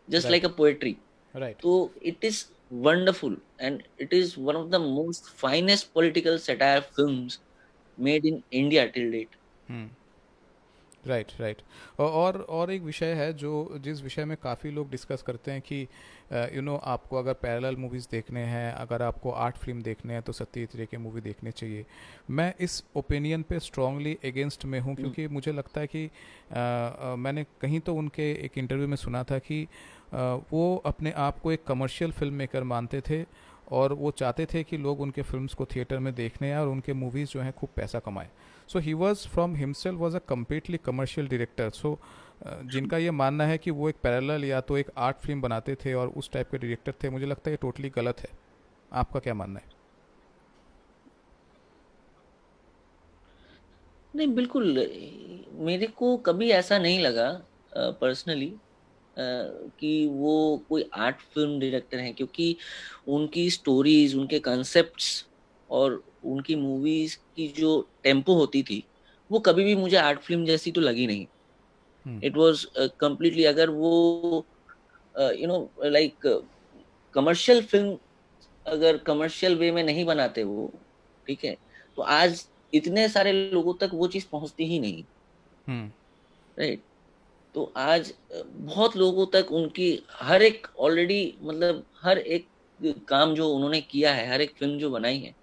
जस्ट 0.09 0.30
लाइक 0.30 0.44
अ 0.44 0.49
पोएट्री 0.57 0.96
तो 1.62 1.92
it 2.03 2.24
is 2.24 2.44
wonderful 2.84 3.36
and 3.61 3.82
it 4.01 4.14
is 4.14 4.34
one 4.38 4.57
of 4.57 4.68
the 4.70 4.80
most 4.80 5.30
finest 5.36 5.92
political 5.94 6.38
satire 6.38 6.80
film 6.96 7.28
made 7.99 8.26
in 8.26 8.42
India 8.53 8.84
till 8.86 9.11
date 9.12 9.36
Hmm. 10.99 11.09
Right 11.09 11.32
right 11.40 11.62
और 12.01 12.40
और 12.40 12.70
एक 12.70 12.82
विषय 12.82 13.12
है 13.12 13.32
जो 13.32 13.78
जिस 13.80 14.03
विषय 14.03 14.24
में 14.24 14.36
काफ़ी 14.42 14.70
लोग 14.70 14.90
डिस्कस 14.90 15.22
करते 15.22 15.51
हैं 15.51 15.61
कि 15.61 15.80
यू 16.55 16.62
नो 16.62 16.76
आपको 16.84 17.16
अगर 17.16 17.32
पैरेलल 17.32 17.76
मूवीज़ 17.76 18.07
देखने 18.11 18.40
हैं 18.40 18.72
अगर 18.72 19.03
आपको 19.03 19.30
आर्ट 19.30 19.57
फ़िल्म 19.57 19.82
देखने 19.82 20.12
हैं 20.12 20.22
तो 20.22 20.32
सत्य 20.32 20.66
तरह 20.66 20.84
के 20.84 20.96
मूवी 20.96 21.20
देखने 21.20 21.51
चाहिए 21.51 21.84
मैं 22.30 22.53
इस 22.61 22.82
ओपिनियन 22.96 23.42
पे 23.42 23.61
स्ट्रांगली 23.61 24.16
अगेंस्ट 24.24 24.64
में 24.64 24.78
हूँ 24.80 24.94
क्योंकि 24.94 25.24
हम्म। 25.24 25.34
मुझे 25.34 25.53
लगता 25.53 25.80
है 25.80 25.86
कि 25.86 26.07
आ, 26.07 26.61
आ, 26.61 27.14
मैंने 27.16 27.44
कहीं 27.61 27.80
तो 27.80 27.94
उनके 27.94 28.30
एक 28.44 28.59
इंटरव्यू 28.59 28.88
में 28.88 28.96
सुना 28.96 29.22
था 29.24 29.38
कि 29.38 29.66
आ, 30.14 30.34
वो 30.53 30.76
अपने 30.86 31.12
आप 31.18 31.38
को 31.38 31.53
एक 31.53 31.64
कमर्शियल 31.64 32.11
फ़िल्म 32.11 32.34
मेकर 32.34 32.62
मानते 32.64 33.01
थे 33.01 33.24
और 33.70 33.92
वो 33.92 34.11
चाहते 34.11 34.46
थे 34.46 34.62
कि 34.64 34.76
लोग 34.76 35.01
उनके 35.01 35.22
फिल्म्स 35.22 35.55
को 35.55 35.64
थिएटर 35.66 35.99
में 35.99 36.14
देखने 36.14 36.57
और 36.57 36.68
उनके 36.68 36.92
मूवीज़ 36.92 37.30
जो 37.30 37.40
हैं 37.40 37.53
खूब 37.53 37.70
पैसा 37.76 37.99
कमाएँ 37.99 38.28
so 38.69 38.79
he 38.79 38.93
was 38.95 39.27
from 39.29 39.55
himself 39.57 39.95
was 39.95 40.16
a 40.16 40.21
completely 40.29 40.79
commercial 40.85 41.29
director 41.29 41.71
so 41.71 41.99
जिनका 42.47 42.99
ये 42.99 43.11
मानना 43.12 43.45
है 43.47 43.57
कि 43.59 43.71
वो 43.71 43.89
एक 43.89 43.97
पैरेलल 44.03 44.45
या 44.45 44.61
तो 44.61 44.77
एक 44.79 44.91
आर्ट 44.99 45.16
फ़िल्म 45.16 45.41
बनाते 45.41 45.75
थे 45.85 45.95
और 45.95 46.09
उस 46.09 46.31
टाइप 46.33 46.51
के 46.51 46.59
डायरेक्टर 46.59 46.95
थे, 47.03 47.11
मुझे 47.11 47.27
लगता 47.27 47.51
है 47.51 47.53
ये 47.53 47.59
टोटली 47.62 47.91
गलत 47.91 48.21
है। 48.21 48.29
आपका 48.93 49.21
क्या 49.21 49.35
मानना 49.35 49.61
है? 49.61 49.77
नहीं, 54.14 54.29
बिल्कुल, 54.35 54.64
मेरे 55.66 55.87
को 55.87 56.16
कभी 56.27 56.51
ऐसा 56.51 56.79
नहीं 56.79 57.01
लगा 57.01 57.31
पर्सनली 57.77 58.53
कि 59.16 60.07
वो 60.09 60.35
कोई 60.69 60.89
आर्ट 60.97 61.21
फ़िल्म 61.35 61.59
डायरेक्टर 61.61 61.99
हैं, 61.99 62.14
क्योंकि 62.14 62.57
उनकी 63.09 63.49
स्टोरीज 63.51 64.14
उनके 64.16 64.39
कॉन्सेप्ट्स 64.41 65.25
और 65.71 66.03
उनकी 66.23 66.55
मूवीज़ 66.57 67.16
की 67.37 67.49
जो 67.49 67.91
टेंपो 68.03 68.35
होती 68.35 68.62
थी 68.62 68.89
वो 69.31 69.39
कभी 69.39 69.64
भी 69.64 69.75
मुझे 69.75 69.97
आर्ट 69.97 70.21
फ़िल्म 70.21 70.45
जैसी 70.45 70.73
तो 70.73 70.81
लगी 70.81 71.07
नहीं। 71.07 71.27
इट 72.23 72.37
वॉज़ 72.37 72.66
कम्प्लीटली 73.01 73.45
अगर 73.45 73.71
वो 73.71 74.47
you 75.21 75.47
know 75.47 75.73
like 75.85 76.27
commercial 77.14 77.62
film 77.62 77.99
अगर 78.66 78.97
कमर्शियल 78.97 79.57
वे 79.57 79.71
में 79.73 79.83
नहीं 79.83 80.05
बनाते 80.05 80.45
वो 80.45 80.73
ठीक 81.27 81.45
है 81.45 81.57
तो 81.97 82.03
आज 82.03 82.49
इतने 82.75 83.09
सारे 83.09 83.33
लोगों 83.33 83.75
तक 83.75 83.91
वो 83.95 84.09
चीज़ 84.09 84.27
पहुँचती 84.33 84.64
ही 84.64 84.79
नहीं। 84.79 85.05
Right 86.59 86.79
right? 86.79 86.89
तो 87.55 87.73
आज 87.77 88.14
बहुत 88.47 88.97
लोगों 88.97 89.27
तक 89.27 89.53
उनकी 89.53 90.07
हर 90.12 90.43
एक 90.43 90.66
ऑलरेडी 90.79 91.39
मतलब 91.43 91.87
हर 92.03 92.19
एक 92.19 92.51
काम 93.09 93.35
जो 93.35 93.49
उन्होंने 93.49 93.81
किया 93.81 94.14
है 94.14 94.29
हर 94.29 94.41
एक 94.41 94.57
फ़िल्म 94.59 94.79
जो 94.79 94.91
बनाई 94.91 95.19
है 95.19 95.35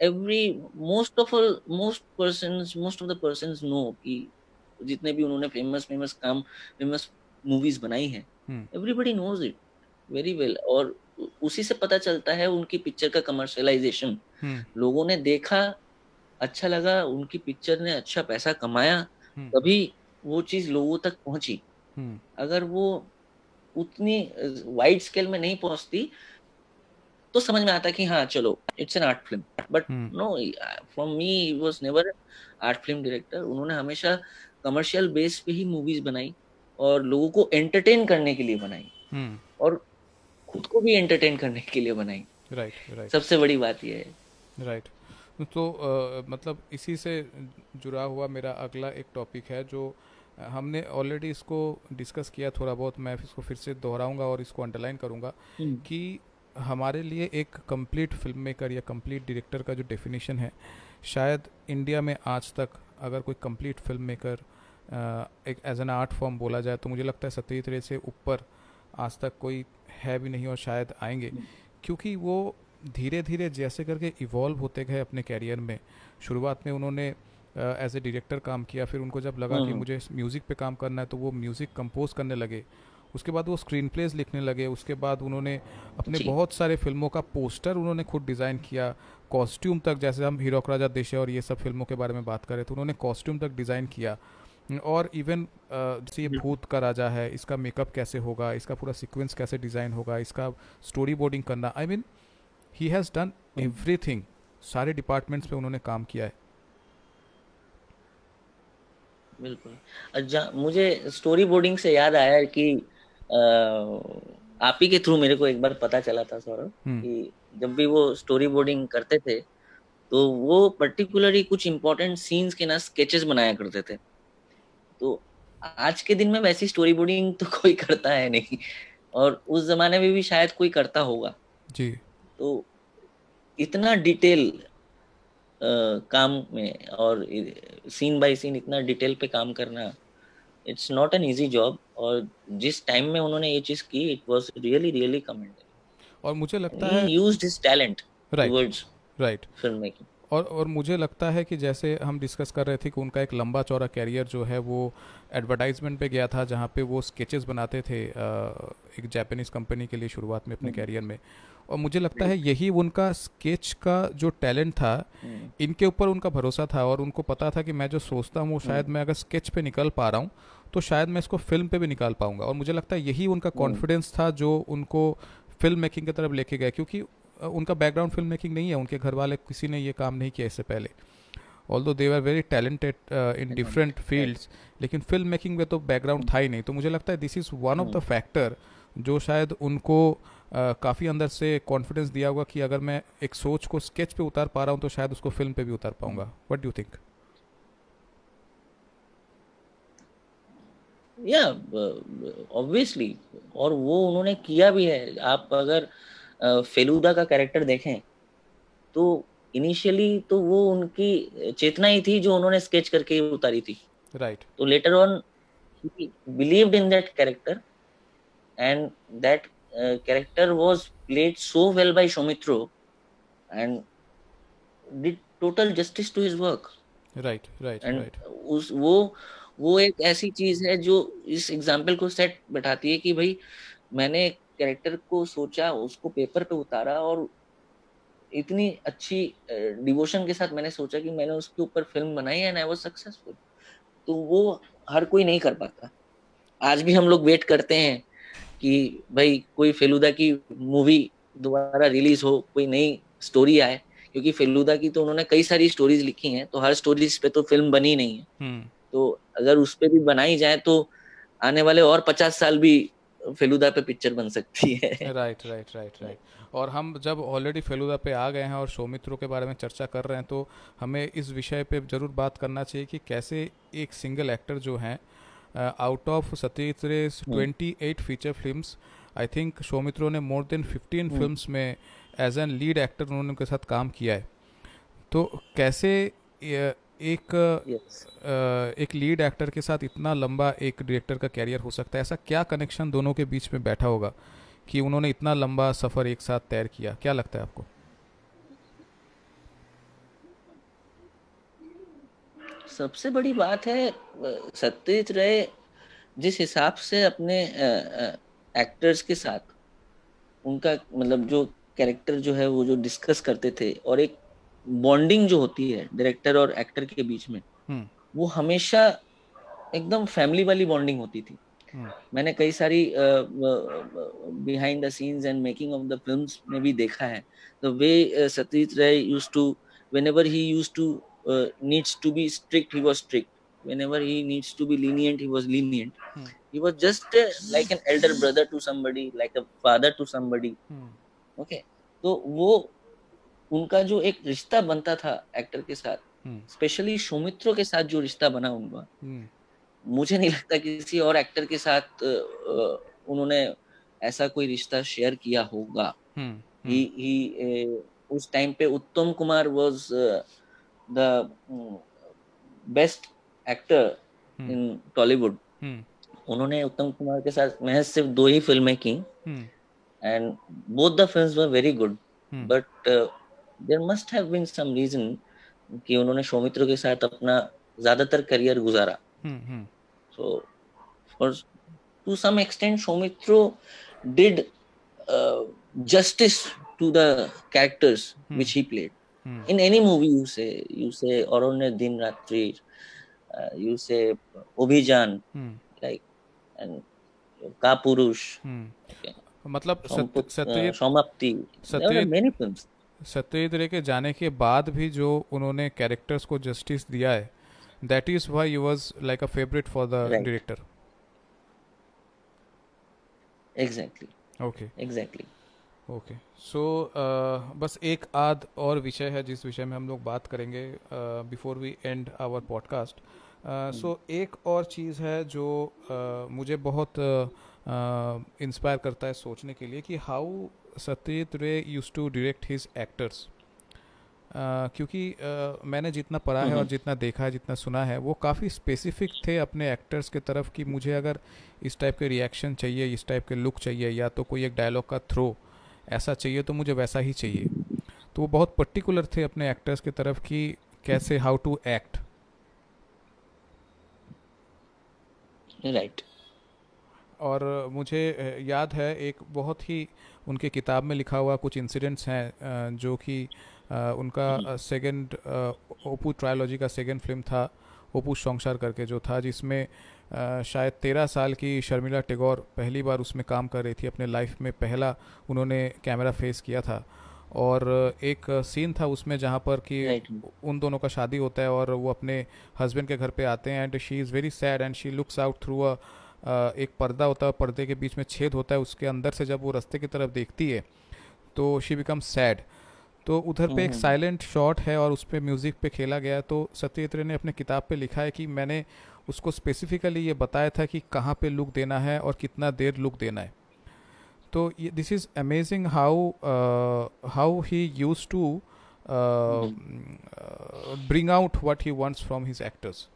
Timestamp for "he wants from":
511.62-512.26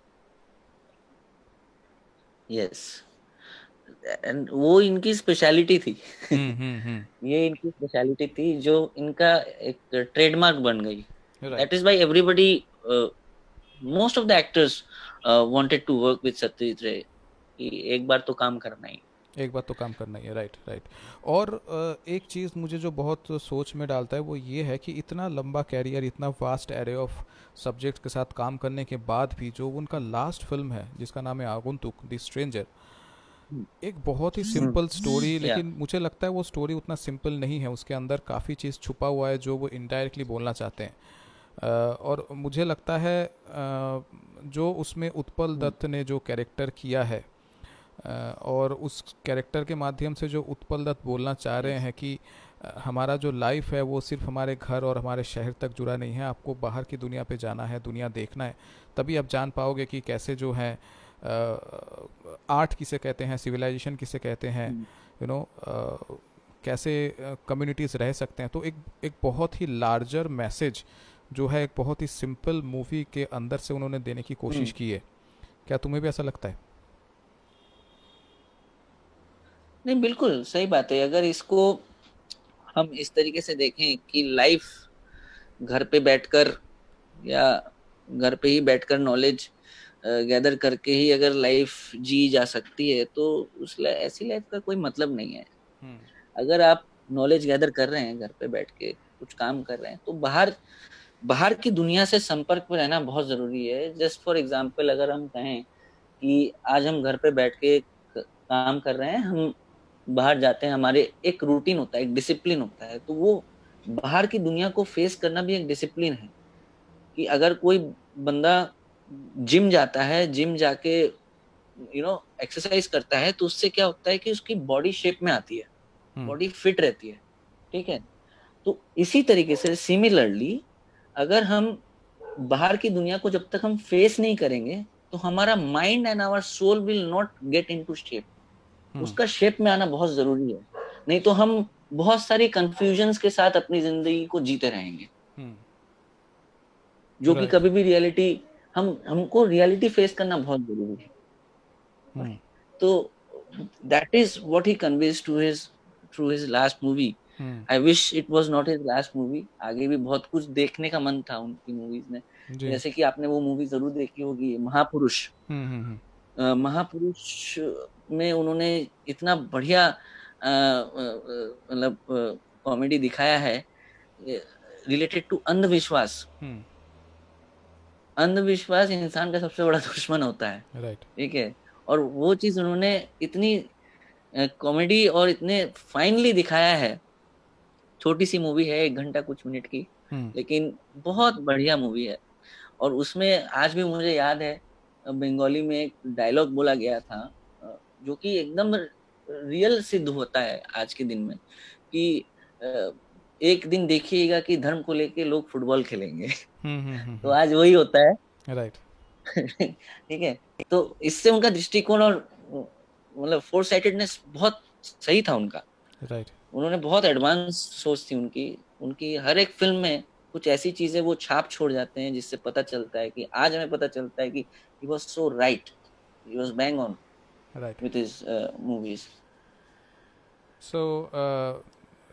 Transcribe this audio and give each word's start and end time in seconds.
yes 2.50 2.84
वो 4.52 4.80
इनकी 4.80 5.14
स्पेशलिटी 5.14 5.78
थी। 5.78 5.96
हम्म, 6.32 6.52
हम्म, 6.52 6.80
हम्म। 6.80 7.28
ये 7.28 7.46
इनकी 7.46 7.70
स्पेशलिटी 7.70 8.26
थी 8.38 8.56
जो 8.60 8.92
इनका 8.98 9.36
एक 9.36 9.78
ट्रेडमार्क 9.92 10.56
बन 10.60 10.80
गई। 10.80 11.04
That 11.42 11.74
is 11.74 11.84
by 11.84 12.00
everybody 12.00 12.64
most 12.86 14.18
of 14.18 14.26
the 14.26 14.30
actors 14.32 14.82
wanted 15.26 15.84
to 15.86 15.98
work 15.98 16.20
with 16.24 16.34
Satyajit 16.34 16.82
Ray 16.82 17.02
एक 17.94 18.06
बार 18.06 18.24
तो 18.26 18.32
काम 18.34 18.58
करना 18.58 18.88
ही। 18.88 19.00
एक 19.34 19.52
बार 19.52 19.62
तो 19.68 19.74
काम 19.74 19.92
करना 19.92 20.18
ही 20.18 20.26
है 20.26 20.34
राइट 20.34 20.56
राइट 20.68 20.88
और 21.26 21.60
एक 22.08 22.22
चीज़ 22.30 22.52
मुझे 22.56 22.78
जो 22.78 22.90
बहुत 22.92 23.30
सोच 23.42 23.74
में 23.74 23.86
डालता 23.88 24.16
है 24.16 24.22
वो 24.22 24.36
ये 24.36 24.62
है 24.62 24.78
कि 24.78 24.92
इतना 24.92 25.28
लंबा 25.28 25.62
कैरियर 25.70 26.04
इतना 26.04 26.28
वास्ट 26.42 26.70
एरे 26.72 26.94
ऑफ़ 26.94 27.22
सब्जेक्ट 27.62 28.02
के 28.02 28.08
साथ 28.08 28.32
काम 28.36 28.56
करने 28.56 28.84
के 28.84 28.96
बाद 29.06 29.36
भी 29.38 29.50
जो 29.56 29.68
उनका 29.70 29.98
लास्ट 29.98 30.44
फ़िल्म 30.44 30.72
है 30.72 30.86
जिसका 30.98 31.20
नाम 31.20 31.40
है 31.40 31.46
आगुंतुक 31.46 32.04
द 32.12 32.18
स्ट्रेंजर 32.18 32.66
एक 33.84 33.94
बहुत 34.04 34.38
ही 34.38 34.44
सिंपल 34.44 34.86
स्टोरी 34.88 35.38
लेकिन 35.38 35.74
मुझे 35.78 35.98
लगता 35.98 36.26
है 36.26 36.30
वो 36.32 36.42
स्टोरी 36.42 36.74
उतना 36.74 36.94
सिंपल 36.94 37.32
नहीं 37.32 37.58
है। 37.60 37.70
उसके 37.70 37.94
अंदर 37.94 38.20
काफ़ी 38.26 38.54
चीज़ 38.54 38.78
छुपा 38.78 39.06
हुआ 39.06 39.28
है 39.28 39.38
जो 39.38 39.56
वो 39.56 39.68
इनडायरेक्टली 39.70 40.24
बोलना 40.24 40.52
चाहते 40.52 40.84
हैं। 40.84 40.94
और 42.02 42.26
मुझे 42.32 42.64
लगता 42.64 42.96
है 42.98 43.34
जो 44.46 44.70
उसमें 44.74 45.08
उत्पल 45.10 45.44
हम्म। 45.44 45.60
दत्त 45.60 45.84
ने 45.86 46.02
जो 46.04 46.18
कैरेक्टर 46.18 46.70
किया 46.70 47.02
है 47.02 47.24
और 48.42 48.72
उस 48.72 49.14
कैरेक्टर 49.26 49.64
के 49.64 49.74
माध्यम 49.74 50.14
से 50.14 50.28
जो 50.28 50.42
उत्पल 50.42 50.84
दत्त 50.84 51.04
बोलना 51.06 51.34
चाह 51.34 51.58
रहे 51.58 51.78
हैं 51.78 51.92
कि 51.92 52.18
हमारा 52.78 53.16
जो 53.16 53.30
लाइफ 53.32 53.70
है 53.72 53.82
वो 53.82 54.00
सिर्फ़ 54.00 54.24
हमारे 54.24 54.56
घर 54.56 54.84
और 54.84 54.98
हमारे 54.98 55.24
शहर 55.24 55.54
तक 55.60 55.76
जुड़ा 55.76 55.96
नहीं 55.96 56.12
है। 56.12 56.24
आपको 56.24 56.54
बाहर 56.54 56.84
की 56.84 56.96
दुनिया 56.96 57.22
पे 57.24 57.36
जाना 57.36 57.66
है 57.66 57.80
दुनिया 57.80 58.08
देखना 58.08 58.44
है। 58.44 58.56
तभी 58.96 59.16
आप 59.16 59.28
जान 59.28 59.50
पाओगे 59.50 59.86
कि 59.86 60.00
कैसे 60.00 60.36
जो 60.36 60.52
है 60.52 60.78
आर्ट 61.22 62.74
किसे 62.74 62.98
कहते 62.98 63.24
हैं 63.24 63.36
सिविलाइजेशन 63.36 63.96
किसे 63.96 64.18
कहते 64.18 64.48
हैं 64.48 64.70
यू 65.22 65.26
नो 65.26 65.46
कैसे 66.64 66.92
कम्युनिटीज़ 67.48 67.96
रह 67.96 68.12
सकते 68.12 68.42
हैं। 68.42 68.50
तो 68.52 68.62
एक 68.64 68.74
एक 69.04 69.12
बहुत 69.22 69.60
ही 69.60 69.66
लार्जर 69.78 70.28
मैसेज 70.30 70.84
जो 71.32 71.46
है 71.48 71.62
एक 71.64 71.70
बहुत 71.76 72.02
ही 72.02 72.06
सिंपल 72.06 72.60
मूवी 72.64 73.06
के 73.12 73.24
अंदर 73.32 73.58
से 73.58 73.74
उन्होंने 73.74 73.98
देने 74.00 74.22
की 74.22 74.34
कोशिश 74.34 74.60
हम्म। 74.60 74.78
की 74.78 74.90
है। 74.90 75.02
क्या 75.66 75.76
तुम्हें 75.78 76.02
भी 76.02 76.08
ऐसा 76.08 76.22
लगता 76.22 76.48
है? 76.48 76.58
नहीं 79.84 80.00
बिल्कुल 80.00 80.42
सही 80.44 80.66
बात 80.66 80.92
है। 80.92 81.00
अगर 81.00 81.24
इसको 81.24 81.80
हम 82.76 82.90
इस 82.94 83.12
तरीके 83.14 83.40
से 83.40 83.54
देखें 83.54 83.96
कि 84.10 84.22
लाइफ 84.32 84.64
घर 85.62 85.84
पे 85.84 86.00
बैठकर 86.00 86.52
या 87.24 87.46
घर 88.08 88.34
पे 88.34 88.48
ही 88.48 88.60
बैठकर 88.60 88.98
नॉलेज 88.98 89.50
गैदर 90.04 90.54
करके 90.56 90.92
ही 90.92 91.10
अगर 91.10 91.32
लाइफ 91.34 91.74
जी 91.96 92.28
जा 92.28 92.44
सकती 92.46 92.90
है 92.90 93.04
तो 93.06 93.26
उस 93.60 93.76
ला, 93.80 93.90
ऐसी 93.90 94.28
लाइफ 94.28 94.42
का 94.50 94.58
कोई 94.58 94.76
मतलब 94.76 95.14
नहीं 95.16 95.32
है। 95.32 95.44
हम्म। 95.82 95.98
अगर 96.36 96.60
आप 96.60 96.84
नॉलेज 97.10 97.46
गैदर 97.46 97.70
कर 97.70 97.88
रहे 97.88 98.00
हैं 98.00 98.18
घर 98.18 98.30
पे 98.40 98.48
बैठ 98.48 98.70
के 98.70 98.92
कुछ 98.92 99.32
काम 99.34 99.62
कर 99.62 99.78
रहे 99.78 99.90
हैं 99.90 100.00
तो 100.06 100.12
बाहर 100.14 100.52
बाहर 101.24 101.54
की 101.54 101.70
दुनिया 101.72 102.04
से 102.04 102.18
संपर्क 102.20 102.66
में 102.70 102.78
रहना 102.78 103.00
बहुत 103.02 103.26
ज़रूरी 103.26 103.66
है। 103.66 103.94
जस्ट 103.94 104.20
फॉर 104.20 104.36
एग्ज़ाम्पल 104.38 104.88
अगर 104.88 105.10
हम 105.10 105.26
कहें 105.28 105.62
कि 105.62 106.52
आज 106.68 106.86
हम 106.86 107.02
घर 107.02 107.16
पे 107.16 107.30
बैठ 107.30 107.54
के 107.54 107.78
काम 108.16 108.80
कर 108.80 108.96
रहे 108.96 109.10
हैं 109.10 109.18
हम 109.18 109.52
बाहर 110.06 110.38
जाते 110.40 110.66
हैं 110.66 110.74
हमारे 110.74 111.10
एक 111.24 111.44
रूटीन 111.44 111.78
होता 111.78 111.98
है 111.98 112.04
एक 112.04 112.14
डिसिप्लिन 112.14 112.60
होता 112.60 112.86
है 112.86 112.98
तो 112.98 113.14
वो 113.14 113.42
बाहर 113.86 114.26
की 114.26 114.38
दुनिया 114.38 114.68
को 114.68 114.84
फेस 114.84 115.14
करना 115.16 115.42
भी 115.42 115.54
एक 115.54 115.66
डिसिप्लिन 115.66 116.12
है। 116.12 116.28
कि 117.18 117.24
अगर 117.26 117.54
कोई 117.54 117.78
बंदा 118.18 118.52
जिम 119.38 119.68
जाता 119.70 120.02
है 120.02 120.26
जिम 120.32 120.54
जाके 120.56 121.00
यू 121.02 122.02
नो 122.02 122.22
एक्सरसाइज 122.42 122.86
करता 122.86 123.18
है 123.18 123.32
तो 123.32 123.46
उससे 123.46 123.68
क्या 123.68 123.86
होता 123.86 124.10
है 124.10 124.18
कि 124.18 124.32
उसकी 124.32 124.54
बॉडी 124.54 124.92
शेप 124.92 125.18
में 125.22 125.32
आती 125.32 125.56
है। 125.56 125.64
बॉडी 126.16 126.44
हम्म। 126.44 126.54
फिट 126.54 126.80
रहती 126.80 127.08
है 127.08 127.20
ठीक 127.72 127.88
है? 127.88 127.98
तो 128.66 128.78
इसी 128.98 129.22
तरीके 129.22 129.56
से 129.56 129.74
सिमिलरली 129.76 130.60
अगर 131.16 131.44
हम 131.44 131.78
बाहर 132.20 132.76
की 132.76 132.90
दुनिया 132.90 133.18
को 133.18 133.30
जब 133.30 133.48
तक 133.52 133.60
हम 133.64 133.76
फेस 133.78 134.18
नहीं 134.20 134.36
करेंगे 134.36 134.84
तो 135.12 135.18
हमारा 135.18 135.56
mind 135.56 136.06
and 136.06 136.22
our 136.22 136.40
soul 136.40 136.80
will 136.80 137.04
not 137.06 137.30
get 137.44 137.70
into 137.84 137.94
shape 137.94 138.24
उसका 138.94 139.26
शेप 139.26 139.60
में 139.60 139.70
आना 139.70 139.86
बहुत 139.86 140.10
ज़रूरी 140.10 140.50
है। 140.52 140.60
नहीं 141.08 141.20
तो 141.20 141.30
हम 141.30 141.66
बहुत 141.92 142.22
सारी 142.22 142.48
कंफ्यूजन 142.48 143.12
के 143.22 143.30
साथ 143.30 143.56
अपनी 143.56 143.80
ज़िंदगी 143.80 144.24
को 144.26 144.40
जीते 144.40 144.70
रहेंगे। 144.70 145.08
हम्म। 145.38 145.54
जो 147.20 147.34
कि 147.34 147.46
कभी 147.46 147.70
भी 147.70 147.82
रियलिटी 147.82 148.40
हम 148.74 148.96
हमको 149.08 149.44
रियलिटी 149.44 149.88
फेस 149.88 150.14
करना 150.14 150.38
बहुत 150.38 150.60
ज़रूरी 150.60 151.02
है। 151.02 151.10
Hmm. 152.14 152.36
तो 152.74 153.10
that 153.86 154.14
is 154.14 154.38
what 154.44 154.66
he 154.66 154.74
conveys 154.74 155.24
to 155.24 155.38
his 155.38 155.66
through 156.14 156.30
his 156.30 156.44
last 156.50 156.84
movie 156.84 157.14
I 157.70 157.78
wish 157.78 158.12
it 158.14 158.30
was 158.30 158.50
not 158.50 158.68
his 158.68 158.86
last 158.86 159.16
movie 159.16 159.44
आगे 159.62 159.88
भी 159.88 159.96
बहुत 159.98 160.26
कुछ 160.32 160.44
देखने 160.58 160.90
का 160.90 161.00
मन 161.00 161.22
था 161.30 161.36
उनकी 161.38 161.72
मूवीज़ 161.72 162.12
में। 162.12 162.22
जैसे 162.50 162.90
कि 162.90 163.02
आपने 163.02 163.26
वो 163.26 163.40
मूवी 163.40 163.66
ज़रूर 163.66 163.90
देखी 163.90 164.22
होगी 164.22 164.56
महापुरुष। 164.58 165.28
Hmm, 165.50 165.98
महापुरुष 166.56 167.58
में 168.10 168.32
उन्होंने 168.32 168.86
इतना 169.08 169.34
बढ़िया 169.36 169.88
मतलब 170.44 171.96
कॉमेडी 172.64 172.98
दिखाया 172.98 173.38
है 173.38 173.64
रिलेटेड 174.88 175.24
टू 175.30 175.40
अंधविश्वास। 175.46 176.26
अंधविश्वास 178.16 178.90
इंसान 178.90 179.32
का 179.32 179.38
सबसे 179.38 179.64
बड़ा 179.64 179.78
दुश्मन 179.88 180.22
होता 180.22 180.48
है। 180.48 180.64
राइट 180.76 180.98
ठीक 180.98 181.34
है? 181.34 181.54
और 181.88 182.00
वो 182.00 182.34
चीज़ 182.34 182.60
उन्होंने 182.60 183.08
इतनी 183.22 183.64
कॉमेडी 184.36 185.06
और 185.08 185.28
इतने 185.28 185.64
फाइनली 185.76 186.32
दिखाया 186.32 186.76
है। 186.76 187.00
छोटी 188.00 188.26
सी 188.26 188.38
मूवी 188.38 188.64
है 188.64 188.78
एक 188.84 188.94
घंटा 188.94 189.20
कुछ 189.20 189.46
मिनट 189.46 189.66
की। 189.66 189.86
हम्म। 190.10 190.32
लेकिन 190.36 190.78
बहुत 190.96 191.40
बढ़िया 191.40 191.76
मूवी 191.76 192.04
है। 192.06 192.18
और 192.80 192.92
उसमें 192.92 193.44
आज 193.44 193.74
भी 193.74 193.84
मुझे 193.84 194.12
याद 194.12 194.42
है 194.42 194.60
बंगाली 195.08 195.62
में 195.62 195.76
एक 195.76 195.94
डायलॉग 196.06 196.50
बोला 196.50 196.74
गया 196.74 197.00
था 197.00 197.34
जो 198.04 198.14
कि 198.14 198.38
एकदम 198.38 198.74
रियल 199.30 199.82
सिद्ध 199.82 200.08
होता 200.08 200.40
है 200.40 200.62
आज 200.76 200.94
के 200.94 201.04
दिन 201.04 201.18
में 201.18 201.36
कि 201.92 202.24
एक 203.42 203.66
दिन 203.68 203.86
देखिएगा 203.86 204.40
कि 204.40 204.56
धर्म 204.56 204.82
को 204.82 204.92
लेके 204.92 205.24
लोग 205.24 205.48
फुटबॉल 205.50 205.82
खेलेंगे। 205.84 206.26
हम्म, 206.26 206.80
हम्म, 206.80 206.96
हम्म, 206.96 207.18
तो 207.18 207.28
आज 207.30 207.52
वही 207.52 207.72
होता 207.72 208.08
है। 208.08 208.14
राइट 208.48 208.76
ठीक 209.28 210.22
है? 210.22 210.36
तो 210.70 210.96
इससे 211.02 211.30
उनका 211.30 211.50
दृष्टिकोण 211.50 212.02
और 212.02 212.14
मतलब 213.14 213.40
फोर 213.40 213.64
साइटेडनेस 213.64 214.20
बहुत 214.28 214.60
सही 214.82 215.22
था 215.22 215.34
उनका। 215.34 215.62
राइट 216.02 216.30
उन्होंने 216.52 216.76
बहुत 216.78 217.04
एडवांस 217.04 217.56
सोच 217.74 218.10
थी 218.10 218.14
उनकी। 218.14 218.56
उनकी 218.80 219.14
हर 219.16 219.38
एक 219.38 219.54
फ़िल्म 219.54 219.76
में 219.76 220.02
कुछ 220.34 220.46
ऐसी 220.48 220.70
चीज़ें 220.72 221.00
वो 221.00 221.14
छाप 221.14 221.48
छोड़ 221.50 221.72
जाते 221.72 222.00
हैं 222.00 222.12
जिससे 222.12 222.36
पता 222.36 222.62
चलता 222.62 222.98
है 222.98 223.10
कि 223.10 223.26
आज 223.34 223.54
हमें 223.54 223.70
पता 223.70 223.86
चलता 223.86 224.22
है 224.22 224.30
कि 224.30 224.44
he 224.82 224.88
was 224.88 225.00
so 225.00 225.28
right 225.28 225.70
he 226.26 226.38
was 226.38 226.50
bang 226.50 226.80
on 226.80 226.96
right 227.56 227.82
with 227.82 227.96
his 227.96 228.18
movies 228.60 229.02
so 230.60 230.82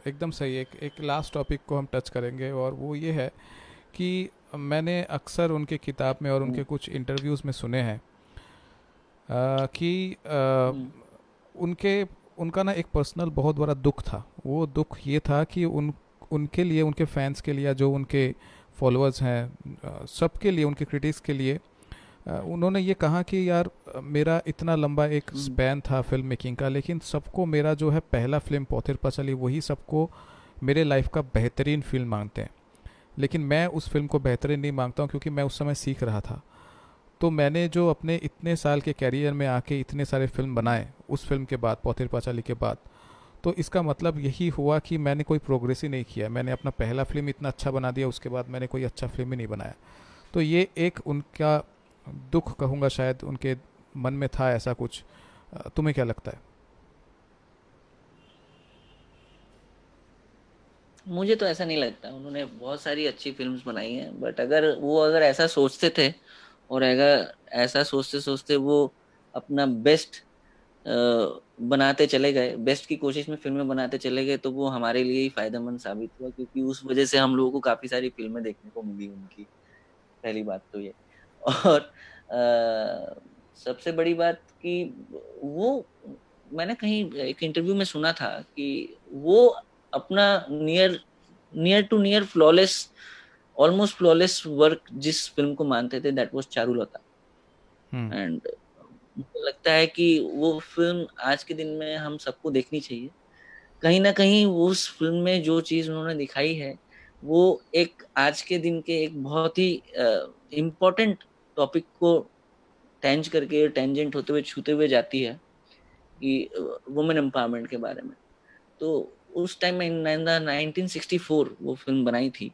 एकदम 0.07 0.31
सही 0.31 0.55
एक 0.57 0.75
एक 0.83 0.99
लास्ट 1.01 1.33
टॉपिक 1.33 1.61
को 1.67 1.77
हम 1.77 1.87
टच 1.93 2.09
करेंगे 2.09 2.51
और 2.51 2.73
वो 2.73 2.93
ये 2.95 3.11
है 3.11 3.27
कि 3.95 4.29
मैंने 4.55 5.01
अक्सर 5.11 5.51
उनके 5.51 5.77
किताब 5.77 6.17
में 6.21 6.29
और 6.31 6.43
उनके 6.43 6.57
हम्म। 6.57 6.63
कुछ 6.65 6.89
इंटरव्यूज़ 6.89 7.41
में 7.45 7.51
सुने 7.53 7.81
हैं 7.81 7.99
कि 9.29 9.91
अ, 10.25 10.29
हम्म, 10.29 10.87
उनके 11.55 12.03
उनका 12.39 12.63
ना 12.63 12.71
एक 12.71 12.85
पर्सनल 12.93 13.29
बहुत 13.31 13.55
बड़ा 13.55 13.73
दुख 13.73 14.01
था 14.03 14.23
वो 14.45 14.65
दुख 14.67 14.97
ये 15.07 15.19
था 15.19 15.43
कि 15.43 15.65
उन 15.65 15.93
उनके 16.31 16.63
लिए 16.63 16.81
उनके 16.81 17.05
फैंस 17.05 17.41
के 17.41 17.53
लिए 17.53 17.73
जो 17.73 17.91
उनके 17.91 18.23
फॉलोअर्स 18.79 19.21
हैं 19.21 20.05
सबके 20.09 20.51
लिए 20.51 20.65
उनके 20.65 20.85
क्रिटिक्स 20.85 21.19
के 21.19 21.33
लिए 21.33 21.59
उन्होंने 22.29 22.79
ये 22.79 22.93
कहा 22.93 23.21
कि 23.21 23.49
यार 23.49 23.69
मेरा 24.03 24.41
इतना 24.47 24.75
लंबा 24.75 25.05
एक 25.07 25.29
हम्म। 25.29 25.41
स्पैन 25.41 25.81
था 25.81 26.01
फ़िल्म 26.01 26.25
मेकिंग 26.25 26.55
का 26.57 26.67
लेकिन 26.69 26.99
सबको 26.99 27.45
मेरा 27.45 27.73
जो 27.73 27.89
है 27.89 27.99
पहला 28.11 28.39
फ़िल्म 28.39 28.63
पौथिर 28.63 28.95
पचली 28.95 29.33
वही 29.33 29.61
सबको 29.61 30.09
मेरे 30.63 30.83
लाइफ 30.83 31.07
का 31.07 31.21
बेहतरीन 31.33 31.81
फ़िल्म 31.81 32.07
मांगते 32.07 32.41
हैं। 32.41 32.49
लेकिन 33.17 33.41
मैं 33.41 33.65
उस 33.67 33.89
फ़िल्म 33.89 34.07
को 34.07 34.19
बेहतरीन 34.19 34.59
नहीं 34.59 34.71
माँगता 34.71 35.03
हूँ 35.03 35.09
क्योंकि 35.09 35.29
मैं 35.29 35.43
उस 35.43 35.57
समय 35.59 35.75
सीख 35.75 36.03
रहा 36.03 36.19
था। 36.21 36.41
तो 37.21 37.29
मैंने 37.29 37.67
जो 37.67 37.87
अपने 37.89 38.15
इतने 38.23 38.55
साल 38.55 38.81
के 38.81 38.93
कैरियर 38.93 39.33
में 39.33 39.45
आके 39.47 39.79
इतने 39.79 40.05
सारे 40.05 40.27
फ़िल्म 40.27 40.55
बनाए 40.55 40.87
उस 41.09 41.25
फ़िल्म 41.27 41.45
के 41.45 41.57
बाद 41.57 41.77
पौथिर 41.83 42.07
पाचाली 42.07 42.41
के 42.41 42.53
बाद 42.55 42.77
तो 43.43 43.53
इसका 43.53 43.81
मतलब 43.81 44.19
यही 44.19 44.47
हुआ 44.49 44.77
कि 44.79 44.97
मैंने 44.97 45.23
कोई 45.23 45.39
प्रोग्रेस 45.39 45.81
ही 45.83 45.89
नहीं 45.89 46.03
किया। 46.03 46.29
मैंने 46.29 46.51
अपना 46.51 46.71
पहला 46.71 47.03
फ़िल्म 47.03 47.29
इतना 47.29 47.49
अच्छा 47.49 47.71
बना 47.71 47.91
दिया 47.91 48.07
उसके 48.07 48.29
बाद 48.29 48.49
मैंने 48.49 48.67
कोई 48.67 48.83
अच्छा 48.83 49.07
फ़िल्म 49.07 49.29
ही 49.31 49.37
नहीं 49.37 49.47
बनाया। 49.47 49.73
तो 50.33 50.41
ये 50.41 50.67
एक 50.77 50.99
उनका 51.05 51.57
दुख 52.31 52.55
कहूँगा 52.59 52.87
शायद 52.89 53.23
उनके 53.23 53.55
मन 53.97 54.13
में 54.13 54.27
था 54.29 54.51
ऐसा 54.51 54.73
कुछ। 54.73 55.03
तुम्हें 55.75 55.93
क्या 55.93 56.05
लगता 56.05 56.31
है? 56.31 56.39
मुझे 61.05 61.35
तो 61.35 61.45
ऐसा 61.45 61.65
नहीं 61.65 61.77
लगता। 61.77 62.09
उन्होंने 62.09 62.43
बहुत 62.45 62.81
सारी 62.81 63.05
अच्छी 63.07 63.31
फिल्म्स 63.31 63.63
बनाई 63.65 63.93
हैं 63.93 64.19
बट 64.21 64.39
अगर 64.39 64.69
वो 64.79 64.97
अगर 64.99 65.21
ऐसा 65.23 65.47
सोचते 65.47 65.89
थे 65.97 66.11
और 66.69 66.83
अगर 66.83 67.33
ऐसा 67.57 67.83
सोचते 67.83 68.19
सोचते 68.21 68.55
वो 68.57 68.75
अपना 69.35 69.65
बेस्ट 69.65 70.23
बनाते 71.63 72.05
चले 72.07 72.31
गए 72.33 72.55
बेस्ट 72.57 72.85
की 72.85 72.95
कोशिश 72.95 73.29
में 73.29 73.35
फ़िल्में 73.37 73.67
बनाते 73.67 73.97
चले 73.97 74.25
गए 74.25 74.37
तो 74.37 74.51
वो 74.51 74.67
हमारे 74.67 75.03
लिए 75.03 75.21
ही 75.21 75.29
फ़ायदेमंद 75.29 75.79
साबित 75.79 76.11
हुआ, 76.21 76.29
क्योंकि 76.29 76.61
उस 76.61 76.83
वजह 76.85 77.05
से 77.05 77.17
हम 77.17 77.35
लोगों 77.35 77.51
को 77.51 77.59
काफ़ी 77.59 77.87
सारी 77.87 78.09
फ़िल्में 78.09 78.43
देखने 78.43 78.71
को 78.71 78.81
मिली 78.83 79.07
उनकी। 79.07 79.43
पहली 80.23 80.43
बात 80.43 80.63
तो 80.73 80.79
ये। 80.79 80.93
और 81.41 81.79
अ, 82.29 83.21
सबसे 83.57 83.91
बड़ी 83.91 84.13
बात 84.13 84.41
कि 84.61 84.73
वो 85.43 85.69
मैंने 86.51 86.75
कहीं 86.75 87.03
एक 87.23 87.43
इंटरव्यू 87.43 87.75
में 87.75 87.85
सुना 87.85 88.11
था 88.13 88.29
कि 88.41 88.67
वो 89.15 89.45
अपना 89.93 90.25
near 90.51 90.99
near 91.53 91.83
to 91.83 91.97
near 91.97 92.23
flawless 92.25 92.77
almost 93.57 93.95
flawless 93.97 94.41
work 94.47 94.83
जिस 94.99 95.27
फ़िल्म 95.35 95.53
को 95.55 95.65
मानते 95.65 96.01
थे 96.01 96.11
दैट 96.11 96.33
वाज 96.35 96.45
चारुलता 96.51 96.99
एंड 98.11 98.41
मुझे 99.17 99.41
लगता 99.47 99.71
है 99.71 99.87
कि 99.87 100.07
वो 100.35 100.59
फ़िल्म 100.65 101.07
आज 101.23 101.43
के 101.43 101.53
दिन 101.53 101.67
में 101.77 101.95
हम 101.97 102.17
सबको 102.19 102.51
देखनी 102.51 102.79
चाहिए। 102.81 103.11
कहीं 103.81 104.01
ना 104.01 104.11
कहीं 104.13 104.45
उस 104.47 104.89
फ़िल्म 104.99 105.23
में 105.23 105.41
जो 105.43 105.59
चीज़ 105.63 105.89
उन्होंने 105.91 106.15
दिखाई 106.15 106.55
है 106.55 106.73
वो 107.23 107.61
एक 107.75 108.03
आज 108.17 108.41
के 108.41 108.57
दिन 108.57 108.79
के 108.81 109.03
एक 109.03 109.21
बहुत 109.23 109.57
ही 109.57 109.71
इम्पोर्टेंट 110.53 111.23
टॉपिक 111.57 111.85
को 111.99 112.17
टेंज 113.03 113.27
करके 113.27 113.67
टेंजेंट 113.69 114.15
होते 114.15 114.33
हुए, 114.33 114.41
छूते 114.41 114.71
हुए 114.71 114.87
जाती 114.87 115.21
है 115.21 115.33
कि 116.17 116.49
वुमेन 116.89 117.17
एम्पावरमेंट 117.17 117.67
के 117.67 117.77
बारे 117.77 118.01
में। 118.01 118.15
तो 118.81 119.11
उस 119.35 119.59
टाइम 119.61 119.75
में 119.75 120.17
नाइनटीन 120.39 120.87
सिक्सटी 120.87 121.17
फोर 121.17 121.55
वो 121.61 121.75
फ़िल्म 121.75 122.05
बनाई 122.05 122.29
थी। 122.29 122.51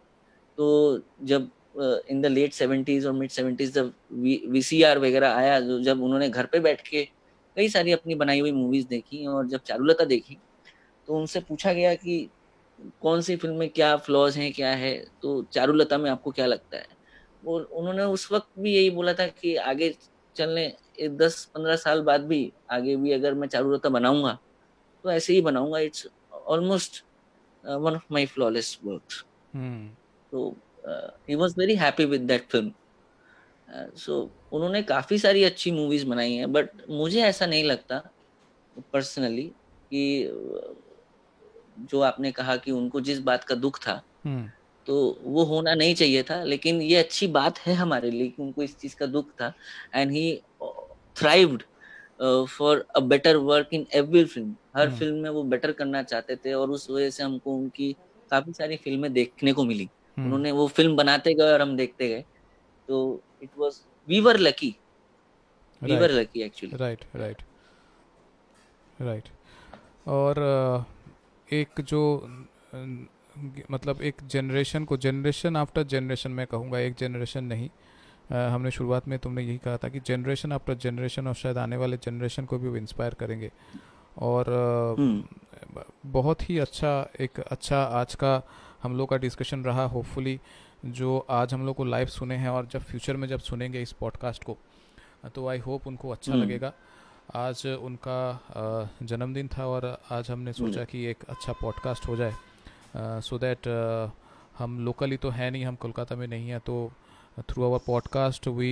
तो 0.58 1.02
जब 1.24 1.50
इन 2.10 2.22
द 2.22 2.26
लेट 2.26 2.54
सेवेंटीज 2.54 3.06
और 3.06 3.14
मिड 3.14 3.30
सेवेंटीज 3.30 3.74
जब 3.74 3.94
वीसीआर 4.52 5.00
वगैरह 5.00 5.30
आया, 5.30 5.60
जो 5.60 5.80
जब 5.84 6.04
उन्होंने 6.04 6.30
घर 6.30 6.46
पे 6.46 6.60
बैठ 6.60 6.88
के 6.88 7.04
कई 7.58 7.70
सारी 7.70 7.92
अपनी 7.92 8.16
बनाई 8.16 8.40
हुई 8.40 8.52
मूवीज़ 8.52 8.88
देखी 8.88 9.26
और 9.28 9.48
जब 9.48 9.62
चारुलता 9.66 10.06
देखी 10.06 10.38
तो 11.08 11.18
उनसे 11.18 11.40
पूछा 11.40 11.74
गया 11.74 11.94
कि 11.96 12.28
कौन 13.02 13.22
सी 13.22 13.36
फ़िल्म 13.36 13.56
में 13.56 13.70
क्या 13.70 13.96
फ्लॉज 13.98 14.38
हैं 14.38 14.52
क्या 14.54 14.72
है 14.76 14.94
तो 15.22 15.42
चारुलता 15.54 15.98
में 15.98 16.10
आपको 16.12 16.32
क्या 16.32 16.46
लगता 16.46 16.78
है? 16.78 16.88
और 17.48 17.64
उन्होंने 17.64 18.04
उस 18.04 18.32
वक्त 18.32 18.48
भी 18.60 18.76
यही 18.76 18.90
बोला 18.90 19.14
था 19.14 19.28
कि 19.28 19.56
आगे 19.56 19.94
चलने 20.36 21.08
दस 21.18 21.44
पंद्रह 21.56 21.76
साल 21.76 22.02
बाद 22.02 22.26
भी 22.28 22.52
आगे 22.72 22.96
भी 22.96 23.12
अगर 23.12 23.34
मैं 23.34 23.48
चारुलता 23.48 23.90
बनाऊँगा 23.90 24.38
तो 25.04 25.12
ऐसे 25.12 25.34
ही 25.34 25.42
बनाऊँगा। 25.42 25.80
It's 25.80 26.08
almost 26.34 27.04
one 27.64 27.96
of 27.96 28.06
my 28.12 28.26
flawless 28.26 28.78
work 28.86 29.24
तो 30.32 30.50
he 31.30 31.36
was 31.36 31.56
very 31.60 31.76
happy 31.76 32.06
with 32.06 32.22
that 32.22 32.50
film 32.52 32.72
so 33.98 34.20
उन्होंने 34.54 34.82
काफ़ी 34.84 35.18
सारी 35.20 35.44
अच्छी 35.44 35.72
मूवीज़ 35.72 36.06
बनाई 36.06 36.34
हैं 36.34 36.52
बट 36.54 36.70
मुझे 36.90 37.22
ऐसा 37.22 37.46
नहीं 37.46 37.64
लगता 37.64 38.02
पर्सनली 38.94 39.44
कि 39.92 40.04
uh, 40.28 40.85
जो 41.78 42.02
आपने 42.02 42.32
कहा 42.32 42.56
कि 42.58 42.72
उनको 42.72 43.02
जिस 43.02 43.20
बात 43.22 43.44
का 43.44 43.56
दुख 43.56 43.80
था 43.80 44.02
हम्म। 44.26 44.50
तो 44.88 44.96
वो 45.24 45.44
होना 45.44 45.74
नहीं 45.76 45.96
चाहिए 45.96 46.24
था 46.24 46.42
लेकिन 46.44 46.82
ये 46.82 46.96
अच्छी 46.96 47.28
बात 47.28 47.60
है 47.60 47.74
हमारे 47.74 48.12
लिए 48.12 48.28
कि 48.28 48.42
उनको 48.44 48.64
इस 48.64 48.78
चीज़ 48.80 48.96
का 48.96 49.06
दुख 49.06 49.30
था। 49.32 49.54
And 49.96 50.12
he 50.12 50.36
thrived 51.18 51.64
for 52.50 52.86
a 52.96 53.00
better 53.02 53.36
work 53.48 53.70
in 53.74 53.86
every 53.96 54.24
film 54.26 54.56
हर 54.78 54.88
हम्म। 54.88 54.98
फ़िल्म 54.98 55.16
में 55.24 55.30
वो 55.30 55.44
बेटर 55.46 55.72
करना 55.72 56.04
चाहते 56.04 56.36
थे 56.36 56.54
और 56.54 56.70
उस 56.72 56.90
वजह 56.90 57.10
से 57.10 57.24
हमको 57.24 57.56
उनकी 57.58 57.92
काफ़ी 58.32 58.54
सारी 58.54 58.76
फ़िल्में 58.78 59.12
देखने 59.14 59.54
को 59.54 59.64
मिली। 59.64 59.90
हम्म। 60.18 60.26
उन्होंने 60.26 60.52
वो 60.52 60.68
फ़िल्म 60.68 60.96
बनाते 60.96 61.34
गए 61.34 61.52
और 61.54 61.62
हम 61.62 61.76
देखते 61.78 62.08
गए। 62.10 62.24
तो 62.88 63.22
it 63.44 63.50
was 63.58 63.80
we 64.08 64.20
were 64.20 64.38
lucky 64.40 64.76
we 65.82 65.96
were 65.98 66.12
lucky 66.12 66.42
actually 66.44 66.78
right 66.78 67.04
right 67.16 67.42
right 69.02 69.30
और 70.08 70.38
अ, 70.40 70.95
एक 71.54 71.82
जो 71.82 72.28
मतलब 73.72 74.02
एक 74.02 74.16
जनरेशन 74.26 74.86
को 74.86 74.98
जनरेशन 74.98 75.56
आफ्टर 75.58 75.84
जनरेशन 75.84 76.32
मैं 76.32 76.48
कहूँगा 76.48 76.80
एक 76.80 76.96
जनरेशन 76.96 77.44
नहीं। 77.44 77.70
अ, 78.32 78.36
हमने 78.36 78.72
शुरुआत 78.72 79.08
में 79.08 79.20
तुमने 79.20 79.42
यही 79.44 79.58
कहा 79.58 79.78
था 79.78 79.90
कि 79.90 80.00
जनरेशन 80.00 80.52
आफ्टर 80.52 80.74
जनरेशन 80.74 81.28
और 81.28 81.34
शायद 81.34 81.58
आने 81.58 81.78
वाले 81.78 81.98
जनरेशन 81.98 82.46
को 82.46 82.58
भी 82.58 82.68
वो 82.68 82.78
इंस्पायर 82.78 83.14
करेंगे। 83.14 83.52
और 84.18 84.50
अ, 84.50 85.02
हम्म। 85.02 85.82
बहुत 86.06 86.50
ही 86.50 86.60
अच्छा 86.60 87.10
एक 87.20 87.40
अच्छा 87.40 87.84
आज 87.84 88.16
का 88.16 88.42
हम 88.84 88.98
लोग 88.98 89.10
का 89.10 89.18
डिस्कशन 89.18 89.64
रहा 89.64 89.84
होपफुली 89.84 90.40
जो 90.86 91.26
आज 91.30 91.54
हम 91.54 91.66
लोग 91.66 91.76
को 91.76 91.86
लाइव 91.86 92.08
सुने 92.08 92.36
हैं 92.36 92.50
और 92.50 92.66
जब 92.66 92.80
फ्यूचर 92.80 93.18
में 93.18 93.28
जब 93.28 93.40
सुनेंगे 93.40 93.82
इस 93.82 93.92
पॉडकास्ट 93.92 94.44
को 94.44 94.58
तो 95.36 95.48
आई 95.48 95.58
होप 95.58 95.88
उनको 95.88 96.10
अच्छा 96.10 96.32
हम्म। 96.34 96.44
लगेगा। 96.44 96.74
आज 97.36 97.66
उनका 97.68 98.20
जन्मदिन 99.04 99.48
था 99.48 99.66
और 99.68 99.86
आज 100.12 100.30
हमने 100.32 100.54
सोचा 100.54 100.80
हम्म 100.80 100.86
कि 100.86 101.04
एक 101.06 101.24
अच्छा 101.30 101.54
पॉडकास्ट 101.54 102.08
हो 102.08 102.16
जाए 102.16 102.34
सो 103.22 103.38
दैट 103.38 103.68
हम 104.58 104.80
लोकली 104.86 105.18
तो 105.18 105.30
है 105.30 105.50
नहीं 105.52 105.66
हम 105.66 105.76
कोलकाता 105.76 106.16
में 106.16 106.28
नहीं 106.28 106.50
है 106.50 106.60
तो 106.60 106.76
थ्रू 107.50 107.64
आवर 107.64 107.80
पॉडकास्ट 107.88 108.48
वी 108.48 108.72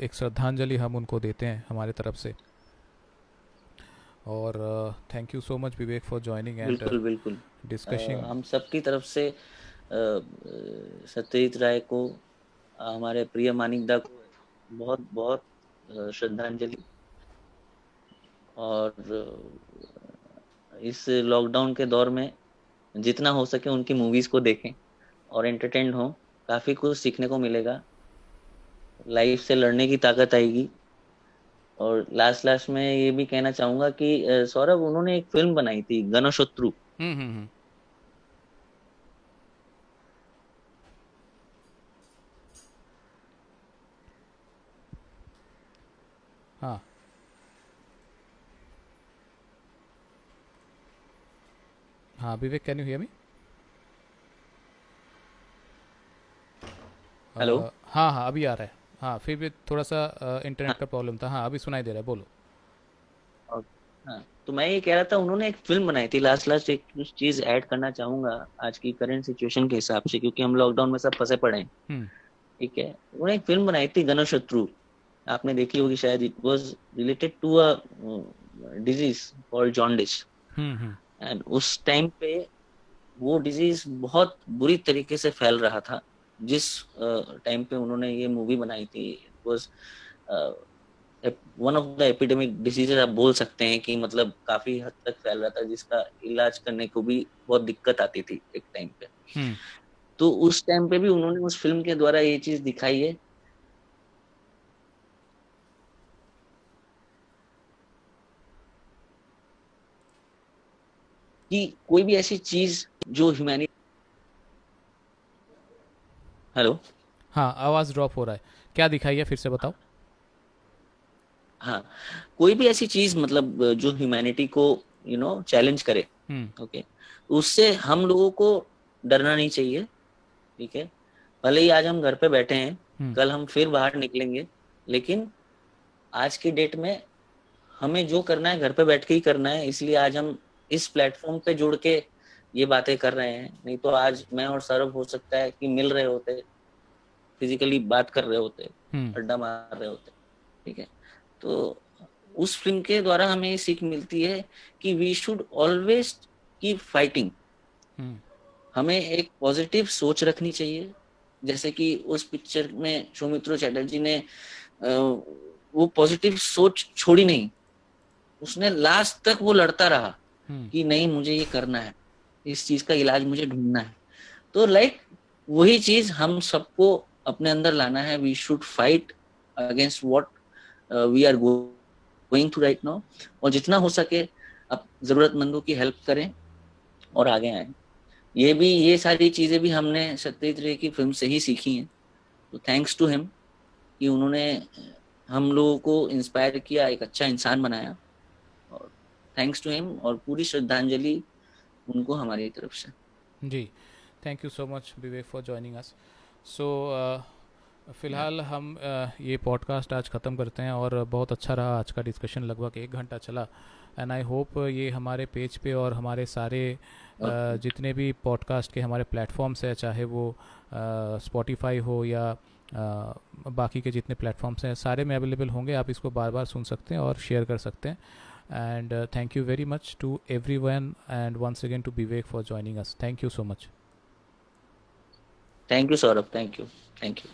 एक 0.00 0.14
श्रद्धांजलि 0.14 0.76
हम 0.76 0.96
उनको 0.96 1.20
देते 1.20 1.46
हैं 1.46 1.64
हमारे 1.68 1.92
तरफ़ 1.92 2.16
से। 2.16 2.34
और 4.26 4.58
thank 5.14 5.34
you 5.34 5.40
so 5.40 5.58
much 5.58 5.78
Vivek 5.78 6.04
for 6.04 6.20
joining 6.20 6.58
and 6.58 6.68
बिल्कुल 6.68 6.98
बिल्कुल। 7.00 7.38
डिस्कशिंग 7.66 8.20
हम 8.20 8.42
सबकी 8.42 8.80
तरफ़ 8.80 9.04
से 9.04 9.30
सत्यजीत 11.14 11.56
राय 11.56 11.80
को 11.80 12.04
हमारे 12.80 13.24
प्रिय 13.24 13.52
मानिकदा 13.52 13.98
को 13.98 14.10
बहुत 14.70 15.08
बहुत 15.12 15.42
श्रद्धांजलि। 16.14 16.84
और 18.56 18.94
इस 20.72 21.08
लॉकडाउन 21.08 21.74
के 21.74 21.86
दौर 21.86 22.10
में 22.10 22.30
जितना 22.94 23.30
हो 23.30 23.44
सके 23.46 23.70
उनकी 23.70 23.94
मूवीज़ 23.94 24.28
को 24.28 24.40
देखें 24.40 24.72
और 25.30 25.46
एंटरटेन 25.46 25.92
हो। 25.94 26.08
काफ़ी 26.48 26.74
कुछ 26.74 26.96
सीखने 26.98 27.26
को 27.28 27.38
मिलेगा। 27.38 27.80
लाइफ 29.08 29.40
से 29.40 29.54
लड़ने 29.54 29.86
की 29.88 29.96
ताकत 29.96 30.34
आएगी। 30.34 30.68
और 31.78 32.06
लास्ट 32.12 32.44
लास्ट 32.46 32.70
में 32.70 32.82
ये 32.96 33.10
भी 33.10 33.24
कहना 33.26 33.50
चाहूँगा 33.50 33.90
कि 33.90 34.26
सौरभ, 34.48 34.80
उन्होंने 34.80 35.16
एक 35.18 35.28
फ़िल्म 35.32 35.54
बनाई 35.54 35.82
थी 35.82 36.02
गणशत्रु 36.10 36.72
हाँ 52.18 52.36
Vivek 52.36 52.62
can 52.64 52.80
you 52.80 52.84
hear 52.86 52.98
me 52.98 53.06
hello 57.36 57.56
हाँ 57.84 58.10
हाँ 58.12 58.26
अभी 58.28 58.44
आ 58.44 58.52
रहा 58.54 58.64
है। 58.64 58.72
हाँ 59.00 59.18
फिर 59.18 59.36
भी 59.36 59.50
थोड़ा 59.70 59.82
सा 59.82 59.98
इंटरनेट 60.46 60.76
का 60.76 60.86
प्रॉब्लम 60.86 61.16
था। 61.22 61.28
हाँ 61.28 61.44
अभी 61.46 61.58
सुनाई 61.58 61.82
दे 61.82 61.90
रहा 61.90 62.00
है 62.00 62.06
बोलो। 62.06 62.26
हाँ 64.04 64.22
तो 64.46 64.52
मैं 64.52 64.66
ये 64.68 64.80
कह 64.80 64.94
रहा 64.94 65.04
था 65.12 65.16
उन्होंने 65.16 65.48
एक 65.48 65.56
फ़िल्म 65.56 65.86
बनाई 65.86 66.08
थी 66.08 66.18
लास्ट 66.20 66.48
लास्ट 66.48 66.70
एक 66.70 66.84
कुछ 66.94 67.12
चीज़ 67.18 67.42
ऐड 67.42 67.64
करना 67.64 67.90
चाहूँगा 67.90 68.46
आज 68.64 68.78
की 68.78 68.92
करंट 68.92 69.24
सिचुएशन 69.24 69.68
के 69.68 69.74
हिसाब 69.74 70.02
से 70.10 70.18
क्योंकि 70.18 70.42
हम 70.42 70.54
लॉकडाउन 70.56 70.90
में 70.90 70.98
सब 70.98 71.14
फंसे 71.18 71.36
पड़े 71.36 71.58
हैं। 71.58 71.70
हम्म। 71.90 72.06
ठीक 72.60 72.78
है? 72.78 72.84
उन्होंने 73.12 73.34
एक 73.34 73.42
फ़िल्म 73.46 73.66
बनाई 73.66 73.88
थी 73.88 74.02
गणशत्रु। 74.02 74.66
आपने 75.26 75.54
देखी 75.54 75.78
होगी 75.78 75.96
शायद 75.96 76.22
it 76.22 76.34
was 76.44 76.74
related 76.96 77.32
to 77.42 77.54
a 77.54 77.74
disease 78.84 79.22
called 79.50 79.74
jaundice 79.74 80.22
and 81.20 81.42
उस 81.48 81.80
टाइम 81.86 82.10
पे 82.20 82.36
वो 83.18 83.38
डिज़ीज़ 83.38 83.88
बहुत 83.88 84.36
बुरी 84.52 84.76
तरीके 84.86 85.16
से 85.16 85.30
फैल 85.32 85.58
रहा 85.58 85.80
था 85.80 86.00
जिस 86.40 86.66
टाइम 86.98 87.62
uh, 87.62 87.68
पे 87.70 87.76
उन्होंने 87.76 88.12
ये 88.12 88.28
मूवी 88.28 88.56
बनाई 88.56 88.84
थी 88.86 89.10
it 89.10 89.46
was 89.46 89.68
one 91.58 91.76
of 91.76 91.86
the 91.98 92.02
epidemic 92.02 92.62
diseases 92.62 92.98
आप 92.98 93.08
बोल 93.10 93.32
सकते 93.32 93.64
हैं 93.64 93.78
कि 93.80 93.96
मतलब 93.96 94.32
काफ़ी 94.46 94.78
हद 94.80 94.92
तक 95.06 95.14
फैल 95.16 95.38
रहा 95.38 95.50
था 95.50 95.62
जिसका 95.62 96.04
इलाज 96.24 96.58
करने 96.58 96.86
को 96.86 97.02
भी 97.02 97.26
बहुत 97.48 97.62
दिक्कत 97.62 98.00
आती 98.00 98.22
थी 98.22 98.40
एक 98.56 98.62
टाइम 98.74 98.88
पे 99.00 99.06
हम्म। 99.34 99.54
तो 100.18 100.30
उस 100.40 100.64
टाइम 100.66 100.88
पे 100.88 100.98
भी 100.98 101.08
उन्होंने 101.08 101.40
उस 101.40 101.58
फ़िल्म 101.58 101.82
के 101.82 101.94
द्वारा 101.94 102.20
ये 102.20 102.38
चीज़ 102.38 102.62
दिखाई 102.62 103.00
है 103.00 103.16
कि 111.56 111.72
कोई 111.88 112.02
भी 112.02 112.14
ऐसी 112.16 112.36
चीज़ 112.38 112.84
जो 113.10 113.30
ह्यूमैनिटी 113.30 113.72
हेलो 116.56 116.78
हाँ 117.32 117.52
आवाज़ 117.58 117.92
ड्रॉप 117.92 118.16
हो 118.16 118.24
रहा 118.24 118.34
है 118.34 118.40
क्या 118.76 118.88
दिखाई 118.88 119.16
है 119.16 119.24
फिर 119.24 119.38
से 119.38 119.48
बताओ 119.48 119.72
हाँ 121.60 121.82
कोई 122.38 122.54
भी 122.54 122.66
ऐसी 122.66 122.86
चीज़ 122.86 123.16
मतलब 123.18 123.64
जो 123.74 123.92
ह्यूमैनिटी 123.92 124.46
को 124.48 124.66
यू 125.06 125.18
नो 125.18 125.30
चैलेंज 125.44 125.82
करे 125.82 126.00
ओके 126.00 126.32
हम्म। 126.32 126.64
okay? 126.64 126.82
उससे 127.30 127.72
हम 127.80 128.06
लोगों 128.06 128.30
को 128.32 128.48
डरना 129.04 129.34
नहीं 129.36 129.48
चाहिए 129.50 129.84
ठीक 130.58 130.76
है 130.76 130.90
भले 131.44 131.60
ही 131.60 131.68
आज 131.70 131.86
हम 131.86 132.00
घर 132.00 132.14
पे 132.14 132.28
बैठे 132.28 132.54
हैं 132.54 132.72
हम्म। 133.00 133.14
कल 133.14 133.32
हम 133.32 133.44
फिर 133.46 133.68
बाहर 133.68 133.96
निकलेंगे 133.96 134.46
लेकिन 134.86 135.28
आज 136.12 136.36
की 136.36 136.50
डेट 136.52 136.76
में 136.76 137.02
हमें 137.76 138.06
जो 138.06 138.22
करना 138.22 138.48
है 138.48 138.58
घर 138.58 138.72
पे 138.72 138.84
बैठ 138.84 139.04
के 139.04 139.14
ही 139.14 139.20
करना 139.20 139.50
है 139.50 139.66
इसलिए 139.68 139.96
आज 139.98 140.16
हम 140.16 140.36
इस 140.70 140.86
प्लेटफॉर्म 140.88 141.38
पे 141.38 141.54
जुड़ 141.54 141.74
के 141.76 142.02
ये 142.54 142.66
बातें 142.66 142.96
कर 142.98 143.12
रहे 143.14 143.32
हैं। 143.32 143.58
नहीं 143.66 143.76
तो 143.78 143.88
आज 143.90 144.24
मैं 144.32 144.46
और 144.46 144.60
सौरभ 144.60 144.92
हो 144.92 145.04
सकता 145.04 145.38
है 145.38 145.50
कि 145.50 145.68
मिल 145.68 145.92
रहे 145.92 146.04
होते 146.04 146.42
फिजिकली 147.40 147.78
बात 147.86 148.10
कर 148.10 148.24
रहे 148.24 148.38
होते 148.38 148.68
हम्म। 148.92 149.12
अड्डा 149.16 149.36
मार 149.36 149.76
रहे 149.78 149.88
होते 149.88 150.10
ठीक 150.66 150.78
है? 150.78 150.86
तो 151.42 151.80
उस 152.34 152.56
फ़िल्म 152.58 152.80
के 152.82 153.00
द्वारा 153.02 153.26
हमें 153.32 153.48
ये 153.50 153.56
सीख 153.58 153.82
मिलती 153.82 154.22
है 154.22 154.44
कि 154.82 154.94
we 154.94 155.14
should 155.14 155.44
always 155.54 156.12
keep 156.62 156.78
fighting 156.78 157.30
हमें 158.74 159.00
एक 159.00 159.30
पॉजिटिव 159.40 159.86
सोच 159.86 160.24
रखनी 160.24 160.52
चाहिए। 160.52 160.92
जैसे 161.42 161.70
कि 161.70 161.94
उस 162.06 162.22
पिक्चर 162.22 162.70
में 162.72 163.06
सौमित्रो 163.14 163.56
चैटर्जी 163.56 163.98
ने 163.98 164.16
वो 164.82 165.86
पॉजिटिव 165.96 166.36
सोच 166.36 166.86
छोड़ी 166.96 167.24
नहीं। 167.24 167.48
उसने 168.42 168.70
लास्ट 168.70 169.24
तक 169.24 169.38
वो 169.42 169.52
लड़ता 169.52 169.88
रहा। 169.88 170.14
कि 170.48 170.84
नहीं, 170.84 171.08
मुझे 171.08 171.32
ये 171.32 171.44
करना 171.44 171.78
है, 171.80 171.94
इस 172.46 172.66
चीज़ 172.66 172.84
का 172.84 172.94
इलाज 172.94 173.24
मुझे 173.24 173.46
ढूंढना 173.46 173.80
है। 173.80 173.94
तो 174.54 174.66
लाइक 174.66 174.98
वही 175.48 175.78
चीज़ 175.78 176.12
हम 176.12 176.38
सबको 176.42 176.94
अपने 177.26 177.50
अंदर 177.50 177.72
लाना 177.72 178.00
है। 178.02 178.16
We 178.18 178.34
should 178.34 178.62
fight 178.64 179.12
against 179.56 180.04
what 180.04 180.28
we 180.90 181.24
are 181.24 181.36
going 181.36 182.50
to 182.50 182.60
right 182.60 182.84
now 182.84 183.00
और 183.42 183.50
जितना 183.50 183.76
हो 183.76 183.88
सके 183.88 184.22
आप 184.70 184.86
जरूरतमंदों 185.04 185.60
की 185.60 185.74
हेल्प 185.74 185.96
करें 186.06 186.30
और 187.14 187.28
आगे 187.28 187.50
आए। 187.50 187.66
ये 188.34 188.52
भी, 188.54 188.68
ये 188.68 188.96
सारी 188.98 189.28
चीज़ें 189.30 189.60
भी 189.60 189.70
हमने 189.70 190.16
सत्यजीत 190.16 190.60
रे 190.60 190.74
की 190.74 190.90
फ़िल्म 190.90 191.12
से 191.12 191.26
ही 191.26 191.40
सीखी 191.40 191.76
हैं। 191.76 191.88
तो 192.52 192.58
थैंक्स 192.68 192.96
टू 192.98 193.06
हिम 193.06 193.24
कि 194.00 194.08
उन्होंने 194.08 194.62
हम 195.28 195.50
लोगों 195.52 195.78
को 195.78 196.08
इंस्पायर 196.08 196.58
किया, 196.58 196.86
एक 196.88 197.02
अच्छा 197.02 197.26
इंसान 197.26 197.62
बनाया। 197.62 197.96
थैंक्स 199.38 199.62
टू 199.62 199.70
हिम 199.70 199.88
और 199.98 200.16
पूरी 200.16 200.44
श्रद्धांजलि 200.44 201.22
उनको 201.88 202.14
हमारी 202.14 202.48
तरफ़ 202.50 202.74
से। 202.74 202.92
जी 203.48 203.68
thank 204.26 204.44
you 204.44 204.50
so 204.50 204.66
much 204.66 204.92
Vivek 204.98 205.24
for 205.24 205.42
joining 205.42 205.74
us 205.76 205.94
so 206.46 206.68
फ़िलहाल 207.92 208.40
हम 208.40 208.76
ये 209.20 209.36
पॉडकास्ट 209.36 209.92
आज 209.92 210.08
ख़त्म 210.10 210.36
करते 210.36 210.62
हैं 210.62 210.72
और 210.72 211.02
बहुत 211.04 211.32
अच्छा 211.32 211.54
रहा 211.54 211.78
आज 211.78 211.92
का 211.92 212.02
डिस्कशन 212.02 212.42
लगभग 212.42 212.78
एक 212.78 212.92
घंटा 212.92 213.18
चला। 213.18 213.46
एंड 213.98 214.12
आई 214.12 214.22
होप 214.22 214.56
ये 214.58 214.88
हमारे 214.90 215.26
पेज 215.26 215.56
पे 215.56 215.72
और 215.72 215.92
हमारे 215.92 216.26
सारे 216.26 216.78
जितने 217.22 217.92
भी 217.92 218.12
पॉडकास्ट 218.24 218.72
के 218.72 218.80
हमारे 218.80 219.04
प्लेटफॉर्म्स 219.04 219.64
हैं 219.64 219.72
चाहे 219.74 220.04
वो 220.04 220.34
स्पॉटिफाई 220.72 221.78
हो 221.78 222.04
या 222.04 222.36
बाकी 223.48 223.80
के 223.80 223.90
जितने 223.90 224.14
प्लेटफॉर्म्स 224.14 224.64
हैं 224.64 224.74
सारे 224.74 225.04
में 225.04 225.14
अवेलेबल 225.16 225.48
होंगे। 225.48 225.74
आप 225.74 225.90
इसको 225.90 226.10
बार 226.10 226.30
बार 226.30 226.44
सुन 226.44 226.64
सकते 226.64 226.94
हैं 226.94 227.00
और 227.02 227.16
शेयर 227.18 227.44
कर 227.44 227.58
सकते 227.58 227.88
हैं। 227.88 227.98
and 228.50 228.92
uh, 228.92 229.06
thank 229.06 229.34
you 229.34 229.44
very 229.44 229.64
much 229.64 229.98
to 229.98 230.20
everyone 230.28 230.96
and 231.08 231.36
once 231.36 231.64
again 231.64 231.82
to 231.82 231.92
Vivek 231.92 232.26
for 232.26 232.42
joining 232.42 232.78
us. 232.78 232.94
Thank 232.98 233.22
you 233.22 233.30
so 233.30 233.44
much. 233.44 233.68
Thank 235.68 235.90
you, 235.90 235.96
Saurabh. 235.96 236.28
Thank 236.30 236.58
you. 236.58 236.68
Thank 237.00 237.24
you. 237.24 237.30